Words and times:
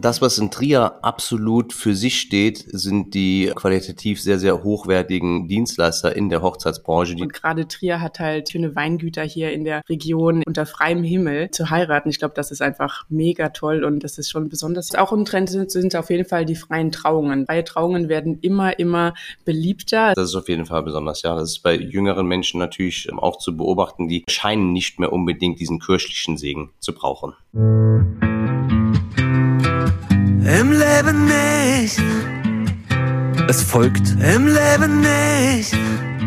Das, 0.00 0.22
was 0.22 0.38
in 0.38 0.52
Trier 0.52 1.02
absolut 1.02 1.72
für 1.72 1.96
sich 1.96 2.20
steht, 2.20 2.64
sind 2.68 3.14
die 3.14 3.50
qualitativ 3.56 4.22
sehr, 4.22 4.38
sehr 4.38 4.62
hochwertigen 4.62 5.48
Dienstleister 5.48 6.14
in 6.14 6.28
der 6.28 6.40
Hochzeitsbranche. 6.40 7.16
Und 7.20 7.32
gerade 7.32 7.66
Trier 7.66 8.00
hat 8.00 8.20
halt 8.20 8.48
schöne 8.48 8.76
Weingüter 8.76 9.24
hier 9.24 9.50
in 9.50 9.64
der 9.64 9.82
Region 9.88 10.44
unter 10.46 10.66
freiem 10.66 11.02
Himmel 11.02 11.50
zu 11.50 11.70
heiraten. 11.70 12.10
Ich 12.10 12.20
glaube, 12.20 12.34
das 12.36 12.52
ist 12.52 12.62
einfach 12.62 13.06
mega 13.08 13.48
toll 13.48 13.82
und 13.82 14.04
das 14.04 14.18
ist 14.18 14.30
schon 14.30 14.48
besonders. 14.48 14.94
Auch 14.94 15.12
im 15.12 15.24
Trend 15.24 15.50
sind, 15.50 15.72
sind 15.72 15.96
auf 15.96 16.10
jeden 16.10 16.24
Fall 16.24 16.44
die 16.44 16.54
freien 16.54 16.92
Trauungen. 16.92 17.46
Freie 17.46 17.64
Trauungen 17.64 18.08
werden 18.08 18.38
immer, 18.40 18.78
immer 18.78 19.14
beliebter. 19.44 20.12
Das 20.14 20.28
ist 20.28 20.36
auf 20.36 20.48
jeden 20.48 20.66
Fall 20.66 20.84
besonders, 20.84 21.22
ja. 21.22 21.34
Das 21.34 21.50
ist 21.50 21.62
bei 21.64 21.74
jüngeren 21.74 22.26
Menschen 22.26 22.60
natürlich 22.60 23.12
auch 23.12 23.38
zu 23.38 23.56
beobachten. 23.56 24.06
Die 24.06 24.22
scheinen 24.28 24.72
nicht 24.72 25.00
mehr 25.00 25.12
unbedingt 25.12 25.58
diesen 25.58 25.80
kirchlichen 25.80 26.36
Segen 26.36 26.70
zu 26.78 26.94
brauchen. 26.94 27.34
Im 30.48 30.72
Leben 30.72 31.26
nicht. 31.26 32.00
Es 33.48 33.62
folgt 33.62 34.12
Im 34.12 34.46
Leben 34.46 35.02
nicht. 35.02 35.76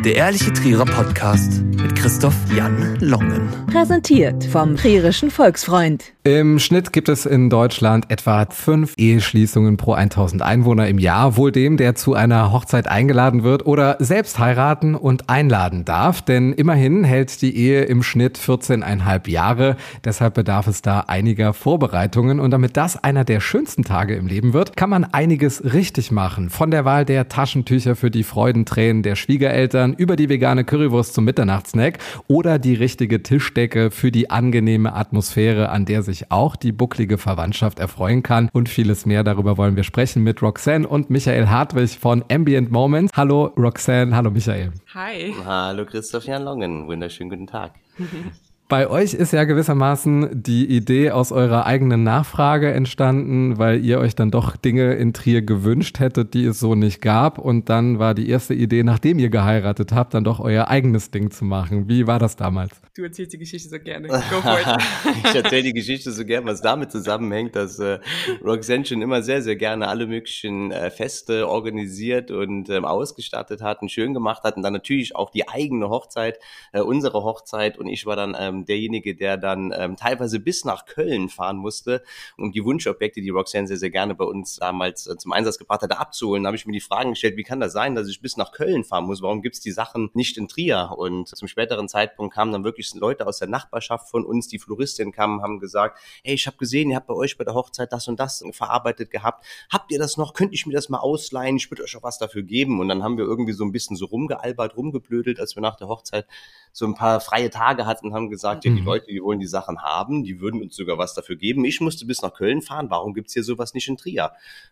Der 0.06 0.16
ehrliche 0.16 0.54
Trierer 0.54 0.86
Podcast 0.86 1.64
mit 1.64 1.96
Christoph 1.96 2.36
Jan 2.56 3.00
Longen. 3.00 3.50
Präsentiert 3.72 4.44
vom 4.44 4.78
Trierischen 4.78 5.32
Volksfreund. 5.32 6.14
Im 6.24 6.60
Schnitt 6.60 6.94
gibt 6.94 7.10
es 7.10 7.26
in 7.26 7.50
Deutschland 7.50 8.12
etwa 8.12 8.46
fünf 8.48 8.94
Eheschließungen 8.96 9.78
pro 9.78 9.94
1000 9.94 10.44
Einwohner 10.44 10.88
im 10.88 11.00
Jahr. 11.00 11.36
Wohl 11.36 11.52
dem, 11.52 11.78
der 11.78 11.96
zu 11.96 12.14
einer 12.14 12.52
Hochzeit 12.52 12.88
eingeladen 12.88 13.42
wird 13.42 13.66
oder 13.66 13.96
selbst 13.98 14.38
heiraten 14.38 14.94
und 14.94 15.32
einladen 15.32 15.84
darf. 15.84 16.22
Denn 16.22 16.54
immerhin 16.54 17.04
hält 17.04 17.42
die 17.42 17.58
Ehe 17.58 17.86
im 17.86 18.04
Schnitt 18.04 18.38
14,5 18.38 19.32
Jahre. 19.32 19.78
Deshalb 20.06 20.36
bedarf 20.36 20.68
es 20.68 20.84
da 20.84 21.00
einiger 21.08 21.54
Vorbereitungen. 21.54 22.40
Und 22.40 22.52
damit 22.52 22.78
das 22.78 23.04
einer 23.04 23.24
der 23.24 23.40
schönsten 23.40 23.84
Tage 23.84 24.14
im 24.14 24.28
Leben 24.28 24.54
wird, 24.54 24.78
kann 24.78 24.92
man 24.92 25.06
einiges 25.06 25.74
richtig 25.74 26.12
machen. 26.12 26.52
Von 26.52 26.70
der 26.70 26.86
Wahl 26.86 27.04
der 27.04 27.30
Taschentücher 27.30 27.96
für 27.96 28.12
die 28.12 28.24
Freudentränen 28.24 29.02
der 29.02 29.16
Schwiegereltern 29.16 29.94
über 29.94 30.16
die 30.18 30.30
vegane 30.30 30.66
Currywurst 30.66 31.16
zum 31.16 31.26
Mitternachtssnack 31.26 31.98
oder 32.28 32.60
die 32.60 32.76
richtige 32.76 33.24
Tischdecke 33.24 33.90
für 33.90 34.12
die 34.12 34.30
angenehme 34.30 34.94
Atmosphäre, 34.94 35.70
an 35.70 35.86
der 35.86 36.04
sich 36.04 36.11
sich 36.12 36.32
auch 36.32 36.56
die 36.56 36.72
bucklige 36.72 37.18
Verwandtschaft 37.18 37.80
erfreuen 37.80 38.24
kann 38.24 38.50
und 38.54 38.70
vieles 38.70 39.06
mehr. 39.06 39.24
Darüber 39.24 39.58
wollen 39.58 39.76
wir 39.76 39.84
sprechen 39.84 40.24
mit 40.24 40.42
Roxanne 40.42 40.88
und 40.88 41.10
Michael 41.10 41.48
Hartwig 41.48 41.98
von 41.98 42.24
Ambient 42.30 42.72
Moments. 42.72 43.12
Hallo 43.16 43.46
Roxanne, 43.58 44.16
hallo 44.16 44.30
Michael. 44.30 44.72
Hi. 44.94 45.34
Hallo 45.46 45.86
Christoph 45.86 46.26
Jan 46.26 46.44
Longen, 46.44 46.88
wunderschönen 46.88 47.30
guten 47.30 47.48
Tag. 47.48 47.74
Bei 48.72 48.90
euch 48.90 49.14
ist 49.14 49.34
ja 49.34 49.44
gewissermaßen 49.44 50.30
die 50.32 50.66
Idee 50.66 51.12
aus 51.12 51.34
eurer 51.34 51.66
eigenen 51.66 52.04
Nachfrage 52.04 52.72
entstanden, 52.72 53.58
weil 53.58 53.84
ihr 53.84 54.00
euch 54.00 54.16
dann 54.16 54.32
doch 54.32 54.56
Dinge 54.56 54.94
in 54.94 55.12
Trier 55.12 55.42
gewünscht 55.42 56.00
hättet, 56.00 56.34
die 56.34 56.46
es 56.46 56.62
so 56.62 56.74
nicht 56.74 57.02
gab. 57.02 57.38
Und 57.38 57.68
dann 57.68 58.00
war 58.00 58.14
die 58.14 58.30
erste 58.30 58.54
Idee, 58.54 58.84
nachdem 58.84 59.20
ihr 59.20 59.28
geheiratet 59.28 59.92
habt, 59.92 60.14
dann 60.14 60.24
doch 60.24 60.40
euer 60.40 60.70
eigenes 60.70 61.12
Ding 61.12 61.32
zu 61.32 61.44
machen. 61.44 61.90
Wie 61.90 62.08
war 62.08 62.18
das 62.18 62.38
damals? 62.38 62.72
Du 62.96 63.04
erzählst 63.04 63.34
die 63.34 63.40
Geschichte 63.40 63.68
so 63.68 63.78
gerne. 63.78 64.08
Go 64.30 64.40
for 64.42 64.58
it. 64.58 64.68
ich 65.26 65.36
erzähle 65.36 65.64
die 65.64 65.74
Geschichte 65.74 66.10
so 66.12 66.24
gerne, 66.24 66.46
was 66.46 66.62
damit 66.62 66.94
zusammenhängt, 66.94 67.58
dass 67.58 67.78
äh, 67.80 68.00
Roxanne 68.42 68.86
schon 68.86 69.02
immer 69.02 69.22
sehr, 69.22 69.42
sehr 69.42 69.58
gerne 69.58 69.90
alle 69.90 70.08
möglichen 70.08 70.72
äh, 70.72 70.92
Feste 70.92 71.50
organisiert 71.50 72.32
und 72.32 72.70
ähm, 72.70 72.86
ausgestattet 72.86 73.62
hat 73.62 73.82
und 73.82 73.92
schön 73.92 74.14
gemacht 74.14 74.44
hat. 74.44 74.56
Und 74.56 74.64
dann 74.64 74.72
natürlich 74.72 75.14
auch 75.14 75.30
die 75.30 75.50
eigene 75.50 75.90
Hochzeit, 75.90 76.40
äh, 76.72 76.80
unsere 76.80 77.24
Hochzeit. 77.24 77.78
Und 77.78 77.88
ich 77.88 78.06
war 78.06 78.16
dann 78.16 78.34
ähm, 78.40 78.61
derjenige, 78.66 79.16
der 79.16 79.38
dann 79.38 79.74
ähm, 79.76 79.96
teilweise 79.96 80.40
bis 80.40 80.66
nach 80.66 80.86
Köln 80.86 81.30
fahren 81.30 81.58
musste, 81.58 82.04
um 82.38 82.52
die 82.52 82.64
Wunschobjekte, 82.64 83.22
die 83.22 83.30
Roxanne 83.30 83.68
sehr, 83.68 83.78
sehr 83.78 83.90
gerne 83.90 84.16
bei 84.16 84.26
uns 84.26 84.58
damals 84.58 85.08
äh, 85.08 85.18
zum 85.18 85.32
Einsatz 85.32 85.58
gebracht 85.58 85.82
hatte, 85.82 85.98
abzuholen. 85.98 86.44
Da 86.44 86.48
habe 86.48 86.58
ich 86.58 86.66
mir 86.66 86.74
die 86.74 86.82
Fragen 86.82 87.12
gestellt, 87.12 87.38
wie 87.38 87.44
kann 87.44 87.60
das 87.60 87.74
sein, 87.74 87.96
dass 87.96 88.08
ich 88.08 88.22
bis 88.22 88.38
nach 88.38 88.52
Köln 88.52 88.84
fahren 88.84 89.06
muss? 89.06 89.22
Warum 89.22 89.42
gibt's 89.42 89.60
die 89.60 89.72
Sachen 89.72 90.10
nicht 90.14 90.38
in 90.38 90.48
Trier? 90.48 90.92
Und 90.98 91.28
zum 91.28 91.48
späteren 91.48 91.88
Zeitpunkt 91.88 92.34
kamen 92.34 92.52
dann 92.52 92.64
wirklich 92.64 92.94
Leute 92.96 93.28
aus 93.28 93.40
der 93.40 93.48
Nachbarschaft 93.48 94.10
von 94.10 94.26
uns, 94.26 94.48
die 94.48 94.60
Floristin 94.60 95.12
kamen, 95.12 95.42
haben 95.42 95.60
gesagt, 95.60 96.00
hey, 96.24 96.34
ich 96.34 96.48
habe 96.48 96.58
gesehen, 96.58 96.90
ihr 96.90 96.96
habt 96.96 97.08
bei 97.08 97.14
euch 97.14 97.38
bei 97.38 97.44
der 97.44 97.54
Hochzeit 97.54 97.92
das 97.92 98.08
und 98.08 98.20
das 98.20 98.44
verarbeitet 98.52 99.12
gehabt. 99.12 99.46
Habt 99.70 99.92
ihr 99.92 100.00
das 100.00 100.18
noch? 100.18 100.34
Könnte 100.34 100.56
ich 100.56 100.66
mir 100.66 100.74
das 100.74 100.90
mal 100.90 101.00
ausleihen? 101.00 101.58
Ich 101.58 101.70
würde 101.72 101.84
euch 101.84 101.96
auch 101.98 102.04
was 102.04 102.18
dafür 102.18 102.44
geben. 102.44 102.80
Und 102.80 102.88
dann 102.88 103.04
haben 103.04 103.18
wir 103.18 103.26
irgendwie 103.26 103.54
so 103.54 103.64
ein 103.64 103.72
bisschen 103.72 103.96
so 103.96 104.06
rumgealbert, 104.06 104.76
rumgeblödelt, 104.78 105.40
als 105.40 105.56
wir 105.56 105.62
nach 105.62 105.76
der 105.76 105.88
Hochzeit 105.88 106.28
so 106.74 106.86
ein 106.86 106.96
paar 106.96 107.20
freie 107.20 107.50
Tage 107.50 107.86
hatten, 107.86 108.14
haben 108.14 108.30
gesagt, 108.30 108.51
ja, 108.56 108.60
die 108.60 108.82
mhm. 108.82 108.86
Leute, 108.86 109.08
die 109.08 109.22
wollen 109.22 109.40
die 109.40 109.48
Sachen 109.48 109.82
haben, 109.82 110.24
die 110.24 110.40
würden 110.40 110.62
uns 110.62 110.76
sogar 110.76 110.98
was 110.98 111.14
dafür 111.14 111.36
geben. 111.36 111.66
Ich 111.66 111.82
musste 111.82 112.06
bis 112.06 112.22
nach 112.22 112.34
Köln 112.34 112.62
fahren, 112.62 112.90
warum 112.90 113.14
gibt's 113.14 113.34
hier 113.34 113.44
sowas 113.44 113.74
nicht 113.74 113.88
in 113.88 113.98
Trier? 113.98 114.32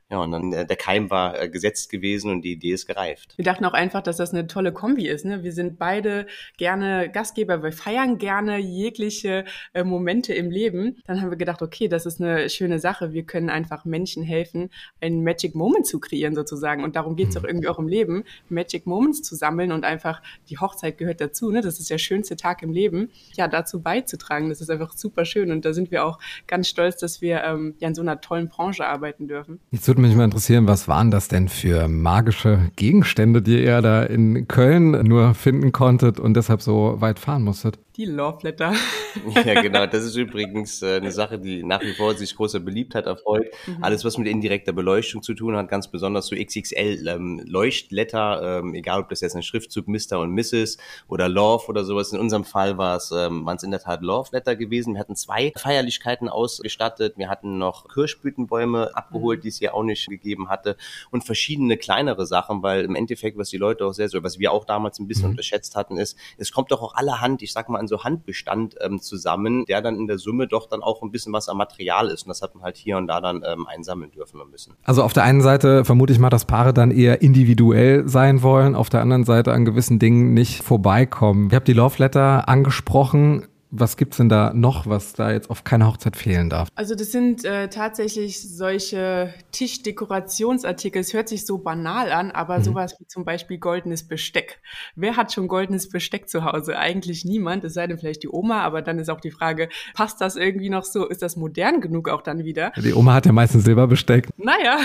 Ja, 0.10 0.18
und 0.22 0.32
dann 0.32 0.54
äh, 0.54 0.66
der 0.66 0.76
Keim 0.76 1.12
war 1.12 1.40
äh, 1.40 1.50
gesetzt 1.50 1.90
gewesen 1.92 2.32
und 2.32 2.42
die 2.42 2.54
Idee 2.54 2.72
ist 2.72 2.88
gereift. 2.88 3.34
Wir 3.38 3.46
dachten 3.46 3.64
auch 3.66 3.74
einfach, 3.74 4.02
dass 4.02 4.18
das 4.18 4.34
eine 4.34 4.48
tolle 4.48 4.74
Kombi 4.74 5.08
ist. 5.08 5.24
Ne? 5.24 5.44
Wir 5.44 5.52
sind 5.52 5.78
beide 5.78 6.26
gerne 6.58 7.10
Gastgeber, 7.12 7.62
wir 7.62 7.72
feiern 7.72 8.18
gerne 8.18 8.58
jegliche 8.58 9.46
äh, 9.74 9.84
Momente 9.84 10.34
im 10.34 10.50
Leben. 10.50 10.98
Dann 11.06 11.22
haben 11.22 11.30
wir 11.30 11.38
gedacht, 11.38 11.62
okay, 11.62 11.88
das 11.88 12.08
ist 12.08 12.20
eine 12.20 12.50
schöne 12.50 12.80
Sache. 12.80 13.14
Wir 13.14 13.24
können 13.24 13.50
einfach 13.52 13.86
Menschen 13.86 14.24
helfen, 14.24 14.72
einen 15.00 15.24
Magic 15.24 15.54
Moment 15.54 15.86
zu 15.86 16.00
kreieren 16.00 16.34
sozusagen. 16.34 16.84
Und 16.84 16.96
darum 16.96 17.16
geht's 17.16 17.36
mhm. 17.36 17.42
auch 17.42 17.48
irgendwie 17.48 17.68
auch 17.68 17.80
im 17.80 17.88
Leben, 17.88 18.24
Magic 18.50 18.88
Moments 18.88 19.22
zu 19.22 19.36
sammeln 19.36 19.72
und 19.72 19.84
einfach 19.84 20.24
die 20.50 20.58
Hochzeit 20.58 20.98
gehört 20.98 21.22
dazu. 21.22 21.52
Ne? 21.52 21.62
Das 21.62 21.80
ist 21.80 21.90
der 21.92 22.00
schönste 22.00 22.36
Tag 22.36 22.64
im 22.64 22.72
Leben. 22.72 23.12
Ja, 23.36 23.48
dazu 23.60 23.82
beizutragen, 23.82 24.50
das 24.50 24.62
ist 24.62 24.70
einfach 24.70 24.94
super 24.96 25.26
schön. 25.26 25.52
Und 25.52 25.66
da 25.66 25.74
sind 25.74 25.92
wir 25.92 26.06
auch 26.06 26.20
ganz 26.48 26.68
stolz, 26.68 26.98
dass 26.98 27.22
wir 27.22 27.44
ähm, 27.44 27.76
ja 27.80 27.88
in 27.88 27.96
so 27.96 28.02
einer 28.02 28.22
tollen 28.22 28.50
Branche 28.50 28.86
arbeiten 28.86 29.28
dürfen. 29.28 29.60
Jetzt 29.72 29.88
würde 29.88 30.02
mich 30.02 30.16
mal 30.16 30.26
interessieren, 30.26 30.68
was 30.68 30.88
waren 30.88 31.12
das 31.12 31.28
denn 31.28 31.50
für 31.50 31.88
magische 31.88 32.72
Gegenstände, 32.76 33.42
die 33.42 33.64
ihr 33.64 33.82
da 33.82 34.04
in 34.04 34.48
Köln 34.48 34.92
nur 35.08 35.34
finden 35.34 35.72
konntet 35.72 36.20
und 36.20 36.36
deshalb 36.36 36.62
so 36.62 36.96
weit 37.00 37.20
fahren 37.20 37.44
musstet? 37.44 37.80
Die 38.00 38.06
Love 38.06 38.38
Letter. 38.44 38.74
ja, 39.46 39.62
genau. 39.62 39.86
Das 39.86 40.06
ist 40.06 40.16
übrigens 40.16 40.82
äh, 40.82 40.96
eine 40.96 41.12
Sache, 41.12 41.38
die 41.38 41.64
nach 41.64 41.82
wie 41.82 41.92
vor 41.92 42.16
sich 42.16 42.34
großer 42.34 42.62
Beliebtheit 42.62 43.06
erfreut. 43.06 43.48
Mhm. 43.68 43.84
Alles, 43.84 44.06
was 44.06 44.18
mit 44.18 44.30
indirekter 44.30 44.72
Beleuchtung 44.72 45.22
zu 45.22 45.34
tun 45.34 45.58
hat, 45.58 45.68
ganz 45.68 45.90
besonders 45.90 46.28
so 46.28 46.36
XXL 46.38 47.06
ähm, 47.10 47.44
ähm, 47.46 48.74
egal 48.74 49.02
ob 49.02 49.10
das 49.10 49.20
jetzt 49.20 49.36
ein 49.36 49.44
Schriftzug 49.44 49.90
Mr. 49.90 50.18
und 50.20 50.34
Mrs. 50.34 50.78
oder 51.10 51.28
Love 51.28 51.68
oder 51.68 51.84
sowas. 51.84 52.14
In 52.14 52.20
unserem 52.20 52.46
Fall 52.46 52.78
war 52.78 52.96
es 52.96 53.12
ähm, 53.12 53.46
waren 53.46 53.58
es 53.58 53.64
in 53.64 53.72
der 53.72 53.82
Tat 53.82 54.02
Love 54.02 54.30
Letter 54.32 54.56
gewesen. 54.56 54.94
Wir 54.94 55.02
hatten 55.02 55.18
zwei 55.18 55.52
Feierlichkeiten 55.58 56.30
ausgestattet. 56.30 57.18
Wir 57.18 57.28
hatten 57.28 57.58
noch 57.58 57.90
Kirschblütenbäume 57.90 58.96
abgeholt, 58.96 59.40
mhm. 59.40 59.42
die 59.42 59.50
es 59.50 59.58
hier 59.58 59.74
auch 59.74 59.84
nicht 59.84 60.08
gegeben 60.08 60.48
hatte 60.48 60.78
und 61.12 61.26
verschiedene 61.26 61.76
kleinere 61.76 62.26
Sachen, 62.26 62.64
weil 62.64 62.86
im 62.86 62.96
Endeffekt, 62.96 63.38
was 63.38 63.50
die 63.50 63.58
Leute 63.58 63.86
auch 63.86 63.94
sehr 63.94 64.08
so, 64.08 64.24
was 64.24 64.40
wir 64.40 64.54
auch 64.54 64.64
damals 64.64 65.00
ein 65.00 65.08
bisschen 65.10 65.26
mhm. 65.26 65.32
unterschätzt 65.32 65.76
hatten, 65.76 65.98
ist, 65.98 66.18
es 66.38 66.54
kommt 66.54 66.72
doch 66.72 66.82
auch 66.82 66.96
allerhand, 66.96 67.42
ich 67.42 67.52
sag 67.52 67.68
mal, 67.68 67.89
so 67.90 68.04
Handbestand 68.04 68.76
ähm, 68.80 69.02
zusammen, 69.02 69.66
der 69.66 69.82
dann 69.82 69.98
in 69.98 70.08
der 70.08 70.18
Summe 70.18 70.48
doch 70.48 70.70
dann 70.70 70.82
auch 70.82 71.02
ein 71.02 71.12
bisschen 71.12 71.34
was 71.34 71.50
am 71.50 71.58
Material 71.58 72.08
ist. 72.08 72.24
Und 72.24 72.30
das 72.30 72.42
hat 72.42 72.56
man 72.56 72.64
halt 72.64 72.78
hier 72.78 72.98
und 72.98 73.08
da 73.08 73.20
dann 73.20 73.44
ähm, 73.46 73.68
einsammeln 73.68 74.12
dürfen 74.12 74.40
müssen. 74.50 74.76
Also 74.84 75.04
auf 75.04 75.12
der 75.14 75.24
einen 75.24 75.42
Seite 75.42 75.84
vermute 75.84 76.14
ich 76.14 76.20
mal, 76.20 76.30
dass 76.30 76.46
Paare 76.46 76.74
dann 76.74 76.92
eher 76.92 77.22
individuell 77.22 78.08
sein 78.08 78.42
wollen, 78.42 78.76
auf 78.76 78.90
der 78.90 79.02
anderen 79.02 79.26
Seite 79.26 79.52
an 79.52 79.66
gewissen 79.66 80.00
Dingen 80.00 80.34
nicht 80.34 80.64
vorbeikommen. 80.64 81.48
Ich 81.48 81.56
habe 81.56 81.66
die 81.66 81.74
Love 81.74 81.96
Letter 81.98 82.48
angesprochen. 82.48 83.48
Was 83.72 83.98
gibt's 83.98 84.18
denn 84.18 84.30
da 84.30 84.52
noch, 84.54 84.88
was 84.88 85.14
da 85.14 85.32
jetzt 85.32 85.50
auf 85.50 85.64
keine 85.64 85.86
Hochzeit 85.86 86.16
fehlen 86.16 86.50
darf? 86.50 86.70
Also 86.74 86.96
das 86.96 87.12
sind 87.12 87.46
äh, 87.46 87.70
tatsächlich 87.70 88.42
solche 88.42 89.34
Tischdekorationsartikel. 89.52 91.02
Es 91.02 91.14
hört 91.14 91.30
sich 91.30 91.46
so 91.46 91.60
banal 91.60 92.12
an, 92.12 92.32
aber 92.32 92.60
mhm. 92.60 92.64
sowas 92.64 92.96
wie 93.00 93.06
zum 93.06 93.26
Beispiel 93.26 93.60
goldenes 93.60 94.08
Besteck. 94.08 94.60
Wer 94.96 95.18
hat 95.18 95.32
schon 95.32 95.48
goldenes 95.48 95.90
Besteck 95.90 96.30
zu 96.30 96.46
Hause? 96.46 96.78
Eigentlich 96.78 97.26
niemand, 97.26 97.64
es 97.64 97.76
sei 97.76 97.86
denn 97.86 98.00
vielleicht 98.00 98.24
die 98.24 98.30
Oma, 98.30 98.62
aber 98.62 98.82
dann 98.82 98.98
ist 98.98 99.10
auch 99.10 99.22
die 99.22 99.32
Frage, 99.32 99.70
passt 99.94 100.20
das 100.20 100.36
irgendwie 100.36 100.70
noch 100.70 100.84
so? 100.84 101.08
Ist 101.08 101.22
das 101.22 101.36
modern 101.36 101.80
genug 101.80 102.10
auch 102.10 102.24
dann 102.24 102.44
wieder? 102.44 102.72
Die 102.76 102.94
Oma 102.94 103.14
hat 103.14 103.28
ja 103.28 103.32
meistens 103.32 103.66
Silberbesteck. 103.66 104.30
Naja, 104.38 104.80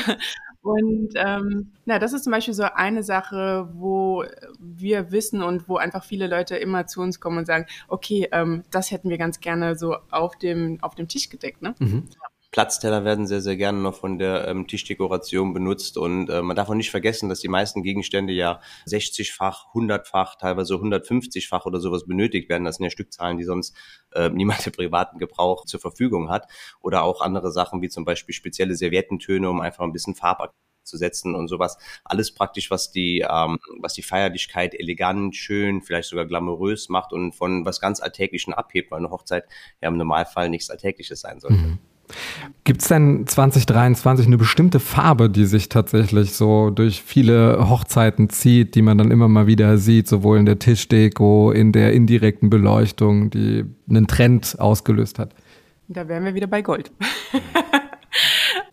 und 0.64 1.10
ähm, 1.16 1.72
na, 1.84 1.98
das 1.98 2.14
ist 2.14 2.24
zum 2.24 2.30
Beispiel 2.30 2.54
so 2.54 2.62
eine 2.62 3.02
Sache, 3.02 3.68
wo 3.74 4.24
wir 4.58 5.12
wissen 5.12 5.42
und 5.42 5.68
wo 5.68 5.76
einfach 5.76 6.02
viele 6.02 6.26
Leute 6.26 6.56
immer 6.56 6.86
zu 6.86 7.02
uns 7.02 7.20
kommen 7.20 7.36
und 7.36 7.46
sagen, 7.46 7.66
okay, 7.86 8.28
ähm, 8.32 8.62
das 8.70 8.90
hätten 8.90 9.10
wir 9.10 9.18
ganz 9.18 9.40
gerne 9.40 9.76
so 9.76 9.96
auf 10.10 10.38
dem, 10.38 10.78
auf 10.80 10.94
dem 10.94 11.06
Tisch 11.06 11.28
gedeckt. 11.28 11.60
Ne? 11.60 11.74
Mhm. 11.80 12.08
Platzteller 12.54 13.04
werden 13.04 13.26
sehr, 13.26 13.40
sehr 13.40 13.56
gerne 13.56 13.80
noch 13.80 13.96
von 13.96 14.16
der 14.16 14.46
ähm, 14.46 14.68
Tischdekoration 14.68 15.52
benutzt 15.52 15.98
und 15.98 16.30
äh, 16.30 16.40
man 16.40 16.54
darf 16.54 16.70
auch 16.70 16.74
nicht 16.74 16.92
vergessen, 16.92 17.28
dass 17.28 17.40
die 17.40 17.48
meisten 17.48 17.82
Gegenstände 17.82 18.32
ja 18.32 18.60
60-fach, 18.86 19.74
100-fach, 19.74 20.36
teilweise 20.36 20.74
150-fach 20.74 21.66
oder 21.66 21.80
sowas 21.80 22.06
benötigt 22.06 22.48
werden. 22.48 22.64
Das 22.64 22.76
sind 22.76 22.84
ja 22.84 22.90
Stückzahlen, 22.90 23.38
die 23.38 23.44
sonst 23.44 23.76
äh, 24.12 24.28
niemand 24.30 24.64
im 24.68 24.72
privaten 24.72 25.18
Gebrauch 25.18 25.64
zur 25.64 25.80
Verfügung 25.80 26.30
hat. 26.30 26.46
Oder 26.80 27.02
auch 27.02 27.22
andere 27.22 27.50
Sachen 27.50 27.82
wie 27.82 27.88
zum 27.88 28.04
Beispiel 28.04 28.36
spezielle 28.36 28.76
Serviettentöne, 28.76 29.50
um 29.50 29.60
einfach 29.60 29.82
ein 29.82 29.92
bisschen 29.92 30.14
Farb 30.14 30.54
zu 30.84 30.96
setzen 30.96 31.34
und 31.34 31.48
sowas. 31.48 31.76
Alles 32.04 32.32
praktisch, 32.32 32.70
was 32.70 32.92
die, 32.92 33.26
ähm, 33.28 33.58
was 33.80 33.94
die 33.94 34.02
Feierlichkeit 34.02 34.74
elegant, 34.74 35.34
schön, 35.34 35.82
vielleicht 35.82 36.08
sogar 36.08 36.24
glamourös 36.24 36.88
macht 36.88 37.12
und 37.12 37.32
von 37.34 37.64
was 37.64 37.80
ganz 37.80 37.98
Alltäglichen 37.98 38.54
abhebt, 38.54 38.92
weil 38.92 39.00
eine 39.00 39.10
Hochzeit 39.10 39.44
ja 39.82 39.88
im 39.88 39.96
Normalfall 39.96 40.50
nichts 40.50 40.70
Alltägliches 40.70 41.20
sein 41.20 41.40
sollte. 41.40 41.56
Mhm. 41.56 41.78
Gibt 42.64 42.82
es 42.82 42.88
denn 42.88 43.26
2023 43.26 44.26
eine 44.26 44.38
bestimmte 44.38 44.80
Farbe, 44.80 45.28
die 45.28 45.44
sich 45.44 45.68
tatsächlich 45.68 46.32
so 46.32 46.70
durch 46.70 47.02
viele 47.02 47.68
Hochzeiten 47.68 48.30
zieht, 48.30 48.74
die 48.74 48.82
man 48.82 48.96
dann 48.98 49.10
immer 49.10 49.28
mal 49.28 49.46
wieder 49.46 49.76
sieht, 49.78 50.08
sowohl 50.08 50.38
in 50.38 50.46
der 50.46 50.58
Tischdeko, 50.58 51.50
in 51.50 51.72
der 51.72 51.92
indirekten 51.92 52.50
Beleuchtung, 52.50 53.30
die 53.30 53.64
einen 53.88 54.06
Trend 54.06 54.56
ausgelöst 54.58 55.18
hat? 55.18 55.34
Da 55.88 56.08
wären 56.08 56.24
wir 56.24 56.34
wieder 56.34 56.46
bei 56.46 56.62
Gold. 56.62 56.90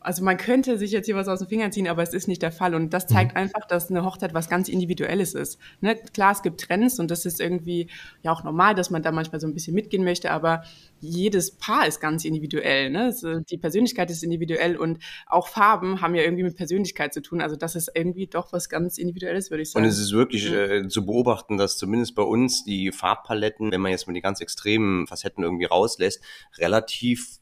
Also 0.01 0.24
man 0.24 0.38
könnte 0.38 0.77
sich 0.77 0.92
jetzt 0.92 1.06
hier 1.06 1.15
was 1.15 1.27
aus 1.27 1.39
den 1.39 1.48
Fingern 1.48 1.71
ziehen, 1.71 1.88
aber 1.88 2.01
es 2.01 2.13
ist 2.13 2.27
nicht 2.27 2.42
der 2.42 2.51
Fall. 2.51 2.74
Und 2.74 2.92
das 2.92 3.07
zeigt 3.07 3.33
mhm. 3.33 3.42
einfach, 3.42 3.68
dass 3.68 3.89
eine 3.89 4.03
Hochzeit 4.03 4.33
was 4.33 4.50
ganz 4.50 4.68
Individuelles 4.68 5.33
ist. 5.36 5.59
Ne? 5.80 5.95
Klar, 6.13 6.31
es 6.31 6.42
gibt 6.42 6.62
Trends 6.62 7.00
und 7.00 7.12
das 7.12 7.25
ist 7.25 7.39
irgendwie 7.39 7.88
ja 8.24 8.31
auch 8.31 8.44
normal, 8.44 8.74
dass 8.74 8.89
man 8.89 9.03
da 9.03 9.12
manchmal 9.12 9.39
so 9.39 9.48
ein 9.48 9.53
bisschen 9.53 9.75
mitgehen 9.75 10.03
möchte, 10.03 10.31
aber 10.31 10.63
jedes 11.00 11.51
Paar 11.51 11.88
ist 11.88 12.00
ganz 12.00 12.25
individuell. 12.25 12.89
Ne? 12.89 13.03
Also 13.06 13.39
die 13.39 13.57
Persönlichkeit 13.57 14.09
ist 14.09 14.24
individuell 14.24 14.75
und 14.75 15.00
auch 15.27 15.48
Farben 15.48 16.01
haben 16.01 16.15
ja 16.15 16.24
irgendwie 16.24 16.44
mit 16.44 16.56
Persönlichkeit 16.56 17.13
zu 17.13 17.21
tun. 17.21 17.42
Also 17.42 17.56
das 17.56 17.75
ist 17.75 17.92
irgendwie 17.94 18.27
doch 18.27 18.53
was 18.53 18.69
ganz 18.69 18.98
Individuelles, 18.98 19.51
würde 19.51 19.63
ich 19.63 19.71
sagen. 19.71 19.86
Und 19.86 19.92
es 19.92 20.00
ist 20.00 20.13
wirklich 20.13 20.51
äh, 20.51 20.88
zu 20.88 21.06
beobachten, 21.06 21.57
dass 21.57 21.77
zumindest 21.77 22.15
bei 22.15 22.24
uns 22.24 22.63
die 22.63 22.92
Farbpaletten, 22.92 23.71
wenn 23.71 23.81
man 23.81 23.92
jetzt 23.92 24.07
mal 24.07 24.13
die 24.13 24.21
ganz 24.21 24.42
extremen 24.42 25.06
Facetten 25.07 25.44
irgendwie 25.44 25.65
rauslässt, 25.65 26.21
relativ 26.57 27.39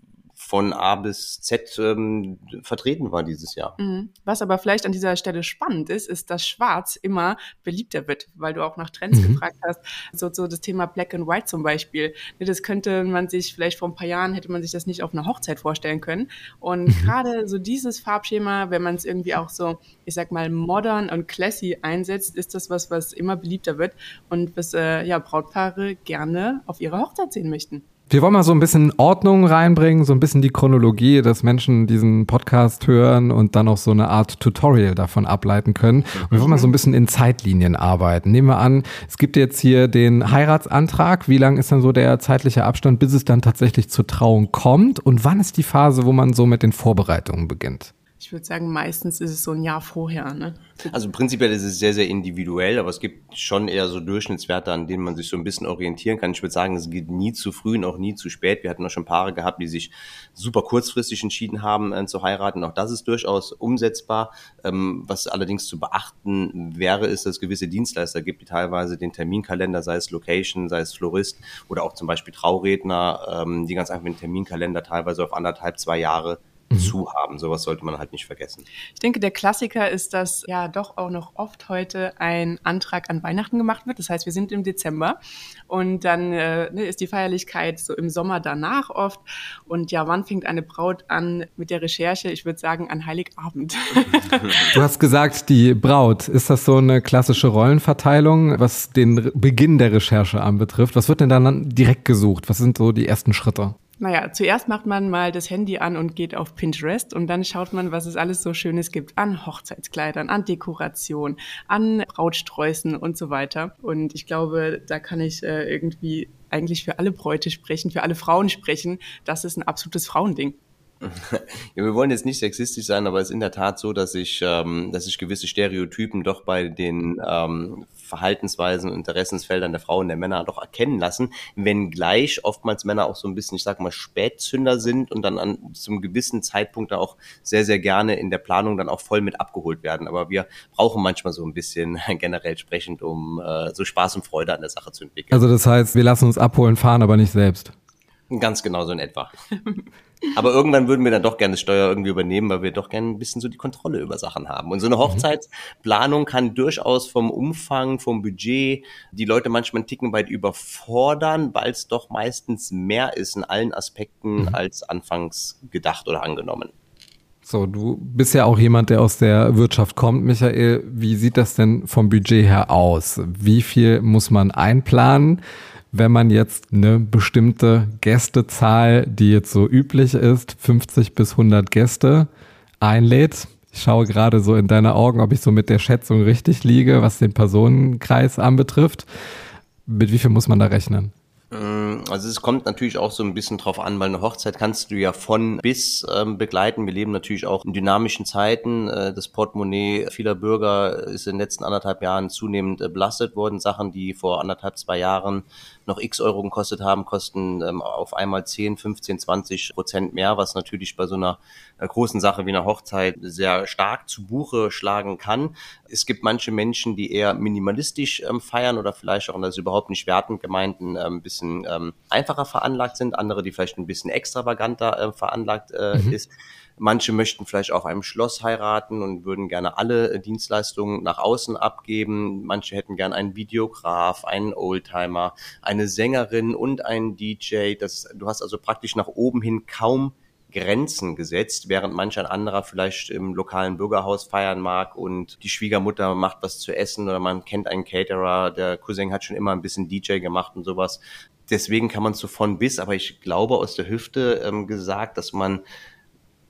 von 0.49 0.73
A 0.73 0.95
bis 0.95 1.41
Z 1.41 1.77
ähm, 1.77 2.39
vertreten 2.63 3.11
war 3.11 3.21
dieses 3.21 3.53
Jahr. 3.53 3.75
Mhm. 3.77 4.09
Was 4.25 4.41
aber 4.41 4.57
vielleicht 4.57 4.87
an 4.87 4.91
dieser 4.91 5.15
Stelle 5.15 5.43
spannend 5.43 5.91
ist, 5.91 6.09
ist, 6.09 6.31
dass 6.31 6.47
Schwarz 6.47 6.95
immer 6.95 7.37
beliebter 7.63 8.07
wird, 8.07 8.25
weil 8.33 8.55
du 8.55 8.65
auch 8.65 8.75
nach 8.75 8.89
Trends 8.89 9.19
mhm. 9.19 9.33
gefragt 9.33 9.57
hast. 9.61 9.79
So, 10.11 10.33
so 10.33 10.47
das 10.47 10.59
Thema 10.59 10.87
Black 10.87 11.13
and 11.13 11.27
White 11.27 11.45
zum 11.45 11.61
Beispiel. 11.61 12.15
Das 12.39 12.63
könnte 12.63 13.03
man 13.03 13.29
sich 13.29 13.53
vielleicht 13.53 13.77
vor 13.77 13.89
ein 13.89 13.93
paar 13.93 14.07
Jahren 14.07 14.33
hätte 14.33 14.51
man 14.51 14.63
sich 14.63 14.71
das 14.71 14.87
nicht 14.87 15.03
auf 15.03 15.13
einer 15.13 15.27
Hochzeit 15.27 15.59
vorstellen 15.59 16.01
können. 16.01 16.31
Und 16.59 16.85
mhm. 16.85 17.01
gerade 17.03 17.47
so 17.47 17.59
dieses 17.59 17.99
Farbschema, 17.99 18.71
wenn 18.71 18.81
man 18.81 18.95
es 18.95 19.05
irgendwie 19.05 19.35
auch 19.35 19.49
so, 19.49 19.77
ich 20.05 20.15
sag 20.15 20.31
mal, 20.31 20.49
modern 20.49 21.11
und 21.11 21.27
classy 21.27 21.77
einsetzt, 21.83 22.35
ist 22.35 22.55
das 22.55 22.71
was, 22.71 22.89
was 22.89 23.13
immer 23.13 23.35
beliebter 23.35 23.77
wird 23.77 23.93
und 24.29 24.57
was 24.57 24.73
äh, 24.73 25.03
ja 25.03 25.19
Brautpaare 25.19 25.93
gerne 25.93 26.63
auf 26.65 26.81
ihrer 26.81 27.01
Hochzeit 27.01 27.33
sehen 27.33 27.51
möchten. 27.51 27.83
Wir 28.11 28.23
wollen 28.23 28.33
mal 28.33 28.41
so 28.41 28.53
ein 28.53 28.59
bisschen 28.59 28.91
Ordnung 28.97 29.45
reinbringen, 29.45 30.03
so 30.03 30.13
ein 30.13 30.19
bisschen 30.19 30.41
die 30.41 30.49
Chronologie, 30.49 31.21
dass 31.21 31.43
Menschen 31.43 31.85
diesen 31.85 32.25
Podcast 32.25 32.87
hören 32.87 33.29
und 33.29 33.55
dann 33.55 33.67
auch 33.67 33.77
so 33.77 33.91
eine 33.91 34.09
Art 34.09 34.39
Tutorial 34.39 34.95
davon 34.95 35.27
ableiten 35.27 35.75
können. 35.75 35.99
Und 35.99 36.31
wir 36.31 36.39
wollen 36.39 36.49
mal 36.49 36.57
so 36.57 36.67
ein 36.67 36.71
bisschen 36.71 36.95
in 36.95 37.07
Zeitlinien 37.07 37.75
arbeiten. 37.75 38.31
Nehmen 38.31 38.47
wir 38.47 38.57
an, 38.57 38.81
es 39.07 39.19
gibt 39.19 39.35
jetzt 39.35 39.59
hier 39.59 39.87
den 39.87 40.31
Heiratsantrag. 40.31 41.29
Wie 41.29 41.37
lang 41.37 41.57
ist 41.57 41.71
dann 41.71 41.81
so 41.81 41.91
der 41.91 42.17
zeitliche 42.17 42.63
Abstand, 42.63 42.97
bis 42.97 43.13
es 43.13 43.25
dann 43.25 43.43
tatsächlich 43.43 43.91
zur 43.91 44.07
Trauung 44.07 44.51
kommt? 44.51 44.99
Und 44.99 45.23
wann 45.23 45.39
ist 45.39 45.57
die 45.57 45.63
Phase, 45.63 46.03
wo 46.03 46.11
man 46.11 46.33
so 46.33 46.47
mit 46.47 46.63
den 46.63 46.71
Vorbereitungen 46.71 47.47
beginnt? 47.47 47.93
Ich 48.21 48.33
würde 48.33 48.43
sagen, 48.43 48.69
meistens 48.69 49.21
ist 49.21 49.31
es 49.31 49.43
so 49.45 49.53
ein 49.53 49.63
Jahr 49.63 49.79
vorher. 49.79 50.33
Ne? 50.33 50.53
Also 50.91 51.09
prinzipiell 51.09 51.53
ist 51.53 51.63
es 51.63 51.79
sehr, 51.79 51.93
sehr 51.93 52.09
individuell, 52.09 52.77
aber 52.77 52.89
es 52.89 52.99
gibt 52.99 53.37
schon 53.37 53.69
eher 53.69 53.87
so 53.87 54.01
Durchschnittswerte, 54.01 54.73
an 54.73 54.87
denen 54.87 55.03
man 55.03 55.15
sich 55.15 55.29
so 55.29 55.37
ein 55.37 55.45
bisschen 55.45 55.65
orientieren 55.65 56.19
kann. 56.19 56.31
Ich 56.31 56.41
würde 56.41 56.51
sagen, 56.51 56.75
es 56.75 56.89
geht 56.89 57.09
nie 57.09 57.31
zu 57.31 57.53
früh 57.53 57.77
und 57.77 57.85
auch 57.85 57.97
nie 57.97 58.15
zu 58.15 58.29
spät. 58.29 58.61
Wir 58.61 58.71
hatten 58.71 58.85
auch 58.85 58.89
schon 58.89 59.05
Paare 59.05 59.33
gehabt, 59.33 59.61
die 59.61 59.69
sich 59.69 59.91
super 60.33 60.63
kurzfristig 60.63 61.23
entschieden 61.23 61.61
haben 61.61 61.93
äh, 61.93 62.05
zu 62.07 62.21
heiraten. 62.21 62.65
Auch 62.65 62.73
das 62.73 62.91
ist 62.91 63.07
durchaus 63.07 63.53
umsetzbar. 63.53 64.33
Ähm, 64.65 65.05
was 65.07 65.27
allerdings 65.27 65.65
zu 65.67 65.79
beachten 65.79 66.77
wäre, 66.77 67.07
ist, 67.07 67.25
dass 67.25 67.37
es 67.37 67.39
gewisse 67.39 67.69
Dienstleister 67.69 68.21
gibt, 68.21 68.41
die 68.41 68.45
teilweise 68.45 68.97
den 68.97 69.13
Terminkalender, 69.13 69.81
sei 69.81 69.95
es 69.95 70.11
Location, 70.11 70.67
sei 70.67 70.81
es 70.81 70.93
Florist 70.93 71.39
oder 71.69 71.83
auch 71.83 71.93
zum 71.93 72.07
Beispiel 72.07 72.33
Trauredner, 72.33 73.43
ähm, 73.43 73.65
die 73.65 73.75
ganz 73.75 73.89
einfach 73.89 74.03
den 74.03 74.19
Terminkalender 74.19 74.83
teilweise 74.83 75.23
auf 75.23 75.33
anderthalb, 75.33 75.79
zwei 75.79 75.97
Jahre 75.99 76.39
mhm. 76.69 76.79
zu 76.79 77.13
haben. 77.13 77.39
Sowas 77.39 77.63
sollte 77.63 77.85
man 77.85 77.97
halt 77.97 78.11
nicht 78.11 78.25
vergessen. 78.25 78.63
Ich 78.93 78.99
denke, 78.99 79.19
der 79.19 79.31
Klassiker 79.31 79.89
ist, 79.89 80.13
dass 80.13 80.43
ja 80.47 80.67
doch 80.67 80.97
auch 80.97 81.09
noch 81.09 81.31
oft 81.35 81.69
heute 81.69 82.19
ein 82.19 82.59
Antrag 82.63 83.09
an 83.09 83.23
Weihnachten 83.23 83.57
gemacht 83.57 83.87
wird. 83.87 83.99
Das 83.99 84.09
heißt, 84.09 84.25
wir 84.25 84.33
sind 84.33 84.51
im 84.51 84.63
Dezember 84.63 85.19
und 85.67 86.05
dann 86.05 86.33
äh, 86.33 86.71
ne, 86.71 86.85
ist 86.85 87.01
die 87.01 87.07
Feierlichkeit 87.07 87.79
so 87.79 87.95
im 87.95 88.09
Sommer 88.09 88.39
danach 88.39 88.89
oft. 88.89 89.19
Und 89.65 89.91
ja, 89.91 90.07
wann 90.07 90.25
fängt 90.25 90.45
eine 90.45 90.61
Braut 90.61 91.05
an 91.07 91.45
mit 91.57 91.69
der 91.69 91.81
Recherche? 91.81 92.29
Ich 92.29 92.45
würde 92.45 92.59
sagen, 92.59 92.89
an 92.89 93.05
Heiligabend. 93.05 93.75
Du 94.73 94.81
hast 94.81 94.99
gesagt, 94.99 95.49
die 95.49 95.73
Braut. 95.73 96.27
Ist 96.27 96.49
das 96.49 96.65
so 96.65 96.77
eine 96.77 97.01
klassische 97.01 97.47
Rollenverteilung, 97.47 98.59
was 98.59 98.91
den 98.91 99.31
Beginn 99.33 99.77
der 99.77 99.91
Recherche 99.91 100.41
anbetrifft? 100.41 100.95
Was 100.95 101.09
wird 101.09 101.21
denn 101.21 101.29
dann 101.29 101.69
direkt 101.69 102.05
gesucht? 102.05 102.49
Was 102.49 102.57
sind 102.57 102.77
so 102.77 102.91
die 102.91 103.07
ersten 103.07 103.33
Schritte? 103.33 103.75
Naja, 104.01 104.31
zuerst 104.31 104.69
macht 104.69 104.85
man 104.85 105.09
mal 105.09 105.33
das 105.33 105.49
Handy 105.49 105.77
an 105.79 105.97
und 105.97 106.15
geht 106.15 106.33
auf 106.33 106.55
Pinterest 106.55 107.13
und 107.13 107.27
dann 107.27 107.43
schaut 107.43 107.73
man, 107.73 107.91
was 107.91 108.05
es 108.05 108.15
alles 108.15 108.41
so 108.41 108.53
Schönes 108.53 108.91
gibt 108.91 109.17
an 109.17 109.45
Hochzeitskleidern, 109.45 110.29
an 110.29 110.45
Dekoration, 110.45 111.35
an 111.67 112.05
Brautsträußen 112.07 112.95
und 112.95 113.17
so 113.17 113.29
weiter. 113.29 113.75
Und 113.81 114.15
ich 114.15 114.25
glaube, 114.25 114.81
da 114.87 114.99
kann 114.99 115.19
ich 115.19 115.43
äh, 115.43 115.69
irgendwie 115.69 116.29
eigentlich 116.49 116.85
für 116.85 116.97
alle 116.97 117.11
Bräute 117.11 117.51
sprechen, 117.51 117.91
für 117.91 118.01
alle 118.01 118.15
Frauen 118.15 118.47
sprechen. 118.47 118.99
Das 119.25 119.43
ist 119.43 119.57
ein 119.57 119.63
absolutes 119.63 120.07
Frauending. 120.07 120.53
Ja, 121.75 121.83
wir 121.83 121.93
wollen 121.93 122.11
jetzt 122.11 122.25
nicht 122.25 122.39
sexistisch 122.39 122.85
sein, 122.85 123.07
aber 123.07 123.19
es 123.19 123.29
ist 123.29 123.33
in 123.33 123.39
der 123.39 123.51
Tat 123.51 123.79
so, 123.79 123.93
dass 123.93 124.11
sich, 124.11 124.41
ähm, 124.43 124.91
dass 124.91 125.05
sich 125.05 125.17
gewisse 125.17 125.47
Stereotypen 125.47 126.23
doch 126.23 126.43
bei 126.43 126.67
den 126.67 127.21
ähm, 127.25 127.85
Verhaltensweisen 127.95 128.89
und 128.89 128.97
Interessensfeldern 128.97 129.71
der 129.71 129.79
Frauen 129.79 130.01
und 130.05 130.07
der 130.09 130.17
Männer 130.17 130.43
doch 130.43 130.59
erkennen 130.59 130.99
lassen, 130.99 131.31
wenngleich 131.55 132.43
oftmals 132.43 132.83
Männer 132.83 133.05
auch 133.05 133.15
so 133.15 133.27
ein 133.27 133.35
bisschen, 133.35 133.55
ich 133.55 133.63
sag 133.63 133.79
mal, 133.79 133.91
Spätzünder 133.91 134.79
sind 134.79 135.11
und 135.11 135.21
dann 135.21 135.37
an 135.37 135.73
zum 135.73 136.01
gewissen 136.01 136.41
Zeitpunkt 136.43 136.91
da 136.91 136.97
auch 136.97 137.17
sehr, 137.43 137.63
sehr 137.63 137.79
gerne 137.79 138.19
in 138.19 138.29
der 138.29 138.39
Planung 138.39 138.77
dann 138.77 138.89
auch 138.89 139.01
voll 139.01 139.21
mit 139.21 139.39
abgeholt 139.39 139.83
werden. 139.83 140.07
Aber 140.07 140.29
wir 140.29 140.47
brauchen 140.75 141.01
manchmal 141.01 141.33
so 141.33 141.45
ein 141.45 141.53
bisschen 141.53 141.99
generell 142.17 142.57
sprechend, 142.57 143.01
um 143.01 143.39
äh, 143.39 143.73
so 143.73 143.85
Spaß 143.85 144.15
und 144.17 144.25
Freude 144.25 144.53
an 144.53 144.61
der 144.61 144.69
Sache 144.69 144.91
zu 144.91 145.05
entwickeln. 145.05 145.33
Also 145.33 145.47
das 145.47 145.65
heißt, 145.65 145.95
wir 145.95 146.03
lassen 146.03 146.25
uns 146.25 146.37
abholen, 146.37 146.75
fahren 146.75 147.03
aber 147.03 147.15
nicht 147.15 147.31
selbst. 147.31 147.71
Ganz 148.39 148.61
genau 148.61 148.85
so 148.85 148.91
in 148.91 148.99
etwa. 148.99 149.31
Aber 150.35 150.53
irgendwann 150.53 150.87
würden 150.87 151.03
wir 151.03 151.11
dann 151.11 151.23
doch 151.23 151.37
gerne 151.37 151.57
Steuer 151.57 151.89
irgendwie 151.89 152.09
übernehmen, 152.09 152.49
weil 152.49 152.61
wir 152.61 152.71
doch 152.71 152.89
gerne 152.89 153.09
ein 153.09 153.19
bisschen 153.19 153.41
so 153.41 153.47
die 153.47 153.57
Kontrolle 153.57 153.99
über 153.99 154.17
Sachen 154.17 154.49
haben. 154.49 154.71
Und 154.71 154.81
so 154.81 154.85
eine 154.85 154.97
mhm. 154.97 154.99
Hochzeitsplanung 154.99 156.25
kann 156.25 156.53
durchaus 156.53 157.09
vom 157.09 157.31
Umfang, 157.31 157.99
vom 157.99 158.21
Budget 158.21 158.83
die 159.11 159.25
Leute 159.25 159.49
manchmal 159.49 159.81
einen 159.81 159.87
Ticken 159.87 160.11
weit 160.11 160.29
überfordern, 160.29 161.53
weil 161.53 161.71
es 161.71 161.87
doch 161.87 162.09
meistens 162.09 162.71
mehr 162.71 163.15
ist 163.17 163.35
in 163.35 163.43
allen 163.43 163.73
Aspekten 163.73 164.41
mhm. 164.41 164.49
als 164.51 164.83
anfangs 164.83 165.59
gedacht 165.71 166.07
oder 166.07 166.23
angenommen. 166.23 166.69
So, 167.41 167.65
du 167.65 167.97
bist 167.99 168.35
ja 168.35 168.45
auch 168.45 168.59
jemand, 168.59 168.91
der 168.91 169.01
aus 169.01 169.17
der 169.17 169.55
Wirtschaft 169.55 169.95
kommt. 169.95 170.23
Michael, 170.23 170.83
wie 170.85 171.15
sieht 171.15 171.35
das 171.35 171.55
denn 171.55 171.87
vom 171.87 172.09
Budget 172.09 172.45
her 172.45 172.69
aus? 172.69 173.19
Wie 173.25 173.63
viel 173.63 174.01
muss 174.01 174.29
man 174.29 174.51
einplanen? 174.51 175.41
Wenn 175.91 176.11
man 176.11 176.29
jetzt 176.29 176.67
eine 176.71 176.99
bestimmte 176.99 177.87
Gästezahl, 178.01 179.05
die 179.07 179.31
jetzt 179.31 179.51
so 179.51 179.67
üblich 179.67 180.13
ist, 180.13 180.55
50 180.59 181.15
bis 181.15 181.31
100 181.31 181.71
Gäste 181.71 182.27
einlädt. 182.79 183.47
Ich 183.71 183.81
schaue 183.83 184.05
gerade 184.05 184.39
so 184.39 184.55
in 184.55 184.67
deine 184.67 184.95
Augen, 184.95 185.19
ob 185.19 185.31
ich 185.31 185.41
so 185.41 185.51
mit 185.51 185.69
der 185.69 185.79
Schätzung 185.79 186.23
richtig 186.23 186.63
liege, 186.63 187.01
was 187.01 187.19
den 187.19 187.33
Personenkreis 187.33 188.39
anbetrifft. 188.39 189.05
Mit 189.85 190.11
wie 190.11 190.19
viel 190.19 190.29
muss 190.29 190.47
man 190.47 190.59
da 190.59 190.67
rechnen? 190.67 191.11
Mm, 191.51 192.03
also 192.11 192.29
es 192.29 192.41
kommt 192.41 192.65
natürlich 192.65 192.99
auch 192.99 193.11
so 193.11 193.23
ein 193.23 193.33
bisschen 193.33 193.57
drauf 193.57 193.79
an, 193.79 193.99
weil 193.99 194.09
eine 194.09 194.21
Hochzeit 194.21 194.59
kannst 194.59 194.91
du 194.91 194.95
ja 194.95 195.13
von 195.13 195.57
bis 195.57 196.05
ähm, 196.15 196.37
begleiten. 196.37 196.85
Wir 196.85 196.93
leben 196.93 197.11
natürlich 197.11 197.47
auch 197.47 197.65
in 197.65 197.73
dynamischen 197.73 198.25
Zeiten. 198.25 198.87
Äh, 198.87 199.13
das 199.13 199.29
Portemonnaie 199.29 200.07
vieler 200.11 200.35
Bürger 200.35 201.07
ist 201.07 201.25
in 201.25 201.33
den 201.33 201.39
letzten 201.39 201.63
anderthalb 201.63 202.03
Jahren 202.03 202.29
zunehmend 202.29 202.81
äh, 202.81 202.89
belastet 202.89 203.35
worden. 203.35 203.59
Sachen, 203.59 203.91
die 203.91 204.13
vor 204.13 204.41
anderthalb, 204.41 204.77
zwei 204.77 204.99
Jahren 204.99 205.43
noch 205.89 205.99
x 205.99 206.21
Euro 206.21 206.41
gekostet 206.41 206.79
haben, 206.79 207.03
kosten 207.03 207.61
ähm, 207.61 207.81
auf 207.81 208.13
einmal 208.13 208.45
10, 208.45 208.77
15, 208.77 209.19
20 209.19 209.73
Prozent 209.73 210.13
mehr, 210.13 210.37
was 210.37 210.55
natürlich 210.55 210.95
bei 210.95 211.05
so 211.05 211.15
einer 211.15 211.39
äh, 211.77 211.87
großen 211.87 212.21
Sache 212.21 212.45
wie 212.45 212.51
einer 212.51 212.63
Hochzeit 212.63 213.17
sehr 213.21 213.67
stark 213.67 214.07
zu 214.07 214.25
Buche 214.25 214.71
schlagen 214.71 215.17
kann. 215.17 215.55
Es 215.89 216.05
gibt 216.05 216.23
manche 216.23 216.51
Menschen, 216.51 216.95
die 216.95 217.11
eher 217.11 217.33
minimalistisch 217.33 218.21
ähm, 218.21 218.39
feiern 218.39 218.77
oder 218.77 218.93
vielleicht 218.93 219.29
auch, 219.29 219.35
und 219.35 219.41
das 219.41 219.55
ist 219.55 219.57
überhaupt 219.57 219.89
nicht 219.89 220.07
wertend 220.07 220.41
gemeint, 220.41 220.79
ein 220.79 220.95
ähm, 220.95 221.21
bisschen 221.21 221.65
ähm, 221.69 221.93
einfacher 222.09 222.45
veranlagt 222.45 222.95
sind, 222.95 223.17
andere, 223.17 223.43
die 223.43 223.51
vielleicht 223.51 223.77
ein 223.77 223.87
bisschen 223.87 224.09
extravaganter 224.09 224.99
äh, 224.99 225.11
veranlagt 225.11 225.71
äh, 225.71 225.97
mhm. 225.97 226.13
ist. 226.13 226.31
Manche 226.79 227.11
möchten 227.11 227.45
vielleicht 227.45 227.71
auf 227.71 227.85
einem 227.85 228.03
Schloss 228.03 228.41
heiraten 228.41 229.03
und 229.03 229.25
würden 229.25 229.49
gerne 229.49 229.77
alle 229.77 230.11
äh, 230.11 230.19
Dienstleistungen 230.19 231.03
nach 231.03 231.17
außen 231.17 231.57
abgeben. 231.57 232.45
Manche 232.45 232.75
hätten 232.75 232.95
gerne 232.95 233.15
einen 233.15 233.35
Videograf, 233.35 234.25
einen 234.25 234.53
Oldtimer, 234.53 235.35
eine 235.61 235.87
Sängerin 235.87 236.55
und 236.55 236.85
einen 236.85 237.17
DJ. 237.17 237.75
Das, 237.75 238.07
du 238.15 238.27
hast 238.27 238.41
also 238.41 238.57
praktisch 238.57 238.95
nach 238.95 239.07
oben 239.07 239.41
hin 239.41 239.65
kaum 239.65 240.13
Grenzen 240.51 241.15
gesetzt, 241.15 241.69
während 241.69 241.93
manch 241.93 242.17
ein 242.17 242.25
anderer 242.25 242.63
vielleicht 242.63 243.09
im 243.09 243.35
lokalen 243.35 243.77
Bürgerhaus 243.77 244.23
feiern 244.23 244.59
mag 244.59 244.95
und 244.95 245.43
die 245.43 245.49
Schwiegermutter 245.49 246.15
macht 246.15 246.37
was 246.41 246.59
zu 246.59 246.75
essen 246.75 247.07
oder 247.07 247.19
man 247.19 247.45
kennt 247.45 247.67
einen 247.67 247.85
Caterer, 247.85 248.51
der 248.51 248.77
Cousin 248.77 249.11
hat 249.11 249.23
schon 249.23 249.35
immer 249.35 249.51
ein 249.51 249.61
bisschen 249.61 249.87
DJ 249.87 250.19
gemacht 250.19 250.55
und 250.55 250.63
sowas. 250.63 250.99
Deswegen 251.49 251.87
kann 251.87 252.03
man 252.03 252.13
so 252.13 252.27
von 252.27 252.57
bis, 252.57 252.79
aber 252.79 252.95
ich 252.95 253.21
glaube 253.21 253.57
aus 253.57 253.75
der 253.75 253.89
Hüfte 253.89 254.41
ähm, 254.43 254.65
gesagt, 254.67 255.17
dass 255.17 255.33
man 255.33 255.61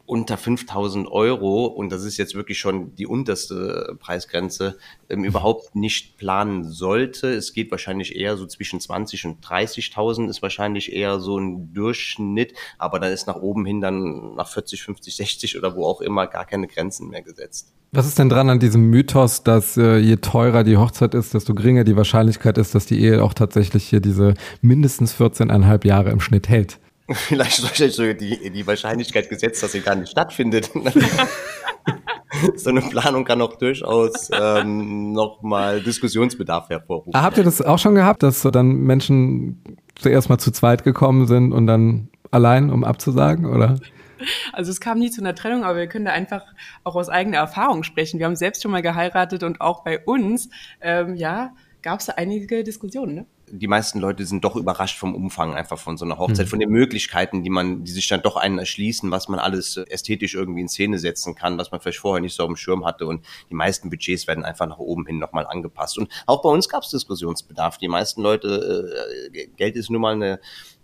unter 0.10 0.38
5000 0.38 1.08
Euro, 1.08 1.68
und 1.68 1.92
das 1.92 2.04
ist 2.04 2.18
jetzt 2.18 2.34
wirklich 2.34 2.58
schon 2.58 2.96
die 2.96 3.06
unterste 3.06 3.96
Preisgrenze, 4.00 4.80
ähm, 5.08 5.24
überhaupt 5.24 5.76
nicht 5.76 6.18
planen 6.18 6.64
sollte. 6.64 7.30
Es 7.30 7.54
geht 7.54 7.70
wahrscheinlich 7.70 8.16
eher 8.16 8.36
so 8.36 8.48
zwischen 8.48 8.80
20 8.80 9.26
und 9.26 9.46
30.000 9.46 10.28
ist 10.28 10.42
wahrscheinlich 10.42 10.94
eher 10.94 11.20
so 11.20 11.38
ein 11.38 11.74
Durchschnitt, 11.76 12.56
aber 12.80 13.00
dann 13.00 13.14
ist 13.14 13.28
nach 13.28 13.36
oben 13.36 13.68
hin 13.68 13.82
dann 13.82 14.34
nach 14.34 14.48
40, 14.48 14.82
50, 14.82 15.16
60 15.16 15.58
oder 15.60 15.76
wo 15.76 15.86
auch 15.86 16.02
immer 16.02 16.26
gar 16.26 16.46
keine 16.46 16.66
Grenzen 16.66 17.10
mehr 17.10 17.22
gesetzt. 17.22 17.72
Was 17.92 18.08
ist 18.08 18.18
denn 18.18 18.30
dran 18.30 18.50
an 18.50 18.60
diesem 18.60 18.90
Mythos, 18.90 19.44
dass 19.44 19.78
äh, 19.78 19.98
je 19.98 20.16
teurer 20.18 20.64
die 20.64 20.78
Hochzeit 20.78 21.14
ist, 21.14 21.36
desto 21.36 21.54
geringer 21.54 21.84
die 21.84 21.96
Wahrscheinlichkeit 21.96 22.58
ist, 22.58 22.74
dass 22.74 22.88
die 22.88 23.00
Ehe 23.00 23.24
auch 23.24 23.36
tatsächlich 23.36 23.88
hier 23.88 24.00
diese 24.00 24.34
mindestens 24.62 25.14
14,5 25.14 25.86
Jahre 25.86 26.10
im 26.10 26.20
Schnitt 26.20 26.50
hält? 26.50 26.80
Vielleicht 27.14 27.62
sogar 27.94 28.14
die, 28.14 28.50
die 28.52 28.68
Wahrscheinlichkeit 28.68 29.30
gesetzt, 29.30 29.64
dass 29.64 29.72
sie 29.72 29.82
gar 29.82 29.96
nicht 29.96 30.12
stattfindet. 30.12 30.70
so 32.56 32.70
eine 32.70 32.82
Planung 32.82 33.26
kann 33.26 33.42
auch 33.42 33.56
durchaus 33.56 34.30
ähm, 34.32 35.12
nochmal 35.14 35.82
Diskussionsbedarf 35.82 36.70
hervorrufen. 36.70 37.14
Ah, 37.16 37.24
habt 37.24 37.38
ihr 37.38 37.44
das 37.44 37.62
auch 37.62 37.80
schon 37.80 37.96
gehabt, 37.96 38.24
dass 38.24 38.42
so 38.42 38.52
dann 38.52 38.68
Menschen 38.68 39.64
zuerst 39.96 40.30
mal 40.30 40.38
zu 40.38 40.52
zweit 40.52 40.84
gekommen 40.84 41.28
sind 41.28 41.52
und 41.52 41.68
dann 41.68 42.10
allein, 42.32 42.70
um 42.70 42.84
abzusagen, 42.84 43.46
oder? 43.46 43.80
Also 44.52 44.72
es 44.72 44.82
kam 44.82 45.00
nie 45.00 45.10
zu 45.10 45.22
einer 45.22 45.34
Trennung, 45.34 45.64
aber 45.64 45.78
wir 45.78 45.88
können 45.88 46.06
da 46.06 46.12
einfach 46.12 46.44
auch 46.84 46.96
aus 46.96 47.10
eigener 47.10 47.38
Erfahrung 47.38 47.84
sprechen. 47.84 48.20
Wir 48.20 48.26
haben 48.26 48.36
selbst 48.36 48.62
schon 48.62 48.72
mal 48.72 48.82
geheiratet 48.82 49.44
und 49.44 49.62
auch 49.62 49.84
bei 49.84 50.00
uns, 50.00 50.50
ähm, 50.82 51.16
ja, 51.16 51.54
gab 51.82 52.02
es 52.02 52.08
da 52.08 52.14
einige 52.18 52.64
Diskussionen. 52.64 53.16
Ne? 53.16 53.26
Die 53.52 53.68
meisten 53.68 54.00
Leute 54.00 54.26
sind 54.26 54.44
doch 54.44 54.56
überrascht 54.56 54.98
vom 54.98 55.16
Umfang 55.16 55.54
einfach 55.54 55.78
von 55.78 55.98
so 55.98 56.06
einer 56.06 56.18
Hochzeit, 56.18 56.46
mhm. 56.46 56.50
von 56.50 56.60
den 56.60 56.70
Möglichkeiten, 56.70 57.44
die 57.44 57.50
man, 57.50 57.84
die 57.84 57.92
sich 57.92 58.08
dann 58.08 58.22
doch 58.22 58.36
einen 58.36 58.60
erschließen, 58.60 59.12
was 59.12 59.28
man 59.28 59.40
alles 59.40 59.78
ästhetisch 59.78 60.36
irgendwie 60.36 60.62
in 60.62 60.70
Szene 60.70 61.00
setzen 61.00 61.36
kann, 61.36 61.58
was 61.58 61.72
man 61.72 61.80
vielleicht 61.82 62.00
vorher 62.00 62.22
nicht 62.22 62.36
so 62.36 62.44
auf 62.44 62.50
dem 62.50 62.56
Schirm 62.56 62.86
hatte. 62.86 63.06
Und 63.08 63.26
die 63.50 63.56
meisten 63.56 63.90
Budgets 63.90 64.28
werden 64.28 64.46
einfach 64.46 64.68
nach 64.68 64.80
oben 64.80 65.06
hin 65.06 65.20
nochmal 65.20 65.46
angepasst. 65.48 65.98
Und 65.98 66.12
auch 66.26 66.42
bei 66.42 66.50
uns 66.50 66.70
gab 66.70 66.84
es 66.84 66.90
Diskussionsbedarf. 66.90 67.78
Die 67.78 67.88
meisten 67.88 68.22
Leute, 68.22 68.92
äh, 69.34 69.48
Geld 69.58 69.76
ist 69.76 69.90
nun 69.90 70.02
mal 70.02 70.14
eine 70.14 70.40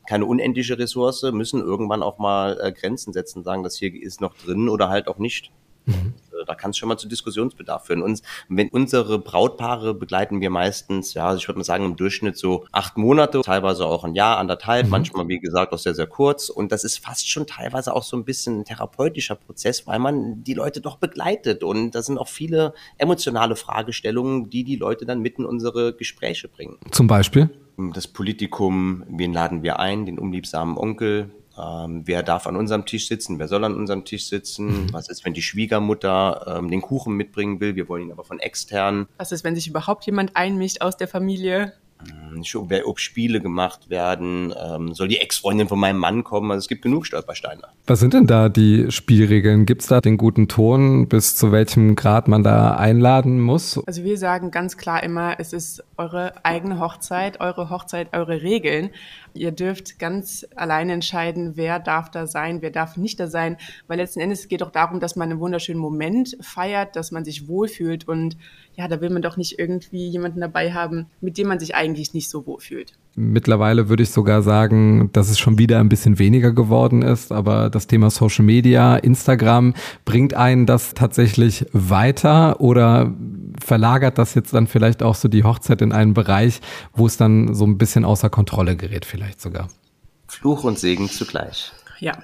keine 0.07 0.25
unendliche 0.25 0.77
Ressource, 0.77 1.23
müssen 1.31 1.61
irgendwann 1.61 2.03
auch 2.03 2.19
mal 2.19 2.59
äh, 2.61 2.71
Grenzen 2.71 3.11
setzen, 3.11 3.43
sagen, 3.43 3.63
das 3.63 3.77
hier 3.77 3.91
ist 3.93 4.21
noch 4.21 4.35
drin 4.37 4.69
oder 4.69 4.89
halt 4.89 5.07
auch 5.07 5.17
nicht. 5.17 5.51
Mhm. 5.85 6.13
Da 6.45 6.55
kann 6.55 6.71
es 6.71 6.77
schon 6.77 6.89
mal 6.89 6.97
zu 6.97 7.07
Diskussionsbedarf 7.07 7.85
führen. 7.85 8.01
Und 8.01 8.21
wenn 8.49 8.69
unsere 8.69 9.19
Brautpaare 9.19 9.93
begleiten 9.93 10.41
wir 10.41 10.49
meistens, 10.49 11.13
ja, 11.13 11.27
also 11.27 11.37
ich 11.37 11.47
würde 11.47 11.59
mal 11.59 11.63
sagen, 11.63 11.85
im 11.85 11.95
Durchschnitt 11.95 12.37
so 12.37 12.65
acht 12.71 12.97
Monate, 12.97 13.41
teilweise 13.41 13.85
auch 13.85 14.03
ein 14.03 14.15
Jahr, 14.15 14.37
anderthalb, 14.37 14.85
mhm. 14.85 14.91
manchmal, 14.91 15.27
wie 15.27 15.39
gesagt, 15.39 15.71
auch 15.71 15.79
sehr, 15.79 15.95
sehr 15.95 16.07
kurz. 16.07 16.49
Und 16.49 16.71
das 16.71 16.83
ist 16.83 16.99
fast 16.99 17.29
schon 17.29 17.47
teilweise 17.47 17.93
auch 17.93 18.03
so 18.03 18.17
ein 18.17 18.25
bisschen 18.25 18.59
ein 18.59 18.65
therapeutischer 18.65 19.35
Prozess, 19.35 19.87
weil 19.87 19.99
man 19.99 20.43
die 20.43 20.53
Leute 20.53 20.81
doch 20.81 20.97
begleitet. 20.97 21.63
Und 21.63 21.91
da 21.91 22.01
sind 22.01 22.17
auch 22.17 22.27
viele 22.27 22.73
emotionale 22.97 23.55
Fragestellungen, 23.55 24.49
die 24.49 24.63
die 24.63 24.75
Leute 24.75 25.05
dann 25.05 25.21
mitten 25.21 25.45
in 25.45 25.47
unsere 25.47 25.93
Gespräche 25.93 26.47
bringen. 26.47 26.77
Zum 26.91 27.07
Beispiel? 27.07 27.49
Das 27.77 28.07
Politikum, 28.07 29.03
wen 29.09 29.33
laden 29.33 29.63
wir 29.63 29.79
ein? 29.79 30.05
Den 30.05 30.17
unliebsamen 30.17 30.77
Onkel, 30.77 31.31
ähm, 31.57 32.03
wer 32.05 32.23
darf 32.23 32.47
an 32.47 32.55
unserem 32.55 32.85
Tisch 32.85 33.07
sitzen? 33.07 33.39
Wer 33.39 33.47
soll 33.47 33.63
an 33.63 33.75
unserem 33.75 34.05
Tisch 34.05 34.27
sitzen? 34.27 34.83
Mhm. 34.85 34.93
Was 34.93 35.09
ist, 35.09 35.25
wenn 35.25 35.33
die 35.33 35.41
Schwiegermutter 35.41 36.57
ähm, 36.57 36.69
den 36.69 36.81
Kuchen 36.81 37.15
mitbringen 37.15 37.59
will? 37.59 37.75
Wir 37.75 37.87
wollen 37.87 38.03
ihn 38.03 38.11
aber 38.11 38.23
von 38.23 38.39
extern. 38.39 39.07
Was 39.17 39.31
ist, 39.31 39.43
wenn 39.43 39.55
sich 39.55 39.67
überhaupt 39.67 40.05
jemand 40.05 40.35
einmischt 40.35 40.81
aus 40.81 40.97
der 40.97 41.07
Familie? 41.07 41.73
Ob 42.85 42.99
Spiele 42.99 43.39
gemacht 43.39 43.89
werden, 43.89 44.53
ähm, 44.63 44.93
soll 44.93 45.07
die 45.07 45.17
Ex-Freundin 45.17 45.67
von 45.67 45.79
meinem 45.79 45.97
Mann 45.97 46.23
kommen. 46.23 46.51
Also 46.51 46.59
es 46.59 46.67
gibt 46.67 46.81
genug 46.81 47.05
Stolpersteine. 47.05 47.63
Was 47.87 47.99
sind 47.99 48.13
denn 48.13 48.27
da 48.27 48.49
die 48.49 48.91
Spielregeln? 48.91 49.65
Gibt 49.65 49.81
es 49.81 49.87
da 49.87 50.01
den 50.01 50.17
guten 50.17 50.47
Ton, 50.47 51.07
bis 51.07 51.35
zu 51.35 51.51
welchem 51.51 51.95
Grad 51.95 52.27
man 52.27 52.43
da 52.43 52.75
einladen 52.75 53.39
muss? 53.39 53.81
Also 53.85 54.03
wir 54.03 54.17
sagen 54.17 54.51
ganz 54.51 54.77
klar 54.77 55.03
immer, 55.03 55.39
es 55.39 55.53
ist 55.53 55.83
eure 55.97 56.33
eigene 56.43 56.79
Hochzeit, 56.79 57.39
eure 57.41 57.69
Hochzeit, 57.69 58.13
eure 58.13 58.41
Regeln. 58.41 58.89
Ihr 59.33 59.51
dürft 59.51 59.99
ganz 59.99 60.45
alleine 60.55 60.93
entscheiden, 60.93 61.53
wer 61.55 61.79
darf 61.79 62.09
da 62.09 62.27
sein, 62.27 62.61
wer 62.61 62.71
darf 62.71 62.97
nicht 62.97 63.19
da 63.19 63.27
sein, 63.27 63.57
weil 63.87 63.97
letzten 63.97 64.19
Endes 64.19 64.47
geht 64.47 64.63
auch 64.63 64.71
darum, 64.71 64.99
dass 64.99 65.15
man 65.15 65.29
einen 65.29 65.39
wunderschönen 65.39 65.79
Moment 65.79 66.37
feiert, 66.41 66.95
dass 66.95 67.11
man 67.11 67.25
sich 67.25 67.47
wohlfühlt 67.47 68.07
und 68.07 68.37
ja, 68.77 68.87
da 68.87 68.99
will 68.99 69.09
man 69.09 69.21
doch 69.21 69.37
nicht 69.37 69.57
irgendwie 69.57 70.09
jemanden 70.09 70.41
dabei 70.41 70.73
haben, 70.73 71.07
mit 71.21 71.37
dem 71.37 71.47
man 71.47 71.59
sich 71.59 71.75
eigentlich 71.75 72.13
nicht 72.13 72.29
so 72.29 72.45
wohl 72.45 72.59
fühlt. 72.59 72.93
Mittlerweile 73.15 73.87
würde 73.87 74.03
ich 74.03 74.09
sogar 74.09 74.41
sagen, 74.41 75.09
dass 75.13 75.29
es 75.29 75.39
schon 75.39 75.57
wieder 75.57 75.79
ein 75.79 75.87
bisschen 75.87 76.19
weniger 76.19 76.51
geworden 76.51 77.01
ist, 77.01 77.31
aber 77.31 77.69
das 77.69 77.87
Thema 77.87 78.09
Social 78.09 78.43
Media, 78.43 78.97
Instagram, 78.97 79.73
bringt 80.03 80.33
einen 80.33 80.65
das 80.65 80.93
tatsächlich 80.93 81.65
weiter 81.71 82.59
oder 82.59 83.13
verlagert 83.63 84.17
das 84.17 84.33
jetzt 84.33 84.53
dann 84.53 84.67
vielleicht 84.67 85.01
auch 85.01 85.15
so 85.15 85.29
die 85.29 85.45
Hochzeit 85.45 85.81
in 85.81 85.93
einen 85.93 86.13
Bereich, 86.13 86.59
wo 86.93 87.05
es 87.05 87.15
dann 87.15 87.53
so 87.53 87.65
ein 87.65 87.77
bisschen 87.77 88.03
außer 88.03 88.29
Kontrolle 88.29 88.75
gerät 88.75 89.05
vielleicht 89.05 89.39
sogar? 89.39 89.69
Fluch 90.27 90.65
und 90.65 90.77
Segen 90.77 91.09
zugleich. 91.09 91.71
Ja, 91.99 92.17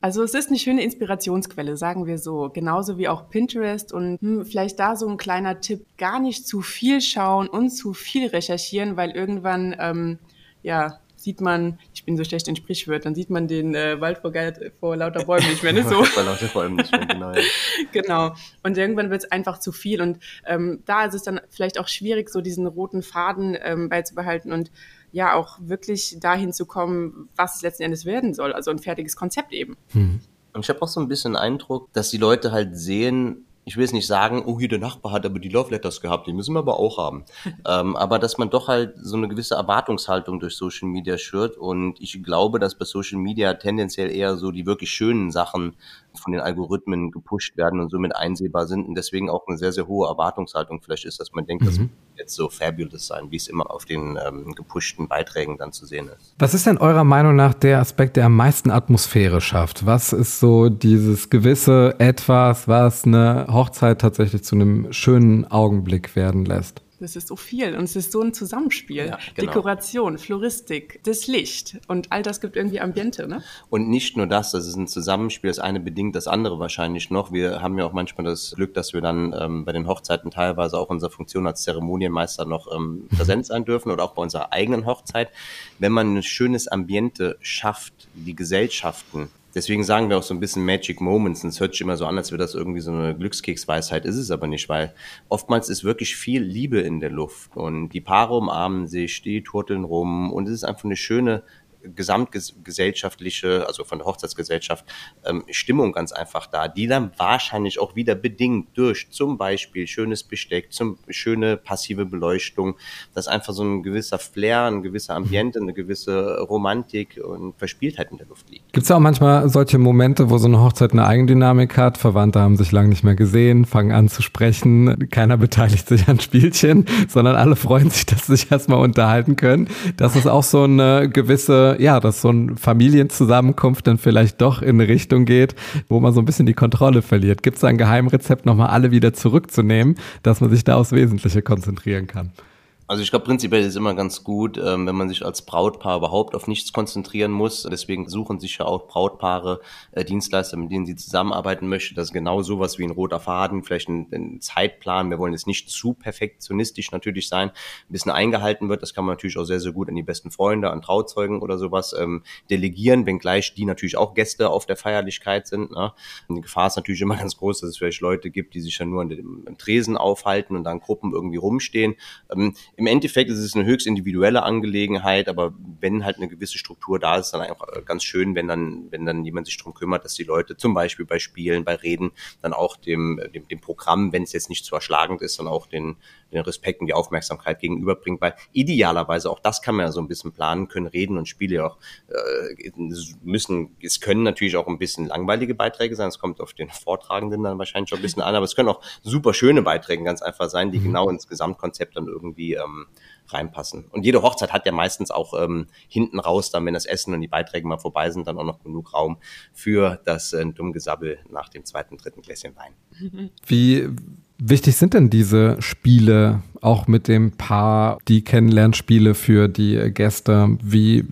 also 0.00 0.22
es 0.22 0.34
ist 0.34 0.48
eine 0.48 0.58
schöne 0.58 0.82
Inspirationsquelle, 0.82 1.76
sagen 1.76 2.06
wir 2.06 2.18
so. 2.18 2.50
Genauso 2.50 2.98
wie 2.98 3.08
auch 3.08 3.28
Pinterest 3.28 3.92
und 3.92 4.20
hm, 4.20 4.44
vielleicht 4.44 4.78
da 4.78 4.96
so 4.96 5.08
ein 5.08 5.16
kleiner 5.16 5.60
Tipp, 5.60 5.86
gar 5.96 6.20
nicht 6.20 6.46
zu 6.46 6.60
viel 6.62 7.00
schauen 7.00 7.48
und 7.48 7.70
zu 7.70 7.94
viel 7.94 8.28
recherchieren, 8.28 8.96
weil 8.96 9.10
irgendwann, 9.10 9.74
ähm, 9.78 10.18
ja, 10.62 11.00
sieht 11.16 11.40
man, 11.40 11.78
ich 11.94 12.04
bin 12.04 12.16
so 12.16 12.24
schlecht 12.24 12.46
in 12.46 12.56
Sprichwörtern, 12.56 13.14
sieht 13.14 13.30
man 13.30 13.48
den 13.48 13.74
äh, 13.74 14.00
Wald 14.00 14.18
vor, 14.18 14.32
vor, 14.78 14.96
lauter 14.96 15.24
Bäumen 15.24 15.48
nicht 15.48 15.62
mehr, 15.62 15.72
ne? 15.72 15.82
So. 15.82 16.04
vor 16.04 16.22
lauter 16.22 16.46
Bäumen 16.46 16.76
nicht 16.76 16.92
mehr, 16.92 17.06
genau. 17.06 17.32
Ja. 17.32 17.40
genau. 17.92 18.34
Und 18.62 18.78
irgendwann 18.78 19.10
wird 19.10 19.24
es 19.24 19.32
einfach 19.32 19.58
zu 19.58 19.72
viel. 19.72 20.02
Und 20.02 20.18
ähm, 20.44 20.82
da 20.84 21.06
ist 21.06 21.14
es 21.14 21.22
dann 21.22 21.40
vielleicht 21.48 21.80
auch 21.80 21.88
schwierig, 21.88 22.28
so 22.28 22.42
diesen 22.42 22.66
roten 22.66 23.02
Faden 23.02 23.56
ähm, 23.60 23.88
beizubehalten 23.88 24.52
und 24.52 24.70
ja 25.16 25.34
auch 25.34 25.58
wirklich 25.62 26.18
dahin 26.20 26.52
zu 26.52 26.66
kommen, 26.66 27.30
was 27.36 27.56
es 27.56 27.62
letzten 27.62 27.84
Endes 27.84 28.04
werden 28.04 28.34
soll. 28.34 28.52
Also 28.52 28.70
ein 28.70 28.78
fertiges 28.78 29.16
Konzept 29.16 29.54
eben. 29.54 29.74
Mhm. 29.94 30.20
Und 30.52 30.64
ich 30.64 30.68
habe 30.68 30.82
auch 30.82 30.88
so 30.88 31.00
ein 31.00 31.08
bisschen 31.08 31.36
Eindruck, 31.36 31.90
dass 31.94 32.10
die 32.10 32.18
Leute 32.18 32.52
halt 32.52 32.78
sehen, 32.78 33.45
ich 33.68 33.76
will 33.76 33.84
es 33.84 33.92
nicht 33.92 34.06
sagen, 34.06 34.44
oh, 34.46 34.60
hier 34.60 34.68
der 34.68 34.78
Nachbar 34.78 35.10
hat 35.10 35.26
aber 35.26 35.40
die 35.40 35.48
Love 35.48 35.72
Letters 35.72 36.00
gehabt, 36.00 36.28
die 36.28 36.32
müssen 36.32 36.54
wir 36.54 36.60
aber 36.60 36.78
auch 36.78 36.98
haben. 36.98 37.24
ähm, 37.68 37.96
aber 37.96 38.20
dass 38.20 38.38
man 38.38 38.48
doch 38.48 38.68
halt 38.68 38.94
so 38.96 39.16
eine 39.16 39.26
gewisse 39.26 39.56
Erwartungshaltung 39.56 40.38
durch 40.38 40.56
Social 40.56 40.88
Media 40.88 41.18
schürt 41.18 41.56
und 41.56 42.00
ich 42.00 42.22
glaube, 42.22 42.60
dass 42.60 42.78
bei 42.78 42.84
Social 42.84 43.18
Media 43.18 43.54
tendenziell 43.54 44.10
eher 44.10 44.36
so 44.36 44.52
die 44.52 44.66
wirklich 44.66 44.90
schönen 44.90 45.32
Sachen 45.32 45.74
von 46.14 46.32
den 46.32 46.40
Algorithmen 46.40 47.10
gepusht 47.10 47.56
werden 47.56 47.80
und 47.80 47.90
somit 47.90 48.14
einsehbar 48.14 48.66
sind 48.66 48.86
und 48.86 48.94
deswegen 48.94 49.28
auch 49.28 49.46
eine 49.46 49.58
sehr, 49.58 49.72
sehr 49.72 49.86
hohe 49.86 50.08
Erwartungshaltung 50.08 50.80
vielleicht 50.80 51.04
ist, 51.04 51.20
dass 51.20 51.32
man 51.32 51.44
denkt, 51.46 51.64
mhm. 51.64 51.66
das 51.66 51.78
wird 51.78 51.90
jetzt 52.16 52.34
so 52.34 52.48
fabulous 52.48 53.06
sein, 53.06 53.30
wie 53.30 53.36
es 53.36 53.48
immer 53.48 53.70
auf 53.70 53.84
den 53.84 54.18
ähm, 54.24 54.54
gepushten 54.54 55.08
Beiträgen 55.08 55.58
dann 55.58 55.72
zu 55.72 55.86
sehen 55.86 56.08
ist. 56.08 56.34
Was 56.38 56.54
ist 56.54 56.66
denn 56.66 56.78
eurer 56.78 57.04
Meinung 57.04 57.36
nach 57.36 57.52
der 57.52 57.80
Aspekt, 57.80 58.16
der 58.16 58.26
am 58.26 58.36
meisten 58.36 58.70
Atmosphäre 58.70 59.40
schafft? 59.40 59.86
Was 59.86 60.12
ist 60.12 60.40
so 60.40 60.68
dieses 60.68 61.30
gewisse 61.30 61.96
Etwas, 61.98 62.68
was 62.68 63.04
eine 63.04 63.46
Hochzeit 63.56 64.00
tatsächlich 64.00 64.44
zu 64.44 64.54
einem 64.54 64.92
schönen 64.92 65.50
Augenblick 65.50 66.14
werden 66.14 66.44
lässt? 66.44 66.82
Das 66.98 67.14
ist 67.14 67.28
so 67.28 67.36
viel 67.36 67.76
und 67.76 67.84
es 67.84 67.94
ist 67.94 68.10
so 68.10 68.22
ein 68.22 68.32
Zusammenspiel. 68.32 69.08
Ja, 69.08 69.18
genau. 69.34 69.52
Dekoration, 69.52 70.16
Floristik, 70.16 71.00
das 71.04 71.26
Licht 71.26 71.78
und 71.88 72.10
all 72.10 72.22
das 72.22 72.40
gibt 72.40 72.56
irgendwie 72.56 72.80
Ambiente, 72.80 73.28
ne? 73.28 73.42
Und 73.68 73.88
nicht 73.88 74.16
nur 74.16 74.26
das, 74.26 74.52
das 74.52 74.66
ist 74.66 74.76
ein 74.76 74.88
Zusammenspiel, 74.88 75.50
das 75.50 75.58
eine 75.58 75.78
bedingt 75.78 76.16
das 76.16 76.26
andere 76.26 76.58
wahrscheinlich 76.58 77.10
noch. 77.10 77.32
Wir 77.32 77.60
haben 77.60 77.78
ja 77.78 77.84
auch 77.84 77.92
manchmal 77.92 78.24
das 78.24 78.54
Glück, 78.56 78.72
dass 78.72 78.94
wir 78.94 79.02
dann 79.02 79.34
ähm, 79.38 79.64
bei 79.66 79.72
den 79.72 79.86
Hochzeiten 79.86 80.30
teilweise 80.30 80.78
auch 80.78 80.88
unsere 80.88 81.10
Funktion 81.10 81.46
als 81.46 81.62
Zeremonienmeister 81.62 82.46
noch 82.46 82.74
ähm, 82.74 83.08
präsent 83.14 83.44
sein 83.44 83.66
dürfen 83.66 83.90
oder 83.90 84.02
auch 84.02 84.14
bei 84.14 84.22
unserer 84.22 84.52
eigenen 84.52 84.86
Hochzeit. 84.86 85.28
Wenn 85.78 85.92
man 85.92 86.16
ein 86.16 86.22
schönes 86.22 86.66
Ambiente 86.66 87.36
schafft, 87.40 88.08
die 88.14 88.34
Gesellschaften 88.34 89.28
Deswegen 89.56 89.84
sagen 89.84 90.10
wir 90.10 90.18
auch 90.18 90.22
so 90.22 90.34
ein 90.34 90.40
bisschen 90.40 90.66
Magic 90.66 91.00
Moments. 91.00 91.42
Und 91.42 91.48
es 91.48 91.60
hört 91.60 91.72
sich 91.72 91.80
immer 91.80 91.96
so 91.96 92.04
an, 92.04 92.18
als 92.18 92.30
wäre 92.30 92.38
das 92.38 92.54
irgendwie 92.54 92.80
so 92.80 92.92
eine 92.92 93.16
Glückskeksweisheit. 93.16 94.04
Ist 94.04 94.16
es 94.16 94.30
aber 94.30 94.46
nicht, 94.46 94.68
weil 94.68 94.94
oftmals 95.30 95.70
ist 95.70 95.82
wirklich 95.82 96.14
viel 96.14 96.42
Liebe 96.42 96.80
in 96.80 97.00
der 97.00 97.08
Luft. 97.08 97.56
Und 97.56 97.88
die 97.88 98.02
Paare 98.02 98.36
umarmen 98.36 98.86
sich, 98.86 99.22
die 99.22 99.42
turteln 99.42 99.84
rum. 99.84 100.30
Und 100.30 100.46
es 100.46 100.52
ist 100.52 100.64
einfach 100.64 100.84
eine 100.84 100.94
schöne 100.94 101.42
gesamtgesellschaftliche, 101.94 103.66
also 103.66 103.84
von 103.84 103.98
der 103.98 104.06
Hochzeitsgesellschaft, 104.06 104.84
ähm, 105.24 105.44
Stimmung 105.50 105.92
ganz 105.92 106.12
einfach 106.12 106.46
da, 106.46 106.68
die 106.68 106.86
dann 106.86 107.10
wahrscheinlich 107.16 107.78
auch 107.78 107.96
wieder 107.96 108.14
bedingt 108.14 108.68
durch 108.76 109.08
zum 109.10 109.38
Beispiel 109.38 109.86
schönes 109.86 110.22
Besteck, 110.22 110.72
zum 110.72 110.98
schöne 111.08 111.56
passive 111.56 112.06
Beleuchtung, 112.06 112.76
dass 113.14 113.28
einfach 113.28 113.52
so 113.52 113.64
ein 113.64 113.82
gewisser 113.82 114.18
Flair, 114.18 114.64
ein 114.64 114.82
gewisser 114.82 115.14
Ambiente, 115.14 115.60
eine 115.60 115.72
gewisse 115.72 116.40
Romantik 116.40 117.20
und 117.22 117.56
Verspieltheit 117.58 118.10
in 118.10 118.18
der 118.18 118.26
Luft 118.26 118.48
liegt. 118.50 118.72
Gibt 118.72 118.84
es 118.84 118.90
auch 118.90 119.00
manchmal 119.00 119.48
solche 119.48 119.78
Momente, 119.78 120.30
wo 120.30 120.38
so 120.38 120.46
eine 120.46 120.60
Hochzeit 120.60 120.92
eine 120.92 121.06
Eigendynamik 121.06 121.76
hat? 121.76 121.98
Verwandte 121.98 122.40
haben 122.40 122.56
sich 122.56 122.72
lange 122.72 122.88
nicht 122.88 123.04
mehr 123.04 123.14
gesehen, 123.14 123.64
fangen 123.64 123.92
an 123.92 124.08
zu 124.08 124.22
sprechen, 124.22 125.08
keiner 125.10 125.36
beteiligt 125.36 125.88
sich 125.88 126.08
an 126.08 126.20
Spielchen, 126.20 126.86
sondern 127.08 127.36
alle 127.36 127.56
freuen 127.56 127.90
sich, 127.90 128.06
dass 128.06 128.26
sie 128.26 128.36
sich 128.36 128.50
erstmal 128.50 128.80
unterhalten 128.80 129.36
können. 129.36 129.68
Das 129.96 130.16
ist 130.16 130.26
auch 130.26 130.42
so 130.42 130.64
eine 130.64 131.08
gewisse, 131.08 131.75
ja, 131.80 132.00
dass 132.00 132.20
so 132.20 132.28
eine 132.28 132.56
Familienzusammenkunft 132.56 133.86
dann 133.86 133.98
vielleicht 133.98 134.40
doch 134.40 134.62
in 134.62 134.80
eine 134.80 134.88
Richtung 134.88 135.24
geht, 135.24 135.54
wo 135.88 136.00
man 136.00 136.12
so 136.12 136.20
ein 136.20 136.24
bisschen 136.24 136.46
die 136.46 136.54
Kontrolle 136.54 137.02
verliert. 137.02 137.42
Gibt 137.42 137.56
es 137.56 137.60
da 137.62 137.68
ein 137.68 137.78
Geheimrezept, 137.78 138.46
nochmal 138.46 138.68
alle 138.68 138.90
wieder 138.90 139.12
zurückzunehmen, 139.12 139.96
dass 140.22 140.40
man 140.40 140.50
sich 140.50 140.64
da 140.64 140.76
aufs 140.76 140.92
Wesentliche 140.92 141.42
konzentrieren 141.42 142.06
kann? 142.06 142.32
Also 142.88 143.02
ich 143.02 143.10
glaube, 143.10 143.24
prinzipiell 143.24 143.62
ist 143.62 143.68
es 143.68 143.76
immer 143.76 143.94
ganz 143.94 144.22
gut, 144.22 144.58
ähm, 144.58 144.86
wenn 144.86 144.94
man 144.94 145.08
sich 145.08 145.24
als 145.24 145.44
Brautpaar 145.44 145.96
überhaupt 145.96 146.36
auf 146.36 146.46
nichts 146.46 146.72
konzentrieren 146.72 147.32
muss. 147.32 147.64
Deswegen 147.68 148.08
suchen 148.08 148.38
sich 148.38 148.58
ja 148.58 148.66
auch 148.66 148.86
Brautpaare 148.86 149.60
äh, 149.90 150.04
Dienstleister, 150.04 150.56
mit 150.56 150.70
denen 150.70 150.86
sie 150.86 150.94
zusammenarbeiten 150.94 151.68
möchten. 151.68 151.96
Das 151.96 152.08
ist 152.08 152.12
genau 152.12 152.42
sowas 152.42 152.78
wie 152.78 152.84
ein 152.84 152.92
roter 152.92 153.18
Faden, 153.18 153.64
vielleicht 153.64 153.88
ein, 153.88 154.06
ein 154.12 154.40
Zeitplan. 154.40 155.10
Wir 155.10 155.18
wollen 155.18 155.32
jetzt 155.32 155.48
nicht 155.48 155.68
zu 155.68 155.94
perfektionistisch 155.94 156.92
natürlich 156.92 157.28
sein, 157.28 157.48
ein 157.48 157.54
bisschen 157.88 158.12
eingehalten 158.12 158.68
wird. 158.68 158.82
Das 158.82 158.94
kann 158.94 159.04
man 159.04 159.14
natürlich 159.14 159.36
auch 159.36 159.44
sehr, 159.44 159.58
sehr 159.58 159.72
gut 159.72 159.88
an 159.88 159.96
die 159.96 160.04
besten 160.04 160.30
Freunde, 160.30 160.70
an 160.70 160.80
Trauzeugen 160.80 161.42
oder 161.42 161.58
sowas 161.58 161.92
ähm, 161.98 162.22
delegieren, 162.50 163.04
wenngleich 163.04 163.54
die 163.54 163.64
natürlich 163.64 163.96
auch 163.96 164.14
Gäste 164.14 164.48
auf 164.48 164.64
der 164.64 164.76
Feierlichkeit 164.76 165.48
sind. 165.48 165.72
Ne? 165.72 165.92
die 166.28 166.40
Gefahr 166.40 166.68
ist 166.68 166.76
natürlich 166.76 167.00
immer 167.00 167.16
ganz 167.18 167.36
groß, 167.36 167.62
dass 167.62 167.70
es 167.70 167.78
vielleicht 167.78 168.00
Leute 168.00 168.30
gibt, 168.30 168.54
die 168.54 168.60
sich 168.60 168.78
ja 168.78 168.86
nur 168.86 169.02
an 169.02 169.08
dem, 169.08 169.44
Tresen 169.58 169.96
aufhalten 169.96 170.54
und 170.54 170.62
dann 170.62 170.78
Gruppen 170.78 171.12
irgendwie 171.12 171.38
rumstehen. 171.38 171.96
Ähm, 172.30 172.54
im 172.76 172.86
Endeffekt 172.86 173.30
ist 173.30 173.38
es 173.38 173.54
eine 173.54 173.64
höchst 173.64 173.86
individuelle 173.86 174.42
Angelegenheit, 174.42 175.28
aber 175.28 175.54
wenn 175.80 176.04
halt 176.04 176.18
eine 176.18 176.28
gewisse 176.28 176.58
Struktur 176.58 176.98
da 176.98 177.16
ist, 177.16 177.30
dann 177.30 177.40
einfach 177.40 177.68
äh, 177.68 177.82
ganz 177.82 178.04
schön, 178.04 178.34
wenn 178.34 178.48
dann, 178.48 178.88
wenn 178.90 179.06
dann 179.06 179.24
jemand 179.24 179.46
sich 179.46 179.56
darum 179.56 179.72
kümmert, 179.72 180.04
dass 180.04 180.14
die 180.14 180.24
Leute 180.24 180.58
zum 180.58 180.74
Beispiel 180.74 181.06
bei 181.06 181.18
Spielen, 181.18 181.64
bei 181.64 181.74
Reden 181.74 182.12
dann 182.42 182.52
auch 182.52 182.76
dem, 182.76 183.20
dem, 183.34 183.48
dem 183.48 183.60
Programm, 183.60 184.12
wenn 184.12 184.24
es 184.24 184.32
jetzt 184.32 184.50
nicht 184.50 184.64
zu 184.64 184.74
erschlagend 184.74 185.22
ist, 185.22 185.38
dann 185.38 185.48
auch 185.48 185.66
den, 185.66 185.96
den 186.36 186.44
Respekt 186.44 186.80
und 186.80 186.86
die 186.86 186.94
Aufmerksamkeit 186.94 187.58
gegenüberbringt, 187.60 188.20
weil 188.20 188.34
idealerweise 188.52 189.30
auch 189.30 189.40
das 189.40 189.62
kann 189.62 189.74
man 189.74 189.86
ja 189.86 189.92
so 189.92 190.00
ein 190.00 190.08
bisschen 190.08 190.32
planen 190.32 190.68
können, 190.68 190.86
Reden 190.86 191.18
und 191.18 191.26
Spiele 191.26 191.66
auch 191.66 191.78
äh, 192.08 192.70
müssen, 193.22 193.76
es 193.82 194.00
können 194.00 194.22
natürlich 194.22 194.56
auch 194.56 194.66
ein 194.66 194.78
bisschen 194.78 195.06
langweilige 195.06 195.54
Beiträge 195.54 195.96
sein, 195.96 196.08
es 196.08 196.18
kommt 196.18 196.40
auf 196.40 196.52
den 196.52 196.70
Vortragenden 196.70 197.42
dann 197.42 197.58
wahrscheinlich 197.58 197.90
schon 197.90 197.98
ein 197.98 198.02
bisschen 198.02 198.22
an, 198.22 198.34
aber 198.34 198.44
es 198.44 198.54
können 198.54 198.68
auch 198.68 198.80
super 199.02 199.34
schöne 199.34 199.62
Beiträge 199.62 200.04
ganz 200.04 200.22
einfach 200.22 200.48
sein, 200.48 200.70
die 200.70 200.78
mhm. 200.78 200.84
genau 200.84 201.08
ins 201.08 201.28
Gesamtkonzept 201.28 201.96
dann 201.96 202.06
irgendwie 202.06 202.54
ähm, 202.54 202.86
reinpassen. 203.28 203.86
Und 203.90 204.04
jede 204.04 204.22
Hochzeit 204.22 204.52
hat 204.52 204.66
ja 204.66 204.72
meistens 204.72 205.10
auch 205.10 205.34
ähm, 205.40 205.66
hinten 205.88 206.20
raus, 206.20 206.50
dann 206.50 206.64
wenn 206.66 206.74
das 206.74 206.86
Essen 206.86 207.14
und 207.14 207.20
die 207.20 207.28
Beiträge 207.28 207.66
mal 207.66 207.78
vorbei 207.78 208.10
sind, 208.10 208.26
dann 208.26 208.38
auch 208.38 208.44
noch 208.44 208.62
genug 208.62 208.94
Raum 208.94 209.18
für 209.52 210.00
das 210.04 210.32
äh, 210.32 210.44
Dummgesabbel 210.46 211.18
nach 211.28 211.48
dem 211.48 211.64
zweiten, 211.64 211.96
dritten 211.96 212.22
Gläschen 212.22 212.54
Wein. 212.56 213.30
Wie 213.46 213.88
wichtig 214.38 214.76
sind 214.76 214.94
denn 214.94 215.10
diese 215.10 215.56
Spiele 215.60 216.42
auch 216.60 216.86
mit 216.86 217.08
dem 217.08 217.32
Paar, 217.32 217.98
die 218.08 218.24
Kennenlernspiele 218.24 219.14
für 219.14 219.48
die 219.48 219.90
Gäste? 219.92 220.56
Wie 220.62 221.04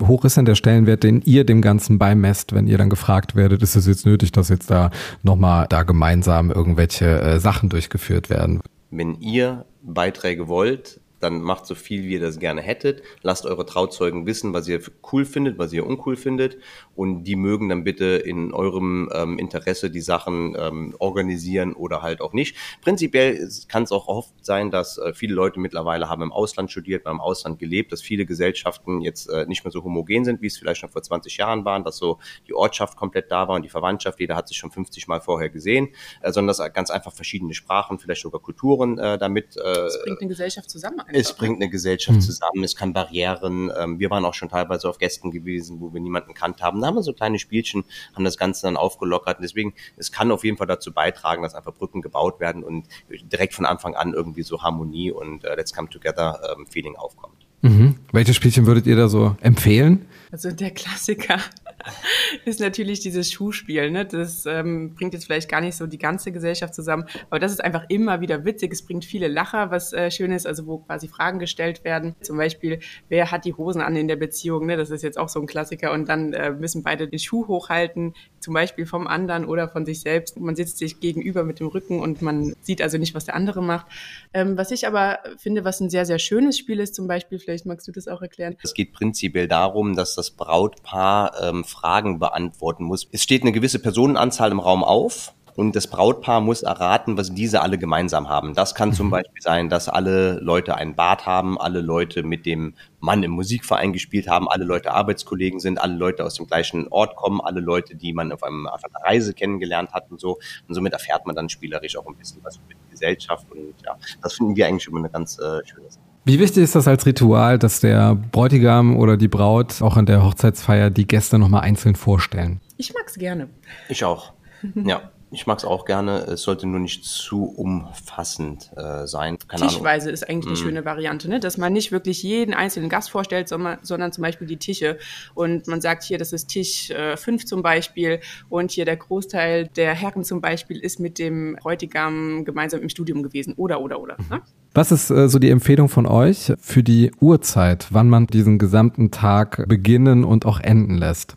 hoch 0.00 0.24
ist 0.24 0.36
denn 0.36 0.44
der 0.44 0.54
Stellenwert, 0.54 1.02
den 1.02 1.20
ihr 1.22 1.44
dem 1.44 1.62
Ganzen 1.62 1.98
beimesst, 1.98 2.54
wenn 2.54 2.66
ihr 2.66 2.78
dann 2.78 2.90
gefragt 2.90 3.34
werdet, 3.34 3.62
ist 3.62 3.76
es 3.76 3.86
jetzt 3.86 4.06
nötig, 4.06 4.32
dass 4.32 4.48
jetzt 4.48 4.70
da 4.70 4.90
nochmal 5.22 5.66
da 5.68 5.82
gemeinsam 5.82 6.50
irgendwelche 6.50 7.20
äh, 7.20 7.40
Sachen 7.40 7.68
durchgeführt 7.68 8.30
werden? 8.30 8.60
Wenn 8.90 9.20
ihr 9.20 9.64
Beiträge 9.82 10.48
wollt, 10.48 11.00
dann 11.20 11.40
macht 11.40 11.66
so 11.66 11.74
viel, 11.74 12.04
wie 12.04 12.14
ihr 12.14 12.20
das 12.20 12.38
gerne 12.38 12.60
hättet. 12.62 13.02
Lasst 13.22 13.46
eure 13.46 13.66
Trauzeugen 13.66 14.26
wissen, 14.26 14.52
was 14.52 14.66
ihr 14.68 14.80
cool 15.12 15.24
findet, 15.24 15.58
was 15.58 15.72
ihr 15.72 15.86
uncool 15.86 16.16
findet. 16.16 16.58
Und 16.94 17.24
die 17.24 17.36
mögen 17.36 17.68
dann 17.68 17.84
bitte 17.84 18.04
in 18.04 18.52
eurem 18.52 19.10
ähm, 19.14 19.38
Interesse 19.38 19.90
die 19.90 20.00
Sachen 20.00 20.56
ähm, 20.58 20.94
organisieren 20.98 21.74
oder 21.74 22.02
halt 22.02 22.20
auch 22.20 22.32
nicht. 22.32 22.56
Prinzipiell 22.82 23.48
kann 23.68 23.84
es 23.84 23.92
auch 23.92 24.08
oft 24.08 24.32
sein, 24.42 24.70
dass 24.70 24.98
äh, 24.98 25.12
viele 25.14 25.34
Leute 25.34 25.60
mittlerweile 25.60 26.08
haben 26.08 26.22
im 26.22 26.32
Ausland 26.32 26.70
studiert, 26.70 27.04
beim 27.04 27.20
Ausland 27.20 27.58
gelebt, 27.58 27.92
dass 27.92 28.02
viele 28.02 28.26
Gesellschaften 28.26 29.00
jetzt 29.00 29.28
äh, 29.28 29.46
nicht 29.46 29.64
mehr 29.64 29.72
so 29.72 29.84
homogen 29.84 30.24
sind, 30.24 30.42
wie 30.42 30.46
es 30.46 30.58
vielleicht 30.58 30.80
schon 30.80 30.90
vor 30.90 31.02
20 31.02 31.36
Jahren 31.36 31.64
waren, 31.64 31.84
dass 31.84 31.96
so 31.96 32.18
die 32.48 32.54
Ortschaft 32.54 32.96
komplett 32.96 33.30
da 33.30 33.48
war 33.48 33.56
und 33.56 33.62
die 33.62 33.68
Verwandtschaft, 33.68 34.20
jeder 34.20 34.36
hat 34.36 34.48
sich 34.48 34.56
schon 34.56 34.70
50 34.70 35.08
Mal 35.08 35.20
vorher 35.20 35.50
gesehen, 35.50 35.88
äh, 36.22 36.32
sondern 36.32 36.56
dass 36.56 36.72
ganz 36.72 36.90
einfach 36.90 37.12
verschiedene 37.12 37.54
Sprachen, 37.54 37.98
vielleicht 37.98 38.22
sogar 38.22 38.40
Kulturen 38.40 38.98
äh, 38.98 39.18
damit. 39.18 39.56
Äh, 39.56 39.62
das 39.62 40.02
bringt 40.02 40.20
eine 40.20 40.28
Gesellschaft 40.28 40.70
zusammen. 40.70 41.00
Es 41.12 41.34
bringt 41.34 41.60
eine 41.60 41.70
Gesellschaft 41.70 42.18
mhm. 42.18 42.22
zusammen, 42.22 42.64
es 42.64 42.76
kann 42.76 42.92
Barrieren. 42.92 43.70
Ähm, 43.78 43.98
wir 43.98 44.10
waren 44.10 44.24
auch 44.24 44.34
schon 44.34 44.48
teilweise 44.48 44.88
auf 44.88 44.98
Gästen 44.98 45.30
gewesen, 45.30 45.80
wo 45.80 45.92
wir 45.92 46.00
niemanden 46.00 46.34
kannt 46.34 46.62
haben. 46.62 46.80
Da 46.80 46.88
haben 46.88 46.94
wir 46.94 47.02
so 47.02 47.12
kleine 47.12 47.38
Spielchen, 47.38 47.84
haben 48.14 48.24
das 48.24 48.38
Ganze 48.38 48.62
dann 48.62 48.76
aufgelockert. 48.76 49.38
Und 49.38 49.42
deswegen, 49.42 49.74
es 49.96 50.12
kann 50.12 50.30
auf 50.30 50.44
jeden 50.44 50.56
Fall 50.56 50.66
dazu 50.66 50.92
beitragen, 50.92 51.42
dass 51.42 51.54
einfach 51.54 51.74
Brücken 51.74 52.02
gebaut 52.02 52.40
werden 52.40 52.62
und 52.62 52.86
direkt 53.08 53.54
von 53.54 53.66
Anfang 53.66 53.94
an 53.94 54.14
irgendwie 54.14 54.42
so 54.42 54.62
Harmonie 54.62 55.10
und 55.10 55.44
äh, 55.44 55.54
Let's 55.54 55.72
Come 55.72 55.88
Together 55.88 56.40
ähm, 56.56 56.66
Feeling 56.66 56.96
aufkommt. 56.96 57.46
Mhm. 57.62 57.96
Welche 58.12 58.34
Spielchen 58.34 58.66
würdet 58.66 58.86
ihr 58.86 58.96
da 58.96 59.08
so 59.08 59.36
empfehlen? 59.40 60.06
Also 60.32 60.50
der 60.50 60.70
Klassiker 60.70 61.38
ist 62.44 62.60
natürlich 62.60 63.00
dieses 63.00 63.30
Schuhspiel. 63.30 63.90
Ne? 63.90 64.06
Das 64.06 64.46
ähm, 64.46 64.94
bringt 64.94 65.14
jetzt 65.14 65.26
vielleicht 65.26 65.48
gar 65.48 65.60
nicht 65.60 65.76
so 65.76 65.86
die 65.86 65.98
ganze 65.98 66.32
Gesellschaft 66.32 66.74
zusammen, 66.74 67.06
aber 67.28 67.38
das 67.38 67.52
ist 67.52 67.62
einfach 67.62 67.84
immer 67.88 68.20
wieder 68.20 68.44
witzig. 68.44 68.72
Es 68.72 68.84
bringt 68.84 69.04
viele 69.04 69.28
Lacher, 69.28 69.70
was 69.70 69.92
äh, 69.92 70.10
schön 70.10 70.32
ist, 70.32 70.46
also 70.46 70.66
wo 70.66 70.78
quasi 70.78 71.08
Fragen 71.08 71.38
gestellt 71.38 71.84
werden. 71.84 72.14
Zum 72.20 72.36
Beispiel, 72.36 72.80
wer 73.08 73.30
hat 73.30 73.44
die 73.44 73.54
Hosen 73.54 73.80
an 73.80 73.96
in 73.96 74.08
der 74.08 74.16
Beziehung? 74.16 74.66
Ne? 74.66 74.76
Das 74.76 74.90
ist 74.90 75.02
jetzt 75.02 75.18
auch 75.18 75.28
so 75.28 75.40
ein 75.40 75.46
Klassiker. 75.46 75.92
Und 75.92 76.08
dann 76.08 76.32
äh, 76.32 76.50
müssen 76.50 76.82
beide 76.82 77.08
den 77.08 77.18
Schuh 77.18 77.46
hochhalten, 77.46 78.14
zum 78.40 78.54
Beispiel 78.54 78.86
vom 78.86 79.06
anderen 79.06 79.44
oder 79.44 79.68
von 79.68 79.84
sich 79.86 80.00
selbst. 80.00 80.38
Man 80.38 80.56
sitzt 80.56 80.78
sich 80.78 81.00
gegenüber 81.00 81.44
mit 81.44 81.60
dem 81.60 81.66
Rücken 81.66 82.00
und 82.00 82.22
man 82.22 82.54
sieht 82.60 82.82
also 82.82 82.98
nicht, 82.98 83.14
was 83.14 83.24
der 83.24 83.34
andere 83.34 83.62
macht. 83.62 83.86
Ähm, 84.32 84.56
was 84.56 84.70
ich 84.70 84.86
aber 84.86 85.18
finde, 85.36 85.64
was 85.64 85.80
ein 85.80 85.90
sehr, 85.90 86.06
sehr 86.06 86.18
schönes 86.18 86.58
Spiel 86.58 86.80
ist, 86.80 86.94
zum 86.94 87.06
Beispiel, 87.06 87.38
vielleicht 87.38 87.66
magst 87.66 87.86
du 87.88 87.92
das 87.92 88.08
auch 88.08 88.22
erklären. 88.22 88.56
Es 88.62 88.74
geht 88.74 88.92
prinzipiell 88.92 89.48
darum, 89.48 89.94
dass 89.94 90.14
das 90.14 90.30
Brautpaar 90.30 91.34
ähm, 91.42 91.64
Fragen 91.70 92.18
beantworten 92.18 92.84
muss. 92.84 93.08
Es 93.12 93.22
steht 93.22 93.42
eine 93.42 93.52
gewisse 93.52 93.78
Personenanzahl 93.78 94.50
im 94.50 94.60
Raum 94.60 94.84
auf 94.84 95.34
und 95.56 95.76
das 95.76 95.88
Brautpaar 95.88 96.40
muss 96.40 96.62
erraten, 96.62 97.16
was 97.18 97.34
diese 97.34 97.60
alle 97.60 97.76
gemeinsam 97.76 98.28
haben. 98.28 98.54
Das 98.54 98.74
kann 98.74 98.92
zum 98.92 99.08
mhm. 99.08 99.10
Beispiel 99.10 99.42
sein, 99.42 99.68
dass 99.68 99.88
alle 99.88 100.38
Leute 100.40 100.76
einen 100.76 100.94
Bart 100.94 101.26
haben, 101.26 101.60
alle 101.60 101.80
Leute 101.80 102.22
mit 102.22 102.46
dem 102.46 102.74
Mann 103.00 103.22
im 103.22 103.32
Musikverein 103.32 103.92
gespielt 103.92 104.28
haben, 104.28 104.48
alle 104.48 104.64
Leute 104.64 104.92
Arbeitskollegen 104.92 105.60
sind, 105.60 105.80
alle 105.80 105.94
Leute 105.94 106.24
aus 106.24 106.34
dem 106.34 106.46
gleichen 106.46 106.88
Ort 106.88 107.16
kommen, 107.16 107.40
alle 107.40 107.60
Leute, 107.60 107.96
die 107.96 108.12
man 108.12 108.32
auf, 108.32 108.42
einem, 108.42 108.66
auf 108.66 108.82
einer 108.84 109.04
Reise 109.04 109.34
kennengelernt 109.34 109.92
hat 109.92 110.10
und 110.10 110.20
so. 110.20 110.38
Und 110.68 110.74
somit 110.74 110.92
erfährt 110.92 111.26
man 111.26 111.36
dann 111.36 111.48
spielerisch 111.48 111.96
auch 111.96 112.06
ein 112.06 112.16
bisschen 112.16 112.42
was 112.42 112.56
über 112.56 112.74
die 112.74 112.90
Gesellschaft. 112.90 113.50
Und 113.50 113.74
ja, 113.84 113.96
das 114.22 114.34
finden 114.34 114.56
wir 114.56 114.66
eigentlich 114.66 114.86
immer 114.86 114.98
eine 114.98 115.10
ganz 115.10 115.38
äh, 115.38 115.60
schöne 115.66 115.90
Sache. 115.90 116.09
Wie 116.24 116.38
wichtig 116.38 116.62
ist 116.62 116.74
das 116.74 116.86
als 116.86 117.06
Ritual, 117.06 117.58
dass 117.58 117.80
der 117.80 118.14
Bräutigam 118.14 118.96
oder 118.96 119.16
die 119.16 119.28
Braut 119.28 119.80
auch 119.80 119.96
an 119.96 120.06
der 120.06 120.22
Hochzeitsfeier 120.22 120.90
die 120.90 121.06
Gäste 121.06 121.38
nochmal 121.38 121.62
einzeln 121.62 121.94
vorstellen? 121.94 122.60
Ich 122.76 122.92
mag's 122.94 123.14
gerne. 123.14 123.48
Ich 123.88 124.04
auch. 124.04 124.32
Ja. 124.74 125.10
Ich 125.32 125.46
mag 125.46 125.58
es 125.58 125.64
auch 125.64 125.84
gerne. 125.84 126.22
Es 126.22 126.42
sollte 126.42 126.66
nur 126.66 126.80
nicht 126.80 127.04
zu 127.04 127.44
umfassend 127.44 128.72
äh, 128.76 129.06
sein. 129.06 129.38
Keine 129.46 129.68
Tischweise 129.68 130.06
Ahnung. 130.06 130.14
ist 130.14 130.28
eigentlich 130.28 130.46
eine 130.46 130.54
mm. 130.54 130.56
schöne 130.56 130.84
Variante, 130.84 131.28
ne? 131.28 131.38
dass 131.38 131.56
man 131.56 131.72
nicht 131.72 131.92
wirklich 131.92 132.24
jeden 132.24 132.52
einzelnen 132.52 132.88
Gast 132.88 133.10
vorstellt, 133.10 133.48
sondern, 133.48 133.78
sondern 133.82 134.12
zum 134.12 134.22
Beispiel 134.22 134.48
die 134.48 134.56
Tische. 134.56 134.98
Und 135.34 135.68
man 135.68 135.80
sagt 135.80 136.02
hier, 136.02 136.18
das 136.18 136.32
ist 136.32 136.48
Tisch 136.48 136.88
5 136.88 137.28
äh, 137.28 137.46
zum 137.46 137.62
Beispiel 137.62 138.18
und 138.48 138.72
hier 138.72 138.84
der 138.84 138.96
Großteil 138.96 139.68
der 139.68 139.94
Herren 139.94 140.24
zum 140.24 140.40
Beispiel 140.40 140.80
ist 140.80 140.98
mit 140.98 141.20
dem 141.20 141.56
Bräutigam 141.60 142.44
gemeinsam 142.44 142.80
im 142.80 142.88
Studium 142.88 143.22
gewesen. 143.22 143.54
Oder, 143.56 143.80
oder, 143.80 144.00
oder. 144.00 144.16
Ne? 144.28 144.42
Was 144.72 144.92
ist 144.92 145.10
äh, 145.10 145.28
so 145.28 145.38
die 145.38 145.50
Empfehlung 145.50 145.88
von 145.88 146.06
euch 146.06 146.52
für 146.60 146.82
die 146.84 147.10
Uhrzeit, 147.20 147.88
wann 147.90 148.08
man 148.08 148.26
diesen 148.28 148.58
gesamten 148.58 149.10
Tag 149.10 149.64
beginnen 149.68 150.22
und 150.24 150.46
auch 150.46 150.60
enden 150.60 150.96
lässt? 150.96 151.36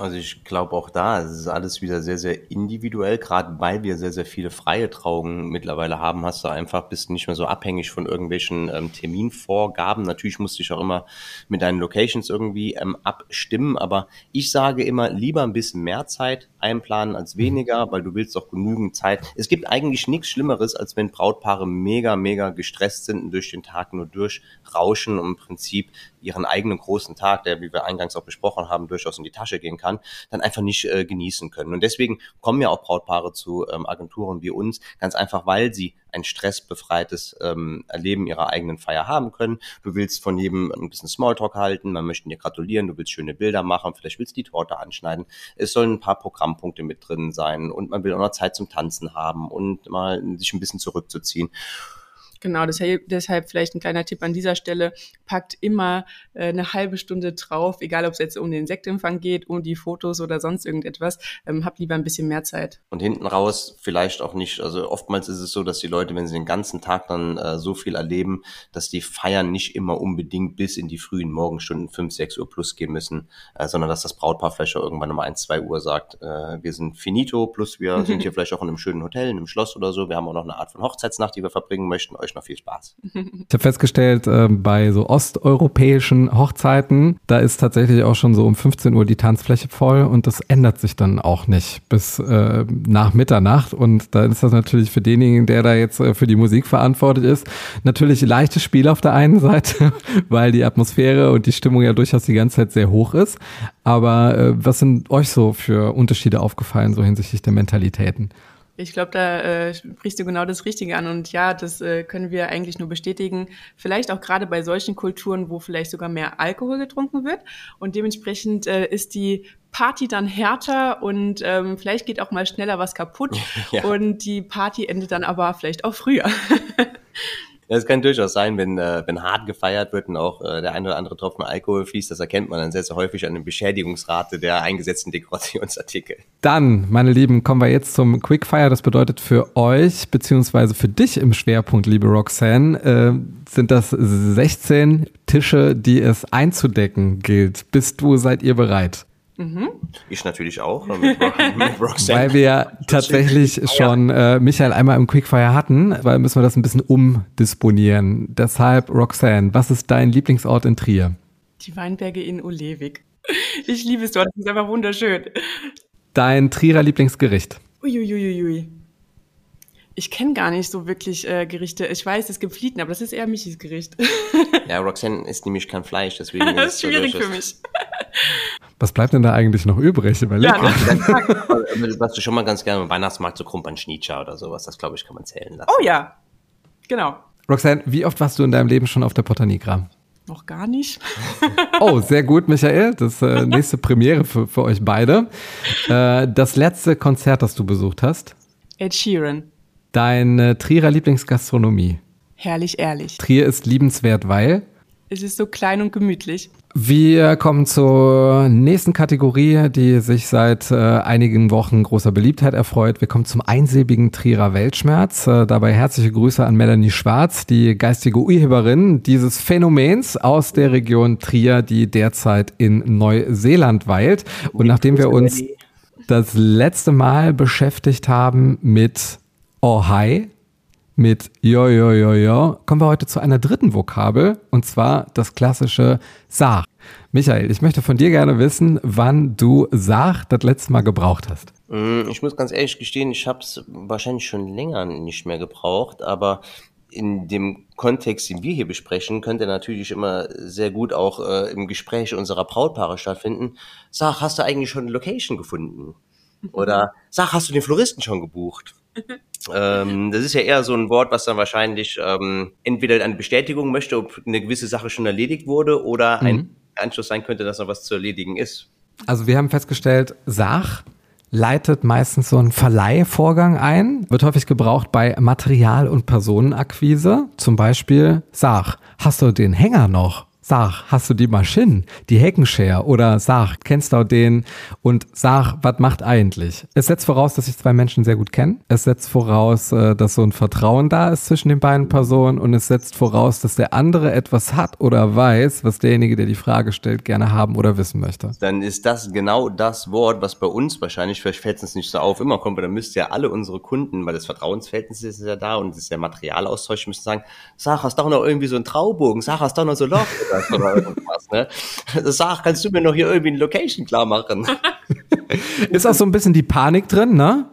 Also 0.00 0.16
ich 0.16 0.44
glaube 0.44 0.72
auch 0.72 0.88
da, 0.88 1.20
es 1.20 1.30
ist 1.30 1.46
alles 1.46 1.82
wieder 1.82 2.00
sehr, 2.00 2.16
sehr 2.16 2.50
individuell, 2.50 3.18
gerade 3.18 3.60
weil 3.60 3.82
wir 3.82 3.98
sehr, 3.98 4.12
sehr 4.12 4.24
viele 4.24 4.48
freie 4.48 4.88
Trauungen 4.88 5.50
mittlerweile 5.50 5.98
haben, 5.98 6.24
hast 6.24 6.42
du 6.42 6.48
einfach, 6.48 6.88
bist 6.88 7.10
nicht 7.10 7.26
mehr 7.26 7.36
so 7.36 7.44
abhängig 7.44 7.90
von 7.90 8.06
irgendwelchen 8.06 8.70
ähm, 8.72 8.94
Terminvorgaben. 8.94 10.02
Natürlich 10.04 10.38
musst 10.38 10.58
du 10.58 10.62
dich 10.62 10.72
auch 10.72 10.80
immer 10.80 11.04
mit 11.48 11.60
deinen 11.60 11.78
Locations 11.80 12.30
irgendwie 12.30 12.76
ähm, 12.76 12.96
abstimmen, 13.04 13.76
aber 13.76 14.08
ich 14.32 14.50
sage 14.50 14.84
immer, 14.84 15.10
lieber 15.10 15.42
ein 15.42 15.52
bisschen 15.52 15.82
mehr 15.82 16.06
Zeit 16.06 16.48
einplanen 16.60 17.14
als 17.14 17.36
weniger, 17.36 17.92
weil 17.92 18.02
du 18.02 18.14
willst 18.14 18.38
auch 18.38 18.48
genügend 18.48 18.96
Zeit. 18.96 19.20
Es 19.34 19.48
gibt 19.48 19.68
eigentlich 19.68 20.08
nichts 20.08 20.28
Schlimmeres, 20.28 20.76
als 20.76 20.96
wenn 20.96 21.10
Brautpaare 21.10 21.66
mega, 21.66 22.16
mega 22.16 22.48
gestresst 22.48 23.04
sind 23.04 23.24
und 23.24 23.32
durch 23.32 23.50
den 23.50 23.62
Tag 23.62 23.92
nur 23.92 24.06
durchrauschen 24.06 25.18
und 25.18 25.28
im 25.28 25.36
Prinzip 25.36 25.90
ihren 26.20 26.44
eigenen 26.44 26.78
großen 26.78 27.16
Tag, 27.16 27.44
der, 27.44 27.60
wie 27.60 27.72
wir 27.72 27.84
eingangs 27.84 28.16
auch 28.16 28.22
besprochen 28.22 28.68
haben, 28.68 28.88
durchaus 28.88 29.18
in 29.18 29.24
die 29.24 29.30
Tasche 29.30 29.58
gehen 29.58 29.76
kann, 29.76 30.00
dann 30.30 30.40
einfach 30.40 30.62
nicht 30.62 30.84
äh, 30.84 31.04
genießen 31.04 31.50
können. 31.50 31.72
Und 31.72 31.82
deswegen 31.82 32.18
kommen 32.40 32.60
ja 32.60 32.68
auch 32.68 32.82
Brautpaare 32.82 33.32
zu 33.32 33.66
ähm, 33.68 33.86
Agenturen 33.86 34.42
wie 34.42 34.50
uns, 34.50 34.80
ganz 34.98 35.14
einfach, 35.14 35.46
weil 35.46 35.74
sie 35.74 35.94
ein 36.12 36.24
stressbefreites 36.24 37.36
ähm, 37.40 37.84
Erleben 37.88 38.26
ihrer 38.26 38.50
eigenen 38.50 38.78
Feier 38.78 39.06
haben 39.06 39.32
können. 39.32 39.58
Du 39.82 39.94
willst 39.94 40.22
von 40.22 40.38
jedem 40.38 40.72
ein 40.72 40.90
bisschen 40.90 41.08
Smalltalk 41.08 41.54
halten, 41.54 41.92
man 41.92 42.04
möchte 42.04 42.28
dir 42.28 42.36
gratulieren, 42.36 42.88
du 42.88 42.96
willst 42.96 43.12
schöne 43.12 43.34
Bilder 43.34 43.62
machen, 43.62 43.94
vielleicht 43.94 44.18
willst 44.18 44.36
du 44.36 44.42
die 44.42 44.50
Torte 44.50 44.78
anschneiden. 44.78 45.26
Es 45.56 45.72
sollen 45.72 45.94
ein 45.94 46.00
paar 46.00 46.18
Programmpunkte 46.18 46.82
mit 46.82 47.06
drin 47.06 47.32
sein 47.32 47.70
und 47.70 47.90
man 47.90 48.04
will 48.04 48.12
auch 48.12 48.18
noch 48.18 48.30
Zeit 48.30 48.56
zum 48.56 48.68
Tanzen 48.68 49.14
haben 49.14 49.50
und 49.50 49.88
mal 49.88 50.22
sich 50.36 50.52
ein 50.52 50.60
bisschen 50.60 50.80
zurückzuziehen. 50.80 51.50
Genau, 52.40 52.64
deshalb, 52.64 53.06
deshalb 53.08 53.50
vielleicht 53.50 53.74
ein 53.74 53.80
kleiner 53.80 54.04
Tipp 54.04 54.22
an 54.22 54.32
dieser 54.32 54.54
Stelle. 54.54 54.94
Packt 55.26 55.58
immer 55.60 56.06
äh, 56.32 56.48
eine 56.48 56.72
halbe 56.72 56.96
Stunde 56.96 57.34
drauf, 57.34 57.76
egal 57.80 58.06
ob 58.06 58.12
es 58.12 58.18
jetzt 58.18 58.38
um 58.38 58.50
den 58.50 58.66
Sektempfang 58.66 59.20
geht, 59.20 59.48
um 59.48 59.62
die 59.62 59.76
Fotos 59.76 60.22
oder 60.22 60.40
sonst 60.40 60.64
irgendetwas. 60.64 61.18
Ähm, 61.46 61.66
habt 61.66 61.78
lieber 61.78 61.94
ein 61.94 62.02
bisschen 62.02 62.28
mehr 62.28 62.42
Zeit. 62.42 62.80
Und 62.88 63.00
hinten 63.00 63.26
raus 63.26 63.76
vielleicht 63.80 64.22
auch 64.22 64.32
nicht, 64.32 64.60
also 64.60 64.90
oftmals 64.90 65.28
ist 65.28 65.40
es 65.40 65.52
so, 65.52 65.62
dass 65.62 65.80
die 65.80 65.86
Leute, 65.86 66.14
wenn 66.14 66.26
sie 66.26 66.32
den 66.32 66.46
ganzen 66.46 66.80
Tag 66.80 67.08
dann 67.08 67.36
äh, 67.36 67.58
so 67.58 67.74
viel 67.74 67.94
erleben, 67.94 68.42
dass 68.72 68.88
die 68.88 69.02
Feiern 69.02 69.50
nicht 69.50 69.76
immer 69.76 70.00
unbedingt 70.00 70.56
bis 70.56 70.78
in 70.78 70.88
die 70.88 70.98
frühen 70.98 71.30
Morgenstunden 71.30 71.90
5, 71.90 72.12
6 72.12 72.38
Uhr 72.38 72.48
plus 72.48 72.74
gehen 72.74 72.90
müssen, 72.90 73.28
äh, 73.54 73.68
sondern 73.68 73.90
dass 73.90 74.00
das 74.00 74.16
Brautpaar 74.16 74.50
vielleicht 74.50 74.76
auch 74.76 74.82
irgendwann 74.82 75.10
um 75.10 75.20
1, 75.20 75.42
2 75.42 75.60
Uhr 75.60 75.80
sagt, 75.80 76.14
äh, 76.22 76.62
wir 76.62 76.72
sind 76.72 76.96
finito, 76.96 77.46
plus 77.48 77.80
wir 77.80 78.02
sind 78.06 78.22
hier 78.22 78.32
vielleicht 78.32 78.54
auch 78.54 78.62
in 78.62 78.68
einem 78.68 78.78
schönen 78.78 79.02
Hotel, 79.02 79.28
in 79.28 79.36
einem 79.36 79.46
Schloss 79.46 79.76
oder 79.76 79.92
so. 79.92 80.08
Wir 80.08 80.16
haben 80.16 80.26
auch 80.26 80.32
noch 80.32 80.44
eine 80.44 80.56
Art 80.56 80.72
von 80.72 80.80
Hochzeitsnacht, 80.80 81.36
die 81.36 81.42
wir 81.42 81.50
verbringen 81.50 81.86
möchten. 81.86 82.16
Euch 82.16 82.29
noch 82.34 82.44
viel 82.44 82.56
Spaß. 82.56 82.96
Ich 83.02 83.52
habe 83.52 83.58
festgestellt, 83.58 84.26
äh, 84.26 84.48
bei 84.48 84.92
so 84.92 85.08
osteuropäischen 85.08 86.36
Hochzeiten, 86.36 87.18
da 87.26 87.38
ist 87.38 87.58
tatsächlich 87.58 88.02
auch 88.02 88.14
schon 88.14 88.34
so 88.34 88.46
um 88.46 88.54
15 88.54 88.94
Uhr 88.94 89.04
die 89.04 89.16
Tanzfläche 89.16 89.68
voll 89.68 90.02
und 90.02 90.26
das 90.26 90.40
ändert 90.40 90.78
sich 90.78 90.96
dann 90.96 91.18
auch 91.18 91.46
nicht 91.46 91.88
bis 91.88 92.18
äh, 92.18 92.64
nach 92.86 93.14
Mitternacht. 93.14 93.74
Und 93.74 94.14
da 94.14 94.24
ist 94.24 94.42
das 94.42 94.52
natürlich 94.52 94.90
für 94.90 95.00
denjenigen, 95.00 95.46
der 95.46 95.62
da 95.62 95.74
jetzt 95.74 96.00
äh, 96.00 96.14
für 96.14 96.26
die 96.26 96.36
Musik 96.36 96.66
verantwortlich 96.66 97.26
ist, 97.26 97.46
natürlich 97.84 98.20
leichtes 98.22 98.62
Spiel 98.62 98.88
auf 98.88 99.00
der 99.00 99.12
einen 99.12 99.40
Seite, 99.40 99.92
weil 100.28 100.52
die 100.52 100.64
Atmosphäre 100.64 101.32
und 101.32 101.46
die 101.46 101.52
Stimmung 101.52 101.82
ja 101.82 101.92
durchaus 101.92 102.24
die 102.24 102.34
ganze 102.34 102.56
Zeit 102.56 102.72
sehr 102.72 102.90
hoch 102.90 103.14
ist. 103.14 103.38
Aber 103.84 104.36
äh, 104.36 104.64
was 104.64 104.78
sind 104.78 105.10
euch 105.10 105.30
so 105.30 105.52
für 105.52 105.94
Unterschiede 105.94 106.40
aufgefallen, 106.40 106.94
so 106.94 107.02
hinsichtlich 107.02 107.42
der 107.42 107.52
Mentalitäten? 107.52 108.30
Ich 108.80 108.92
glaube, 108.92 109.10
da 109.12 109.40
äh, 109.40 109.74
sprichst 109.74 110.18
du 110.18 110.24
genau 110.24 110.44
das 110.44 110.64
Richtige 110.64 110.96
an. 110.96 111.06
Und 111.06 111.32
ja, 111.32 111.54
das 111.54 111.80
äh, 111.80 112.04
können 112.04 112.30
wir 112.30 112.48
eigentlich 112.48 112.78
nur 112.78 112.88
bestätigen. 112.88 113.48
Vielleicht 113.76 114.10
auch 114.10 114.20
gerade 114.20 114.46
bei 114.46 114.62
solchen 114.62 114.96
Kulturen, 114.96 115.50
wo 115.50 115.58
vielleicht 115.58 115.90
sogar 115.90 116.08
mehr 116.08 116.40
Alkohol 116.40 116.78
getrunken 116.78 117.24
wird. 117.24 117.40
Und 117.78 117.94
dementsprechend 117.94 118.66
äh, 118.66 118.86
ist 118.86 119.14
die 119.14 119.46
Party 119.72 120.08
dann 120.08 120.26
härter 120.26 121.02
und 121.02 121.42
ähm, 121.44 121.78
vielleicht 121.78 122.06
geht 122.06 122.20
auch 122.20 122.32
mal 122.32 122.46
schneller 122.46 122.78
was 122.78 122.94
kaputt. 122.94 123.36
Ja. 123.72 123.84
Und 123.84 124.24
die 124.24 124.42
Party 124.42 124.86
endet 124.86 125.12
dann 125.12 125.22
aber 125.22 125.54
vielleicht 125.54 125.84
auch 125.84 125.94
früher. 125.94 126.24
Es 127.72 127.86
kann 127.86 128.02
durchaus 128.02 128.32
sein, 128.32 128.58
wenn, 128.58 128.78
äh, 128.78 129.04
wenn 129.06 129.22
hart 129.22 129.46
gefeiert 129.46 129.92
wird 129.92 130.08
und 130.08 130.16
auch 130.16 130.40
äh, 130.42 130.60
der 130.60 130.72
ein 130.72 130.84
oder 130.84 130.96
andere 130.96 131.16
Tropfen 131.16 131.44
Alkohol 131.44 131.86
fließt, 131.86 132.10
das 132.10 132.18
erkennt 132.18 132.48
man 132.48 132.58
dann 132.58 132.72
sehr, 132.72 132.82
sehr 132.82 132.96
häufig 132.96 133.24
an 133.24 133.34
der 133.34 133.42
Beschädigungsrate 133.42 134.40
der 134.40 134.60
eingesetzten 134.62 135.12
Dekorationsartikel. 135.12 136.16
Dann, 136.40 136.90
meine 136.90 137.12
Lieben, 137.12 137.44
kommen 137.44 137.60
wir 137.60 137.68
jetzt 137.68 137.94
zum 137.94 138.20
Quickfire. 138.20 138.70
Das 138.70 138.82
bedeutet 138.82 139.20
für 139.20 139.56
euch, 139.56 140.10
beziehungsweise 140.10 140.74
für 140.74 140.88
dich 140.88 141.16
im 141.16 141.32
Schwerpunkt, 141.32 141.86
liebe 141.86 142.08
Roxanne, 142.08 142.82
äh, 142.82 143.12
sind 143.48 143.70
das 143.70 143.90
16 143.90 145.06
Tische, 145.26 145.76
die 145.76 146.02
es 146.02 146.24
einzudecken 146.32 147.20
gilt. 147.20 147.70
Bist 147.70 148.00
du, 148.00 148.16
seid 148.16 148.42
ihr 148.42 148.56
bereit? 148.56 149.06
Mhm. 149.40 149.70
Ich 150.10 150.22
natürlich 150.24 150.60
auch. 150.60 150.86
Mit, 150.86 151.00
mit 151.56 151.80
weil 151.80 152.34
wir 152.34 152.40
ja 152.40 152.72
tatsächlich 152.86 153.58
schon 153.74 154.10
äh, 154.10 154.38
Michael 154.38 154.74
einmal 154.74 154.98
im 154.98 155.06
Quickfire 155.06 155.54
hatten, 155.54 155.96
weil 156.02 156.18
müssen 156.18 156.38
wir 156.38 156.42
das 156.42 156.56
ein 156.56 156.62
bisschen 156.62 156.82
umdisponieren. 156.82 158.34
Deshalb, 158.34 158.90
Roxanne, 158.90 159.54
was 159.54 159.70
ist 159.70 159.90
dein 159.90 160.12
Lieblingsort 160.12 160.66
in 160.66 160.76
Trier? 160.76 161.14
Die 161.62 161.74
Weinberge 161.74 162.22
in 162.22 162.42
Ulewig. 162.42 163.02
Ich 163.66 163.84
liebe 163.84 164.04
es 164.04 164.12
dort, 164.12 164.28
es 164.34 164.40
ist 164.40 164.48
einfach 164.48 164.68
wunderschön. 164.68 165.24
Dein 166.12 166.50
Trierer 166.50 166.82
Lieblingsgericht? 166.82 167.60
Uiuiuiui. 167.82 168.68
Ich 169.94 170.10
kenne 170.10 170.34
gar 170.34 170.50
nicht 170.50 170.70
so 170.70 170.86
wirklich 170.86 171.26
äh, 171.26 171.46
Gerichte. 171.46 171.86
Ich 171.86 172.04
weiß, 172.04 172.28
es 172.28 172.40
gibt 172.40 172.54
Flieten, 172.54 172.80
aber 172.80 172.90
das 172.90 173.00
ist 173.00 173.12
eher 173.12 173.26
Michis 173.26 173.58
Gericht. 173.58 173.96
ja, 174.68 174.80
Roxanne 174.80 175.26
isst 175.28 175.46
nämlich 175.46 175.66
kein 175.66 175.84
Fleisch, 175.84 176.18
deswegen 176.18 176.44
das 176.56 176.74
ist 176.74 176.80
schwierig 176.82 177.16
für 177.16 177.28
mich. 177.28 177.56
Was 178.80 178.92
bleibt 178.92 179.12
denn 179.12 179.22
da 179.22 179.34
eigentlich 179.34 179.66
noch 179.66 179.76
übrig? 179.76 180.20
Überleg 180.22 180.50
ja, 180.50 180.62
was 181.98 182.14
du 182.14 182.22
schon 182.22 182.34
mal 182.34 182.44
ganz 182.44 182.64
gerne 182.64 182.82
im 182.82 182.88
Weihnachtsmarkt 182.88 183.36
so 183.36 183.44
Krumpernschnitscher 183.44 184.22
oder 184.22 184.38
sowas, 184.38 184.64
das 184.64 184.78
glaube 184.78 184.96
ich, 184.96 185.04
kann 185.06 185.14
man 185.14 185.26
zählen 185.26 185.54
lassen. 185.54 185.70
Oh 185.78 185.84
ja, 185.84 186.16
genau. 186.88 187.16
Roxanne, 187.46 187.82
wie 187.84 188.06
oft 188.06 188.18
warst 188.20 188.38
du 188.38 188.44
in 188.44 188.52
deinem 188.52 188.68
Leben 188.68 188.86
schon 188.86 189.02
auf 189.02 189.12
der 189.12 189.22
Potanigra? 189.22 189.90
Noch 190.26 190.46
gar 190.46 190.66
nicht. 190.66 190.98
oh, 191.80 192.00
sehr 192.00 192.22
gut, 192.22 192.48
Michael. 192.48 192.94
Das 192.94 193.20
äh, 193.20 193.44
nächste 193.46 193.76
Premiere 193.76 194.24
für, 194.24 194.46
für 194.46 194.62
euch 194.62 194.82
beide. 194.82 195.28
Äh, 195.88 196.26
das 196.28 196.56
letzte 196.56 196.96
Konzert, 196.96 197.42
das 197.42 197.54
du 197.54 197.64
besucht 197.64 198.02
hast? 198.02 198.34
Ed 198.78 198.94
Sheeran. 198.94 199.42
Deine 199.92 200.56
Trierer 200.56 200.90
Lieblingsgastronomie? 200.90 201.98
Herrlich 202.34 202.78
ehrlich. 202.78 203.18
Trier 203.18 203.44
ist 203.44 203.66
liebenswert, 203.66 204.26
weil? 204.26 204.62
Es 205.12 205.24
ist 205.24 205.38
so 205.38 205.46
klein 205.46 205.82
und 205.82 205.92
gemütlich. 205.92 206.50
Wir 206.72 207.34
kommen 207.34 207.66
zur 207.66 208.48
nächsten 208.48 208.92
Kategorie, 208.92 209.68
die 209.68 209.98
sich 209.98 210.28
seit 210.28 210.70
äh, 210.70 210.76
einigen 210.76 211.50
Wochen 211.50 211.82
großer 211.82 212.12
Beliebtheit 212.12 212.54
erfreut. 212.54 213.00
Wir 213.00 213.08
kommen 213.08 213.24
zum 213.24 213.40
einsilbigen 213.40 214.12
Trierer 214.12 214.54
Weltschmerz. 214.54 215.26
Äh, 215.26 215.48
dabei 215.48 215.72
herzliche 215.72 216.12
Grüße 216.12 216.46
an 216.46 216.54
Melanie 216.54 216.92
Schwarz, 216.92 217.44
die 217.44 217.76
geistige 217.76 218.20
Urheberin 218.20 219.02
dieses 219.02 219.40
Phänomens 219.40 220.16
aus 220.16 220.52
der 220.52 220.70
Region 220.70 221.18
Trier, 221.18 221.62
die 221.62 221.90
derzeit 221.90 222.52
in 222.58 222.96
Neuseeland 222.96 223.88
weilt. 223.88 224.24
Und 224.52 224.68
nachdem 224.68 224.96
wir 224.96 225.10
uns 225.10 225.42
das 226.06 226.34
letzte 226.34 226.92
Mal 226.92 227.34
beschäftigt 227.34 228.06
haben 228.06 228.58
mit 228.62 229.18
Oh 229.60 229.88
Hi, 229.88 230.30
mit 231.00 231.30
Jo, 231.40 231.66
Jo, 231.68 231.92
Jo, 231.92 232.12
Jo 232.12 232.60
kommen 232.66 232.82
wir 232.82 232.86
heute 232.86 233.06
zu 233.06 233.20
einer 233.20 233.38
dritten 233.38 233.72
Vokabel 233.72 234.38
und 234.50 234.66
zwar 234.66 235.06
das 235.14 235.34
klassische 235.34 235.98
Sach. 236.28 236.66
Michael, 237.10 237.50
ich 237.50 237.62
möchte 237.62 237.80
von 237.80 237.96
dir 237.96 238.10
gerne 238.10 238.38
wissen, 238.38 238.78
wann 238.82 239.34
du 239.34 239.66
Sach 239.70 240.26
das 240.26 240.42
letzte 240.42 240.72
Mal 240.72 240.82
gebraucht 240.82 241.30
hast. 241.30 241.54
Mm, 241.68 242.02
ich 242.10 242.20
muss 242.22 242.36
ganz 242.36 242.52
ehrlich 242.52 242.78
gestehen, 242.78 243.10
ich 243.12 243.26
habe 243.26 243.38
es 243.40 243.64
wahrscheinlich 243.66 244.26
schon 244.26 244.54
länger 244.54 244.84
nicht 244.84 245.24
mehr 245.24 245.38
gebraucht, 245.38 246.02
aber 246.02 246.42
in 246.90 247.28
dem 247.28 247.64
Kontext, 247.76 248.28
den 248.28 248.42
wir 248.42 248.52
hier 248.52 248.68
besprechen, 248.68 249.22
könnte 249.22 249.46
natürlich 249.46 249.92
immer 249.92 250.28
sehr 250.36 250.70
gut 250.70 250.92
auch 250.92 251.20
äh, 251.20 251.50
im 251.50 251.66
Gespräch 251.66 252.14
unserer 252.14 252.44
Brautpaare 252.44 252.98
stattfinden. 252.98 253.56
Sag, 253.90 254.20
hast 254.20 254.38
du 254.38 254.44
eigentlich 254.44 254.68
schon 254.68 254.82
eine 254.82 254.92
Location 254.92 255.38
gefunden? 255.38 255.94
Oder 256.52 256.92
sag, 257.08 257.32
hast 257.32 257.48
du 257.48 257.54
den 257.54 257.62
Floristen 257.62 258.02
schon 258.02 258.20
gebucht? 258.20 258.74
Ähm, 259.54 260.10
das 260.10 260.24
ist 260.24 260.34
ja 260.34 260.40
eher 260.40 260.62
so 260.64 260.74
ein 260.74 260.88
Wort, 260.88 261.10
was 261.10 261.24
dann 261.24 261.36
wahrscheinlich 261.36 261.98
ähm, 262.02 262.52
entweder 262.64 263.02
eine 263.04 263.14
Bestätigung 263.14 263.70
möchte, 263.70 263.98
ob 263.98 264.20
eine 264.26 264.40
gewisse 264.40 264.66
Sache 264.66 264.90
schon 264.90 265.06
erledigt 265.06 265.46
wurde, 265.46 265.84
oder 265.84 266.20
mhm. 266.20 266.26
ein 266.26 266.56
Anschluss 266.76 267.08
sein 267.08 267.24
könnte, 267.24 267.44
dass 267.44 267.58
noch 267.58 267.68
was 267.68 267.84
zu 267.84 267.94
erledigen 267.94 268.36
ist. 268.36 268.70
Also 269.06 269.26
wir 269.26 269.36
haben 269.36 269.50
festgestellt, 269.50 270.14
Sach 270.26 270.82
leitet 271.30 271.84
meistens 271.84 272.28
so 272.28 272.38
einen 272.38 272.52
Verleihvorgang 272.52 273.56
ein, 273.56 274.06
wird 274.10 274.22
häufig 274.24 274.46
gebraucht 274.46 274.90
bei 274.90 275.14
Material- 275.18 275.88
und 275.88 276.06
Personenakquise. 276.06 277.28
Zum 277.36 277.56
Beispiel, 277.56 278.22
Sach, 278.32 278.78
hast 278.98 279.22
du 279.22 279.32
den 279.32 279.52
Hänger 279.52 279.88
noch? 279.88 280.26
Sag, 280.50 280.82
hast 280.88 281.08
du 281.08 281.14
die 281.14 281.28
Maschinen, 281.28 281.86
die 282.08 282.18
Heckenshare 282.18 282.84
oder 282.84 283.20
sag, 283.20 283.58
kennst 283.62 283.92
du 283.92 284.02
den 284.02 284.44
und 284.82 285.06
sag, 285.12 285.58
was 285.62 285.78
macht 285.78 286.02
eigentlich? 286.02 286.66
Es 286.74 286.86
setzt 286.86 287.06
voraus, 287.06 287.34
dass 287.34 287.46
sich 287.46 287.56
zwei 287.56 287.72
Menschen 287.72 288.02
sehr 288.02 288.16
gut 288.16 288.32
kennen. 288.32 288.60
Es 288.66 288.82
setzt 288.82 289.08
voraus, 289.08 289.70
äh, 289.70 289.94
dass 289.94 290.16
so 290.16 290.24
ein 290.24 290.32
Vertrauen 290.32 290.88
da 290.88 291.10
ist 291.10 291.26
zwischen 291.26 291.50
den 291.50 291.60
beiden 291.60 291.88
Personen 291.88 292.40
und 292.40 292.52
es 292.52 292.66
setzt 292.66 292.96
voraus, 292.96 293.38
dass 293.40 293.54
der 293.54 293.72
andere 293.72 294.10
etwas 294.10 294.54
hat 294.54 294.80
oder 294.80 295.14
weiß, 295.14 295.62
was 295.62 295.78
derjenige, 295.78 296.16
der 296.16 296.26
die 296.26 296.34
Frage 296.34 296.72
stellt, 296.72 297.04
gerne 297.04 297.30
haben 297.30 297.54
oder 297.54 297.76
wissen 297.76 298.00
möchte. 298.00 298.32
Dann 298.40 298.62
ist 298.62 298.84
das 298.86 299.12
genau 299.12 299.50
das 299.50 299.92
Wort, 299.92 300.20
was 300.20 300.34
bei 300.34 300.48
uns 300.48 300.80
wahrscheinlich, 300.80 301.22
vielleicht 301.22 301.42
fällt 301.42 301.62
es 301.62 301.76
nicht 301.76 301.92
so 301.92 302.00
auf, 302.00 302.18
immer 302.18 302.38
kommt, 302.38 302.56
weil 302.56 302.62
dann 302.62 302.72
müsst 302.72 302.96
ja 302.96 303.12
alle 303.12 303.30
unsere 303.30 303.60
Kunden, 303.60 304.04
weil 304.04 304.14
das 304.14 304.26
Vertrauensverhältnis 304.26 305.04
ist 305.04 305.20
ja 305.20 305.36
da 305.36 305.54
und 305.54 305.70
es 305.70 305.78
ist 305.78 305.92
ja 305.92 305.96
Materialaustausch, 305.96 306.88
müssen 306.88 307.04
sagen, 307.04 307.22
sag, 307.56 307.84
hast 307.84 307.96
du 307.96 308.02
doch 308.02 308.10
noch 308.10 308.24
irgendwie 308.24 308.48
so 308.48 308.56
einen 308.56 308.64
Traubogen, 308.64 309.22
sag, 309.22 309.38
hast 309.38 309.56
du 309.56 309.60
doch 309.60 309.66
noch 309.66 309.76
so 309.76 309.86
Loch 309.86 310.00
oder 310.52 310.76
irgendwas, 310.76 311.28
ne? 311.30 311.48
Sag, 312.04 312.42
kannst 312.42 312.64
du 312.64 312.70
mir 312.70 312.80
noch 312.80 312.94
hier 312.94 313.08
irgendwie 313.08 313.28
eine 313.28 313.38
Location 313.38 313.86
klar 313.86 314.06
machen? 314.06 314.46
Ist 315.70 315.86
auch 315.86 315.94
so 315.94 316.04
ein 316.04 316.10
bisschen 316.10 316.32
die 316.32 316.42
Panik 316.42 316.88
drin, 316.88 317.14
ne? 317.14 317.46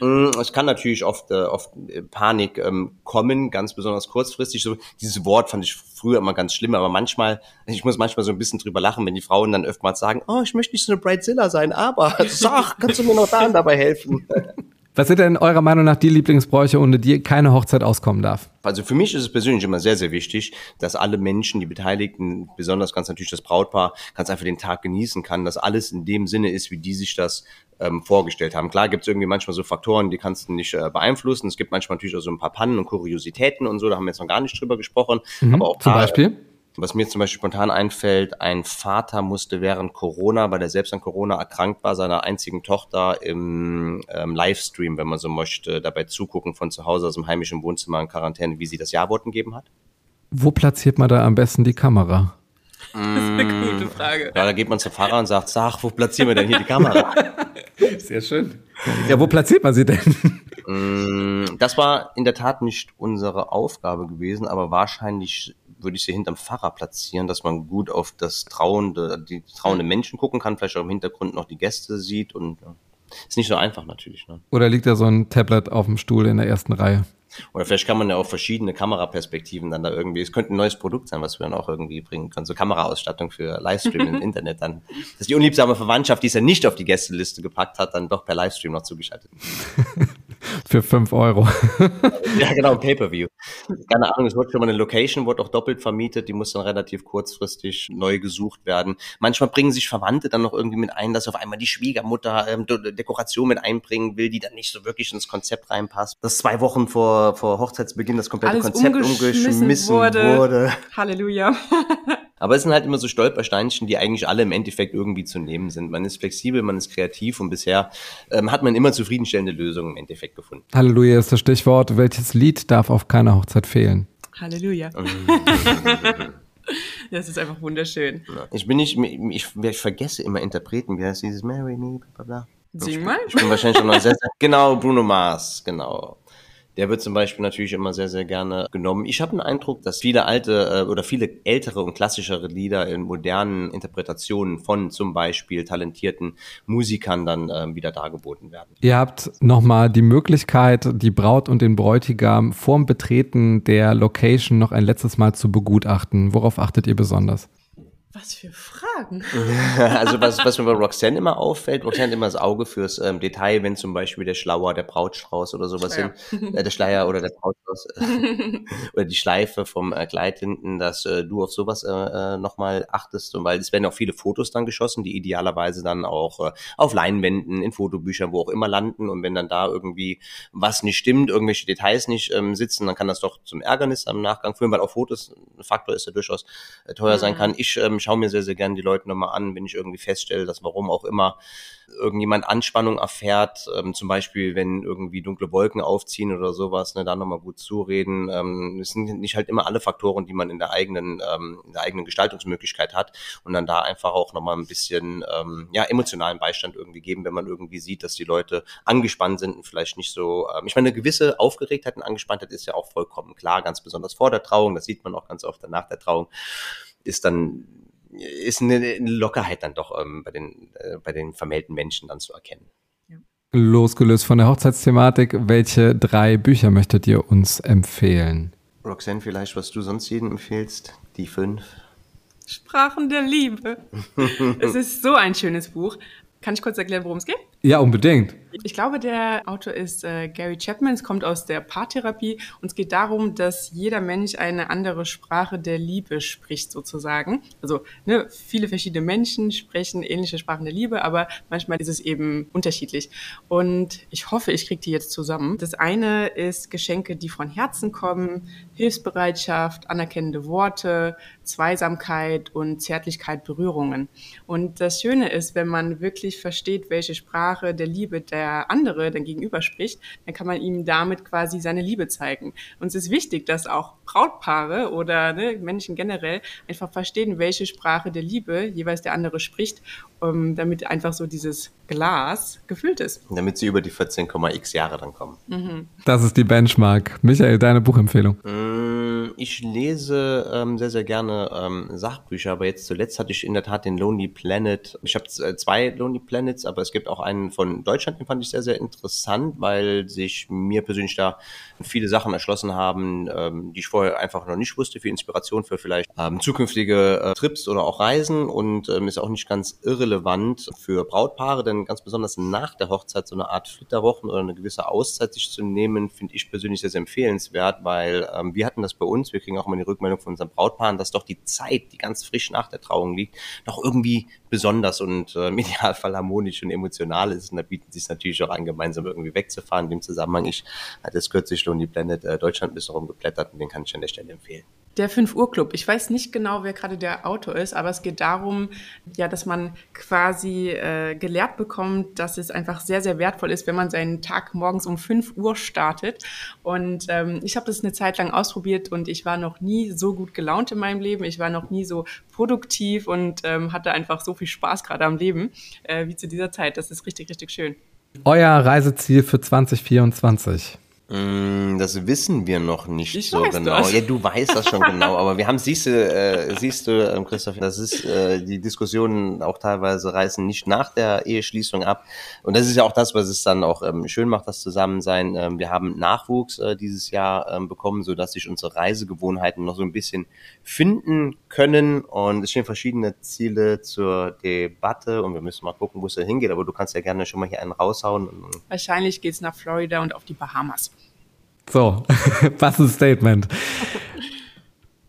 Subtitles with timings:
[0.00, 4.62] Mm, Es kann natürlich oft, äh, oft äh, Panik ähm, kommen, ganz besonders kurzfristig.
[4.62, 8.32] So, dieses Wort fand ich früher immer ganz schlimm, aber manchmal, ich muss manchmal so
[8.32, 10.92] ein bisschen drüber lachen, wenn die Frauen dann öfters sagen, oh, ich möchte nicht so
[10.92, 14.26] eine Brightzilla sein, aber sag, kannst du mir noch da und dabei helfen?
[14.96, 18.48] Was sind denn eurer Meinung nach die Lieblingsbräuche, ohne die keine Hochzeit auskommen darf?
[18.62, 22.48] Also für mich ist es persönlich immer sehr, sehr wichtig, dass alle Menschen, die Beteiligten,
[22.56, 26.28] besonders ganz natürlich das Brautpaar, ganz einfach den Tag genießen kann, dass alles in dem
[26.28, 27.42] Sinne ist, wie die sich das
[27.80, 28.70] ähm, vorgestellt haben.
[28.70, 31.48] Klar gibt es irgendwie manchmal so Faktoren, die kannst du nicht äh, beeinflussen.
[31.48, 34.04] Es gibt manchmal natürlich auch so ein paar Pannen und Kuriositäten und so, da haben
[34.04, 35.18] wir jetzt noch gar nicht drüber gesprochen.
[35.54, 36.36] aber auch Zum Beispiel?
[36.76, 41.00] Was mir zum Beispiel spontan einfällt, ein Vater musste während Corona, weil er selbst an
[41.00, 46.54] Corona erkrankt war, seiner einzigen Tochter im ähm, Livestream, wenn man so möchte, dabei zugucken
[46.54, 49.70] von zu Hause aus dem heimischen Wohnzimmer in Quarantäne, wie sie das Jawort gegeben hat.
[50.32, 52.34] Wo platziert man da am besten die Kamera?
[52.94, 54.26] Das ist eine gute Frage.
[54.26, 56.64] Ja, da geht man zum Fahrer und sagt, sag, wo platzieren wir denn hier die
[56.64, 57.12] Kamera?
[57.98, 58.62] Sehr schön.
[59.08, 59.98] Ja, wo platziert man sie denn?
[60.66, 66.12] Mm, Das war in der Tat nicht unsere Aufgabe gewesen, aber wahrscheinlich würde ich sie
[66.12, 70.76] hinterm Pfarrer platzieren, dass man gut auf das trauende, die trauende Menschen gucken kann, vielleicht
[70.76, 72.74] auch im Hintergrund noch die Gäste sieht und ja.
[73.28, 74.26] ist nicht so einfach natürlich.
[74.28, 74.40] Ne?
[74.50, 77.04] Oder liegt da so ein Tablet auf dem Stuhl in der ersten Reihe?
[77.52, 80.78] Oder vielleicht kann man ja auch verschiedene Kameraperspektiven dann da irgendwie, es könnte ein neues
[80.78, 84.62] Produkt sein, was wir dann auch irgendwie bringen können, so Kameraausstattung für Livestream im Internet
[84.62, 84.82] dann,
[85.18, 88.24] dass die unliebsame Verwandtschaft, die es ja nicht auf die Gästeliste gepackt hat, dann doch
[88.24, 89.30] per Livestream noch zugeschaltet.
[90.68, 91.48] Für fünf Euro.
[92.38, 93.28] Ja, genau, ein Pay-Per-View.
[93.90, 96.62] Keine Ahnung, es wurde schon mal eine Location, wurde auch doppelt vermietet, die muss dann
[96.62, 98.96] relativ kurzfristig neu gesucht werden.
[99.20, 102.66] Manchmal bringen sich Verwandte dann noch irgendwie mit ein, dass auf einmal die Schwiegermutter ähm,
[102.66, 106.18] De- Dekoration mit einbringen will, die dann nicht so wirklich ins Konzept reinpasst.
[106.22, 110.36] Dass zwei Wochen vor, vor Hochzeitsbeginn das komplette Alles Konzept umgeschmissen wurde.
[110.38, 110.72] wurde.
[110.96, 111.54] Halleluja.
[112.38, 115.70] Aber es sind halt immer so Stolpersteinchen, die eigentlich alle im Endeffekt irgendwie zu nehmen
[115.70, 115.90] sind.
[115.90, 117.90] Man ist flexibel, man ist kreativ und bisher
[118.30, 120.64] ähm, hat man immer zufriedenstellende Lösungen im Endeffekt gefunden.
[120.74, 121.96] Halleluja ist das Stichwort.
[121.96, 124.08] Welches Lied darf auf keiner Hochzeit fehlen?
[124.38, 124.90] Halleluja.
[127.10, 128.24] Das ist einfach wunderschön.
[128.50, 132.48] Ich bin nicht, ich, ich vergesse immer Interpreten, wie heißt dieses Marry Me, bla bla.
[132.72, 133.18] Sing mal.
[133.28, 136.16] Ich bin wahrscheinlich schon mal sehr, sehr, genau, Bruno Mars, genau.
[136.76, 139.04] Der wird zum Beispiel natürlich immer sehr, sehr gerne genommen.
[139.06, 143.02] Ich habe den Eindruck, dass viele alte äh, oder viele ältere und klassischere Lieder in
[143.02, 148.70] modernen Interpretationen von zum Beispiel talentierten Musikern dann ähm, wieder dargeboten werden.
[148.80, 154.72] Ihr habt nochmal die Möglichkeit, die Braut und den Bräutigam vorm Betreten der Location noch
[154.72, 156.34] ein letztes Mal zu begutachten.
[156.34, 157.48] Worauf achtet ihr besonders?
[158.12, 158.83] Was für Fragen.
[159.78, 163.20] Also was, was mir bei Roxanne immer auffällt, Roxanne hat immer das Auge fürs ähm,
[163.20, 166.12] Detail, wenn zum Beispiel der Schlauer, der Brautstrauß oder sowas Schleier.
[166.30, 168.60] sind, äh, der Schleier oder der Brautstrauß äh,
[168.94, 172.86] oder die Schleife vom äh, Kleid hinten, dass äh, du auf sowas äh, äh, nochmal
[172.90, 176.52] achtest und weil es werden auch viele Fotos dann geschossen, die idealerweise dann auch äh,
[176.76, 180.20] auf Leinwänden, in Fotobüchern, wo auch immer landen und wenn dann da irgendwie
[180.52, 184.22] was nicht stimmt, irgendwelche Details nicht ähm, sitzen, dann kann das doch zum Ärgernis am
[184.22, 186.44] Nachgang führen, weil auch Fotos ein Faktor ist, der durchaus
[186.86, 187.54] äh, teuer sein kann.
[187.56, 190.46] Ich ähm, schaue mir sehr, sehr gerne die Leute nochmal an, wenn ich irgendwie feststelle,
[190.46, 191.38] dass warum auch immer
[191.88, 197.16] irgendjemand Anspannung erfährt, ähm, zum Beispiel wenn irgendwie dunkle Wolken aufziehen oder sowas, ne, da
[197.16, 198.28] nochmal gut zureden.
[198.30, 201.72] Ähm, es sind nicht halt immer alle Faktoren, die man in der eigenen, ähm, in
[201.72, 206.38] der eigenen Gestaltungsmöglichkeit hat und dann da einfach auch nochmal ein bisschen ähm, ja, emotionalen
[206.38, 210.12] Beistand irgendwie geben, wenn man irgendwie sieht, dass die Leute angespannt sind und vielleicht nicht
[210.12, 213.82] so, ähm, ich meine, eine gewisse Aufgeregtheit und Angespanntheit ist ja auch vollkommen klar, ganz
[213.82, 216.28] besonders vor der Trauung, das sieht man auch ganz oft dann nach der Trauung,
[217.04, 217.83] ist dann
[218.18, 222.20] ist eine eine Lockerheit dann doch ähm, bei den äh, bei den vermählten Menschen dann
[222.20, 222.70] zu erkennen.
[223.52, 228.52] Losgelöst von der Hochzeitsthematik, welche drei Bücher möchtet ihr uns empfehlen?
[228.84, 231.62] Roxanne, vielleicht, was du sonst jedem empfehlst, die fünf.
[232.46, 233.78] Sprachen der Liebe.
[234.58, 235.96] es ist so ein schönes Buch.
[236.40, 237.36] Kann ich kurz erklären, worum es geht?
[237.64, 238.34] Ja, unbedingt.
[238.62, 240.94] Ich glaube, der Autor ist äh, Gary Chapman.
[240.94, 245.58] Es kommt aus der Paartherapie und es geht darum, dass jeder Mensch eine andere Sprache
[245.58, 247.42] der Liebe spricht, sozusagen.
[247.62, 252.48] Also ne, viele verschiedene Menschen sprechen ähnliche Sprachen der Liebe, aber manchmal ist es eben
[252.52, 253.10] unterschiedlich.
[253.48, 255.58] Und ich hoffe, ich kriege die jetzt zusammen.
[255.58, 264.08] Das eine ist Geschenke, die von Herzen kommen, Hilfsbereitschaft, anerkennende Worte, Zweisamkeit und Zärtlichkeit, Berührungen.
[264.46, 269.24] Und das Schöne ist, wenn man wirklich versteht, welche Sprache der Liebe der andere dann
[269.24, 272.52] gegenüber spricht, dann kann man ihm damit quasi seine Liebe zeigen.
[272.80, 278.10] Und es ist wichtig, dass auch Brautpaare oder ne, Menschen generell einfach verstehen, welche Sprache
[278.10, 279.82] der Liebe jeweils der andere spricht,
[280.20, 283.22] um, damit einfach so dieses Glas gefüllt ist.
[283.30, 285.36] Damit sie über die 14,x Jahre dann kommen.
[286.04, 287.18] Das ist die Benchmark.
[287.22, 288.36] Michael, deine Buchempfehlung.
[288.42, 293.54] Mm, ich lese ähm, sehr, sehr gerne ähm, Sachbücher, aber jetzt zuletzt hatte ich in
[293.54, 294.98] der Tat den Lonely Planet.
[295.02, 298.42] Ich habe äh, zwei Lonely Planets, aber es gibt auch einen von Deutschland, den fand
[298.42, 301.38] ich sehr, sehr interessant, weil sich mir persönlich da
[301.80, 305.78] viele Sachen erschlossen haben, ähm, die ich vorher einfach noch nicht wusste, für Inspiration für
[305.78, 308.48] vielleicht ähm, zukünftige äh, Trips oder auch Reisen.
[308.48, 313.28] Und ähm, ist auch nicht ganz irrelevant für Brautpaare, denn ganz besonders nach der Hochzeit
[313.28, 316.90] so eine Art Flitterwochen oder eine gewisse Auszeit sich zu nehmen, finde ich persönlich sehr,
[316.90, 320.20] sehr empfehlenswert, weil ähm, wir hatten das bei uns, wir kriegen auch immer die Rückmeldung
[320.20, 323.82] von unseren Brautpaaren, dass doch die Zeit, die ganz frisch nach der Trauung liegt, doch
[323.82, 327.50] irgendwie besonders und äh, im Idealfall harmonisch und emotional ist.
[327.50, 329.86] Und da bietet es sich natürlich auch an, gemeinsam irgendwie wegzufahren.
[329.86, 330.62] In dem Zusammenhang, ich
[331.02, 333.92] hatte es kürzlich schon die Planet äh, Deutschland ein bisschen rumgeblättert und den kann ich
[333.96, 334.64] an der Stelle empfehlen.
[334.96, 335.70] Der 5 Uhr Club.
[335.72, 338.68] Ich weiß nicht genau, wer gerade der Autor ist, aber es geht darum,
[339.16, 343.74] ja, dass man quasi äh, gelehrt bekommt, dass es einfach sehr, sehr wertvoll ist, wenn
[343.74, 346.22] man seinen Tag morgens um 5 Uhr startet.
[346.62, 350.14] Und ähm, ich habe das eine Zeit lang ausprobiert und ich war noch nie so
[350.14, 351.24] gut gelaunt in meinem Leben.
[351.24, 355.16] Ich war noch nie so produktiv und ähm, hatte einfach so viel Spaß gerade am
[355.16, 355.50] Leben
[355.82, 356.76] äh, wie zu dieser Zeit.
[356.76, 357.74] Das ist richtig, richtig schön.
[358.24, 360.78] Euer Reiseziel für 2024.
[361.08, 363.76] Mm, das wissen wir noch nicht Ich so genau.
[363.76, 363.92] das.
[363.92, 367.26] Ja, du weißt das schon genau, aber wir haben, siehst du, äh, siehst du, ähm,
[367.26, 372.04] Christoph, das ist, äh, die Diskussionen auch teilweise reißen nicht nach der Eheschließung ab.
[372.42, 375.36] Und das ist ja auch das, was es dann auch ähm, schön macht, das Zusammensein.
[375.36, 379.76] Ähm, wir haben Nachwuchs äh, dieses Jahr ähm, bekommen, so dass sich unsere Reisegewohnheiten noch
[379.76, 380.24] so ein bisschen
[380.62, 382.00] finden können.
[382.00, 386.22] Und es stehen verschiedene Ziele zur Debatte und wir müssen mal gucken, wo es da
[386.22, 386.50] hingeht.
[386.50, 388.30] Aber du kannst ja gerne schon mal hier einen raushauen.
[388.70, 390.90] Wahrscheinlich geht's nach Florida und auf die Bahamas.
[391.70, 392.02] So,
[392.58, 393.48] was ein Statement.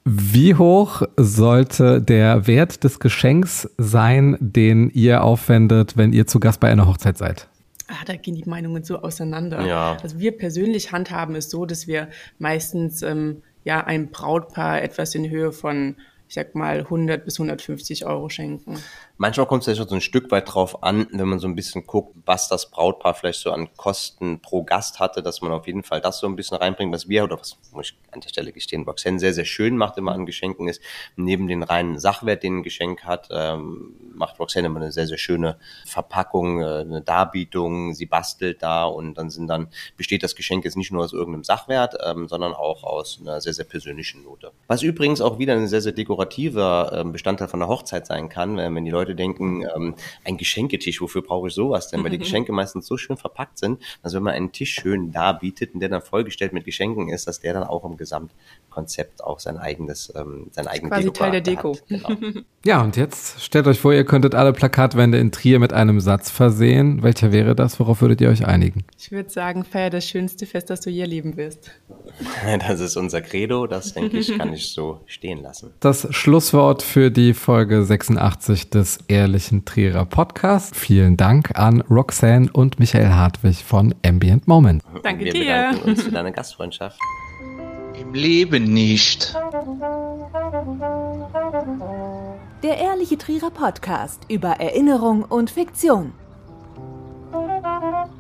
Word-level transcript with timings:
Wie 0.07 0.53
hoch 0.53 1.01
sollte 1.17 1.99
der 2.01 2.45
Wert 2.45 2.83
des 2.83 2.99
Geschenks 2.99 3.67
sein, 3.77 4.37
den 4.39 4.91
ihr 4.91 5.23
aufwendet, 5.23 5.97
wenn 5.97 6.13
ihr 6.13 6.27
zu 6.27 6.39
Gast 6.39 6.59
bei 6.59 6.69
einer 6.69 6.87
Hochzeit 6.87 7.17
seid? 7.17 7.47
Ah, 7.87 8.03
da 8.05 8.15
gehen 8.15 8.35
die 8.35 8.47
Meinungen 8.47 8.83
so 8.83 8.99
auseinander. 8.99 9.65
Ja. 9.65 9.97
Also 10.01 10.19
wir 10.19 10.37
persönlich 10.37 10.91
handhaben 10.91 11.35
es 11.35 11.49
so, 11.49 11.65
dass 11.65 11.87
wir 11.87 12.09
meistens 12.39 13.01
ähm, 13.01 13.41
ja 13.63 13.83
einem 13.83 14.09
Brautpaar 14.09 14.81
etwas 14.81 15.13
in 15.15 15.29
Höhe 15.29 15.51
von, 15.51 15.95
ich 16.27 16.35
sag 16.35 16.55
mal, 16.55 16.79
100 16.79 17.25
bis 17.25 17.39
150 17.39 18.05
Euro 18.05 18.29
schenken. 18.29 18.77
Manchmal 19.17 19.45
kommt 19.45 19.61
es 19.61 19.67
ja 19.67 19.75
schon 19.75 19.87
so 19.87 19.95
ein 19.95 20.01
Stück 20.01 20.29
weit 20.31 20.53
drauf 20.53 20.83
an, 20.83 21.07
wenn 21.11 21.29
man 21.29 21.39
so 21.39 21.47
ein 21.47 21.55
bisschen 21.55 21.87
guckt, 21.87 22.15
was 22.25 22.49
das 22.49 22.69
Brautpaar 22.69 23.13
vielleicht 23.13 23.39
so 23.39 23.51
an 23.51 23.69
Kosten 23.77 24.41
pro 24.41 24.63
Gast 24.63 24.99
hatte, 24.99 25.23
dass 25.23 25.41
man 25.41 25.53
auf 25.53 25.67
jeden 25.67 25.83
Fall 25.83 26.01
das 26.01 26.19
so 26.19 26.27
ein 26.27 26.35
bisschen 26.35 26.57
reinbringt, 26.57 26.93
was 26.93 27.07
wir, 27.07 27.23
oder 27.23 27.39
was 27.39 27.57
muss 27.71 27.91
ich 27.91 27.97
an 28.11 28.21
der 28.21 28.29
Stelle 28.29 28.51
gestehen, 28.51 28.83
Roxanne 28.83 29.19
sehr, 29.19 29.33
sehr 29.33 29.45
schön 29.45 29.77
macht 29.77 29.97
immer 29.97 30.11
an 30.11 30.25
Geschenken 30.25 30.67
ist, 30.67 30.81
neben 31.15 31.47
den 31.47 31.63
reinen 31.63 31.97
Sachwert, 31.97 32.43
den 32.43 32.57
ein 32.57 32.63
Geschenk 32.63 33.05
hat, 33.05 33.29
ähm, 33.31 33.95
macht 34.13 34.39
Roxanne 34.39 34.67
immer 34.67 34.81
eine 34.81 34.91
sehr, 34.91 35.07
sehr 35.07 35.17
schöne 35.17 35.57
Verpackung, 35.85 36.61
äh, 36.61 36.65
eine 36.81 37.01
Darbietung, 37.01 37.93
sie 37.93 38.05
bastelt 38.05 38.61
da 38.61 38.85
und 38.85 39.15
dann 39.15 39.29
sind 39.29 39.47
dann, 39.47 39.67
besteht 39.97 40.23
das 40.23 40.35
Geschenk 40.35 40.65
jetzt 40.65 40.77
nicht 40.77 40.91
nur 40.91 41.03
aus 41.03 41.13
irgendeinem 41.13 41.43
Sachwert, 41.43 41.95
ähm, 42.05 42.27
sondern 42.27 42.53
auch 42.53 42.83
aus 42.83 43.19
einer 43.21 43.39
sehr, 43.41 43.53
sehr 43.53 43.65
persönlichen 43.65 44.23
Note. 44.23 44.51
Was 44.67 44.81
übrigens 44.81 45.21
auch 45.21 45.39
wieder 45.39 45.53
ein 45.53 45.67
sehr, 45.67 45.81
sehr 45.81 45.91
dekorativer 45.93 46.91
ähm, 46.93 47.11
Bestandteil 47.11 47.47
von 47.47 47.59
der 47.59 47.69
Hochzeit 47.69 48.05
sein 48.05 48.29
kann, 48.29 48.59
äh, 48.59 48.73
wenn 48.73 48.85
die 48.85 48.91
Leute 48.91 49.04
denken, 49.13 49.63
ähm, 49.75 49.95
ein 50.23 50.37
Geschenketisch, 50.37 51.01
wofür 51.01 51.21
brauche 51.21 51.49
ich 51.49 51.53
sowas 51.53 51.89
denn? 51.89 52.03
Weil 52.03 52.11
die 52.11 52.17
Geschenke 52.25 52.51
meistens 52.51 52.87
so 52.87 52.97
schön 52.97 53.17
verpackt 53.17 53.59
sind, 53.59 53.81
dass 54.01 54.13
wenn 54.13 54.23
man 54.23 54.33
einen 54.33 54.51
Tisch 54.51 54.73
schön 54.73 55.11
darbietet 55.11 55.73
und 55.73 55.81
der 55.81 55.89
dann 55.89 56.01
vollgestellt 56.01 56.53
mit 56.53 56.65
Geschenken 56.65 57.09
ist, 57.09 57.27
dass 57.27 57.39
der 57.39 57.53
dann 57.53 57.63
auch 57.63 57.85
im 57.85 57.97
Gesamtkonzept 57.97 59.23
auch 59.23 59.39
sein 59.39 59.57
eigenes, 59.57 60.11
ähm, 60.15 60.47
sein 60.51 60.67
eigenes 60.67 60.91
quasi 60.91 61.11
Teil 61.11 61.31
der 61.31 61.41
Deko. 61.41 61.73
Deko. 61.73 62.07
Hat. 62.09 62.21
Genau. 62.21 62.41
Ja, 62.65 62.81
und 62.81 62.97
jetzt 62.97 63.43
stellt 63.43 63.67
euch 63.67 63.79
vor, 63.79 63.93
ihr 63.93 64.05
könntet 64.05 64.33
alle 64.33 64.51
Plakatwände 64.51 65.19
in 65.19 65.31
Trier 65.31 65.59
mit 65.59 65.71
einem 65.71 65.99
Satz 65.99 66.31
versehen. 66.31 67.03
Welcher 67.03 67.31
wäre 67.31 67.55
das? 67.55 67.79
Worauf 67.79 68.01
würdet 68.01 68.21
ihr 68.21 68.29
euch 68.29 68.47
einigen? 68.47 68.85
Ich 68.97 69.11
würde 69.11 69.29
sagen, 69.29 69.63
feier 69.63 69.91
das 69.91 70.09
schönste 70.09 70.47
Fest, 70.47 70.71
das 70.71 70.81
du 70.81 70.89
je 70.89 71.05
leben 71.05 71.37
wirst. 71.37 71.71
Das 72.67 72.79
ist 72.79 72.97
unser 72.97 73.21
Credo, 73.21 73.67
das 73.67 73.93
denke 73.93 74.17
ich, 74.17 74.37
kann 74.37 74.53
ich 74.53 74.69
so 74.69 75.01
stehen 75.05 75.43
lassen. 75.43 75.71
Das 75.79 76.07
Schlusswort 76.09 76.81
für 76.81 77.11
die 77.11 77.33
Folge 77.33 77.83
86 77.83 78.69
des 78.69 78.94
Ehrlichen 79.07 79.65
Trierer 79.65 80.05
Podcasts. 80.05 80.77
Vielen 80.77 81.17
Dank 81.17 81.57
an 81.57 81.81
Roxanne 81.81 82.49
und 82.51 82.79
Michael 82.79 83.09
Hartwig 83.09 83.63
von 83.63 83.93
Ambient 84.05 84.47
Moment. 84.47 84.83
Danke 85.03 85.25
Wir 85.25 85.33
dir. 85.33 85.39
bedanken 85.45 85.89
uns 85.89 86.03
für 86.03 86.11
deine 86.11 86.31
Gastfreundschaft. 86.31 86.99
Im 87.99 88.13
Leben 88.13 88.65
nicht. 88.65 89.35
Der 92.63 92.77
Ehrliche 92.77 93.17
Trierer 93.17 93.51
Podcast 93.51 94.23
über 94.29 94.49
Erinnerung 94.59 95.23
und 95.23 95.49
Fiktion. 95.49 96.13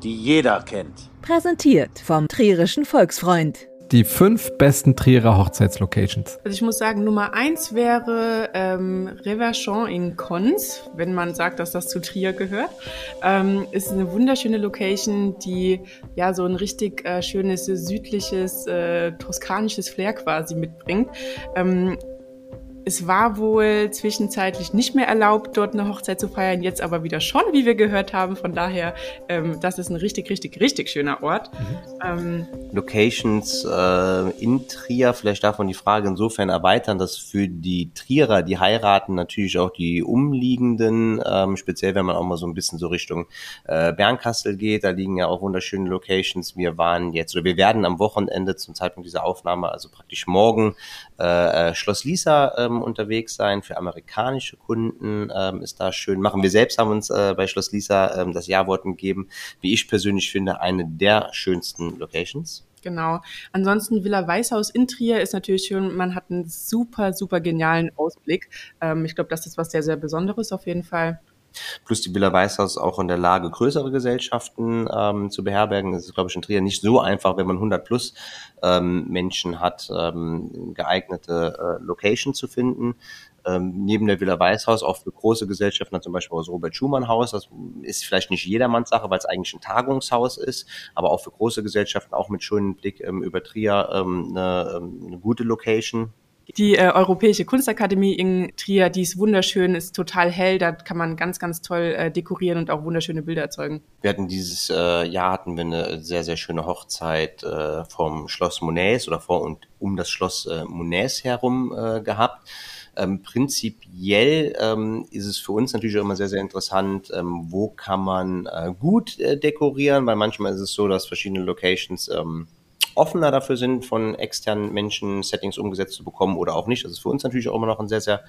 die 0.03 0.15
jeder 0.15 0.61
kennt. 0.61 1.09
Präsentiert 1.21 1.99
vom 1.99 2.27
Trierischen 2.27 2.85
Volksfreund. 2.85 3.67
Die 3.91 4.03
fünf 4.03 4.57
besten 4.57 4.95
Trierer 4.95 5.37
Hochzeitslocations. 5.37 6.39
Also 6.43 6.55
ich 6.55 6.61
muss 6.61 6.77
sagen, 6.77 7.03
Nummer 7.03 7.33
eins 7.33 7.75
wäre 7.75 8.49
ähm, 8.53 9.07
Reverchon 9.23 9.87
in 9.87 10.15
Cons, 10.15 10.89
wenn 10.95 11.13
man 11.13 11.35
sagt, 11.35 11.59
dass 11.59 11.71
das 11.71 11.87
zu 11.87 11.99
Trier 11.99 12.33
gehört. 12.33 12.71
Ähm, 13.21 13.67
ist 13.71 13.91
eine 13.91 14.11
wunderschöne 14.11 14.57
Location, 14.57 15.37
die 15.39 15.81
ja 16.15 16.33
so 16.33 16.45
ein 16.45 16.55
richtig 16.55 17.05
äh, 17.05 17.21
schönes 17.21 17.65
südliches, 17.65 18.65
äh, 18.65 19.11
toskanisches 19.13 19.89
Flair 19.89 20.13
quasi 20.13 20.55
mitbringt. 20.55 21.09
Ähm, 21.55 21.97
es 22.85 23.07
war 23.07 23.37
wohl 23.37 23.89
zwischenzeitlich 23.89 24.73
nicht 24.73 24.93
mehr 24.93 25.07
erlaubt, 25.07 25.57
dort 25.57 25.73
eine 25.73 25.89
Hochzeit 25.89 26.19
zu 26.19 26.29
feiern, 26.29 26.61
jetzt 26.61 26.81
aber 26.81 27.03
wieder 27.03 27.19
schon, 27.19 27.41
wie 27.51 27.65
wir 27.65 27.73
gehört 27.73 28.13
haben. 28.13 28.35
Von 28.35 28.53
daher, 28.53 28.93
ähm, 29.27 29.59
das 29.59 29.79
ist 29.79 29.89
ein 29.89 29.95
richtig, 29.95 30.29
richtig, 30.29 30.59
richtig 30.61 30.89
schöner 30.89 31.23
Ort. 31.23 31.49
Ähm, 32.03 32.45
Locations 32.71 33.65
äh, 33.65 34.29
in 34.39 34.67
Trier, 34.67 35.13
vielleicht 35.13 35.43
darf 35.43 35.57
man 35.57 35.67
die 35.67 35.73
Frage 35.73 36.07
insofern 36.07 36.49
erweitern, 36.49 36.99
dass 36.99 37.17
für 37.17 37.47
die 37.47 37.91
Trierer, 37.95 38.43
die 38.43 38.59
heiraten, 38.59 39.15
natürlich 39.15 39.57
auch 39.57 39.71
die 39.71 40.03
umliegenden, 40.03 41.21
ähm, 41.25 41.57
speziell 41.57 41.95
wenn 41.95 42.05
man 42.05 42.15
auch 42.15 42.23
mal 42.23 42.37
so 42.37 42.45
ein 42.45 42.53
bisschen 42.53 42.77
so 42.77 42.87
Richtung 42.87 43.25
äh, 43.65 43.93
Bernkastel 43.93 44.57
geht, 44.57 44.83
da 44.83 44.91
liegen 44.91 45.17
ja 45.17 45.25
auch 45.25 45.41
wunderschöne 45.41 45.89
Locations. 45.89 46.55
Wir 46.55 46.77
waren 46.77 47.13
jetzt, 47.13 47.35
oder 47.35 47.45
wir 47.45 47.57
werden 47.57 47.83
am 47.83 47.97
Wochenende 47.97 48.55
zum 48.55 48.75
Zeitpunkt 48.75 49.07
dieser 49.07 49.23
Aufnahme, 49.23 49.71
also 49.71 49.89
praktisch 49.89 50.27
morgen, 50.27 50.75
äh, 51.19 51.69
äh, 51.69 51.75
Schloss 51.75 52.03
Lisa 52.03 52.53
ähm, 52.77 52.83
unterwegs 52.83 53.35
sein. 53.35 53.61
Für 53.61 53.77
amerikanische 53.77 54.57
Kunden 54.57 55.29
ähm, 55.35 55.61
ist 55.61 55.79
da 55.79 55.91
schön. 55.91 56.21
Machen 56.21 56.41
wir 56.41 56.49
selbst, 56.49 56.77
haben 56.77 56.91
uns 56.91 57.09
äh, 57.09 57.33
bei 57.35 57.47
Schloss 57.47 57.71
Lisa 57.71 58.21
ähm, 58.21 58.33
das 58.33 58.47
Ja-Wort 58.47 58.83
gegeben. 58.83 59.27
Wie 59.61 59.73
ich 59.73 59.87
persönlich 59.87 60.31
finde, 60.31 60.61
eine 60.61 60.85
der 60.85 61.29
schönsten 61.31 61.97
Locations. 61.97 62.65
Genau. 62.81 63.21
Ansonsten 63.51 64.03
Villa 64.03 64.27
Weißhaus 64.27 64.69
in 64.69 64.87
Trier 64.87 65.19
ist 65.19 65.33
natürlich 65.33 65.63
schön. 65.63 65.95
Man 65.95 66.13
hat 66.13 66.25
einen 66.29 66.47
super, 66.47 67.13
super 67.13 67.41
genialen 67.41 67.89
Ausblick. 67.95 68.49
Ähm, 68.79 69.05
ich 69.05 69.15
glaube, 69.15 69.29
das 69.29 69.47
ist 69.47 69.57
was 69.57 69.71
sehr, 69.71 69.81
sehr 69.81 69.95
Besonderes 69.95 70.51
auf 70.51 70.67
jeden 70.67 70.83
Fall. 70.83 71.19
Plus 71.85 72.01
die 72.01 72.13
Villa 72.13 72.31
Weißhaus 72.31 72.77
auch 72.77 72.99
in 72.99 73.07
der 73.07 73.17
Lage, 73.17 73.49
größere 73.49 73.91
Gesellschaften 73.91 74.87
ähm, 74.95 75.29
zu 75.29 75.43
beherbergen. 75.43 75.93
Das 75.93 76.05
ist, 76.05 76.13
glaube 76.13 76.29
ich, 76.29 76.35
in 76.35 76.41
Trier 76.41 76.61
nicht 76.61 76.81
so 76.81 76.99
einfach, 76.99 77.37
wenn 77.37 77.47
man 77.47 77.57
100 77.57 77.85
plus 77.85 78.13
ähm, 78.63 79.07
Menschen 79.09 79.59
hat, 79.59 79.89
ähm, 79.95 80.73
geeignete 80.73 81.79
äh, 81.79 81.83
Location 81.83 82.33
zu 82.33 82.47
finden. 82.47 82.95
ähm, 83.45 83.85
neben 83.85 84.07
der 84.07 84.19
Villa 84.19 84.39
Weißhaus 84.39 84.83
auch 84.83 84.97
für 84.97 85.11
große 85.11 85.47
Gesellschaften, 85.47 86.01
zum 86.01 86.13
Beispiel 86.13 86.37
das 86.37 86.49
Robert 86.49 86.75
Schumann 86.75 87.07
Haus, 87.07 87.31
das 87.31 87.49
ist 87.83 88.03
vielleicht 88.03 88.31
nicht 88.31 88.45
jedermanns 88.45 88.89
Sache, 88.89 89.09
weil 89.09 89.19
es 89.19 89.25
eigentlich 89.25 89.53
ein 89.53 89.61
Tagungshaus 89.61 90.37
ist, 90.37 90.67
aber 90.95 91.11
auch 91.11 91.21
für 91.21 91.31
große 91.31 91.61
Gesellschaften, 91.63 92.13
auch 92.13 92.29
mit 92.29 92.43
schönem 92.43 92.75
Blick 92.75 93.01
ähm, 93.01 93.23
über 93.23 93.43
Trier, 93.43 93.89
ähm, 93.93 94.29
eine, 94.31 94.73
ähm, 94.77 95.03
eine 95.07 95.19
gute 95.19 95.43
Location. 95.43 96.11
Die 96.57 96.75
äh, 96.75 96.91
Europäische 96.91 97.45
Kunstakademie 97.45 98.13
in 98.13 98.53
Trier, 98.55 98.89
die 98.89 99.01
ist 99.01 99.17
wunderschön, 99.17 99.75
ist 99.75 99.95
total 99.95 100.31
hell, 100.31 100.57
da 100.57 100.71
kann 100.71 100.97
man 100.97 101.15
ganz, 101.15 101.39
ganz 101.39 101.61
toll 101.61 101.95
äh, 101.97 102.11
dekorieren 102.11 102.59
und 102.59 102.69
auch 102.69 102.83
wunderschöne 102.83 103.23
Bilder 103.23 103.41
erzeugen. 103.41 103.81
Wir 104.01 104.11
hatten 104.11 104.27
dieses 104.27 104.69
äh, 104.69 105.05
Jahr 105.07 105.33
hatten 105.33 105.57
wir 105.57 105.65
eine 105.65 106.01
sehr, 106.01 106.23
sehr 106.23 106.37
schöne 106.37 106.65
Hochzeit 106.65 107.43
äh, 107.43 107.83
vom 107.85 108.27
Schloss 108.27 108.61
Monets 108.61 109.07
oder 109.07 109.19
vor 109.19 109.41
und 109.41 109.67
um 109.79 109.95
das 109.95 110.09
Schloss 110.09 110.45
äh, 110.45 110.63
Monets 110.65 111.23
herum 111.23 111.73
äh, 111.75 112.01
gehabt. 112.01 112.47
Ähm, 112.97 113.23
prinzipiell 113.23 114.55
ähm, 114.57 115.05
ist 115.11 115.25
es 115.25 115.37
für 115.37 115.51
uns 115.51 115.73
natürlich 115.73 115.97
auch 115.97 116.01
immer 116.01 116.15
sehr, 116.15 116.29
sehr 116.29 116.39
interessant, 116.39 117.11
ähm, 117.13 117.47
wo 117.49 117.67
kann 117.69 117.99
man 117.99 118.45
äh, 118.45 118.73
gut 118.79 119.19
äh, 119.19 119.37
dekorieren, 119.37 120.05
weil 120.05 120.15
manchmal 120.15 120.53
ist 120.53 120.61
es 120.61 120.71
so, 120.71 120.87
dass 120.87 121.05
verschiedene 121.05 121.43
Locations 121.43 122.07
ähm, 122.07 122.47
offener 122.95 123.31
dafür 123.31 123.57
sind, 123.57 123.85
von 123.85 124.15
externen 124.15 124.73
Menschen 124.73 125.23
Settings 125.23 125.57
umgesetzt 125.57 125.93
zu 125.93 126.03
bekommen 126.03 126.37
oder 126.37 126.55
auch 126.55 126.67
nicht. 126.67 126.83
Das 126.83 126.91
ist 126.91 126.99
für 126.99 127.09
uns 127.09 127.23
natürlich 127.23 127.49
auch 127.49 127.55
immer 127.55 127.67
noch 127.67 127.79
ein 127.79 127.87
sehr, 127.87 128.01
sehr 128.01 128.23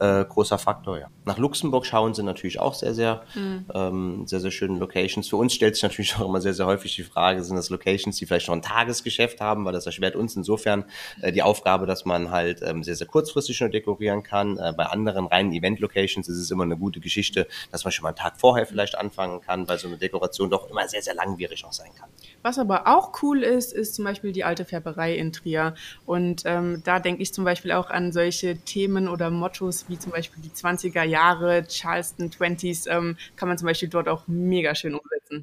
äh, 0.00 0.24
großer 0.24 0.58
Faktor. 0.58 0.98
Ja. 0.98 1.06
Nach 1.24 1.38
Luxemburg 1.38 1.86
schauen 1.86 2.14
sie 2.14 2.22
natürlich 2.22 2.58
auch 2.58 2.74
sehr, 2.74 2.94
sehr, 2.94 3.22
mhm. 3.34 3.66
ähm, 3.74 4.26
sehr, 4.26 4.40
sehr 4.40 4.50
schöne 4.50 4.78
Locations. 4.78 5.28
Für 5.28 5.36
uns 5.36 5.54
stellt 5.54 5.74
sich 5.74 5.82
natürlich 5.82 6.16
auch 6.16 6.28
immer 6.28 6.40
sehr, 6.40 6.54
sehr 6.54 6.66
häufig 6.66 6.96
die 6.96 7.02
Frage, 7.02 7.42
sind 7.42 7.56
das 7.56 7.70
Locations, 7.70 8.16
die 8.16 8.26
vielleicht 8.26 8.48
noch 8.48 8.56
ein 8.56 8.62
Tagesgeschäft 8.62 9.40
haben, 9.40 9.64
weil 9.64 9.72
das 9.72 9.86
erschwert 9.86 10.16
uns 10.16 10.34
insofern 10.34 10.84
äh, 11.20 11.32
die 11.32 11.42
Aufgabe, 11.42 11.86
dass 11.86 12.04
man 12.04 12.30
halt 12.30 12.62
ähm, 12.62 12.82
sehr, 12.82 12.96
sehr 12.96 13.06
kurzfristig 13.06 13.60
nur 13.60 13.70
dekorieren 13.70 14.22
kann. 14.22 14.58
Äh, 14.58 14.72
bei 14.76 14.86
anderen 14.86 15.26
reinen 15.26 15.52
Event-Locations 15.52 16.28
ist 16.28 16.38
es 16.38 16.50
immer 16.50 16.64
eine 16.64 16.76
gute 16.76 17.00
Geschichte, 17.00 17.46
dass 17.70 17.84
man 17.84 17.92
schon 17.92 18.02
mal 18.02 18.10
einen 18.10 18.16
Tag 18.16 18.38
vorher 18.38 18.66
vielleicht 18.66 18.98
anfangen 18.98 19.40
kann, 19.40 19.68
weil 19.68 19.78
so 19.78 19.88
eine 19.88 19.98
Dekoration 19.98 20.50
doch 20.50 20.68
immer 20.68 20.88
sehr, 20.88 21.02
sehr 21.02 21.14
langwierig 21.14 21.64
auch 21.64 21.72
sein 21.72 21.90
kann. 21.98 22.08
Was 22.42 22.58
aber 22.58 22.88
auch 22.88 23.22
cool 23.22 23.42
ist, 23.42 23.72
ist 23.72 23.94
zum 23.94 24.04
Beispiel 24.04 24.32
die 24.32 24.44
alte 24.44 24.64
Färberei 24.64 25.14
in 25.14 25.32
Trier. 25.32 25.74
Und 26.06 26.42
ähm, 26.44 26.82
da 26.84 26.98
denke 26.98 27.22
ich 27.22 27.32
zum 27.32 27.44
Beispiel 27.44 27.72
auch 27.72 27.90
an 27.90 28.10
solche 28.10 28.58
Themen 28.58 29.08
oder 29.08 29.30
Mottos 29.30 29.81
wie 29.88 29.98
zum 29.98 30.12
Beispiel 30.12 30.42
die 30.42 30.50
20er 30.50 31.02
Jahre, 31.04 31.64
Charleston 31.66 32.30
20s, 32.30 32.86
ähm, 32.86 33.16
kann 33.36 33.48
man 33.48 33.58
zum 33.58 33.66
Beispiel 33.66 33.88
dort 33.88 34.08
auch 34.08 34.26
mega 34.26 34.74
schön 34.74 34.94
umsetzen. 34.94 35.40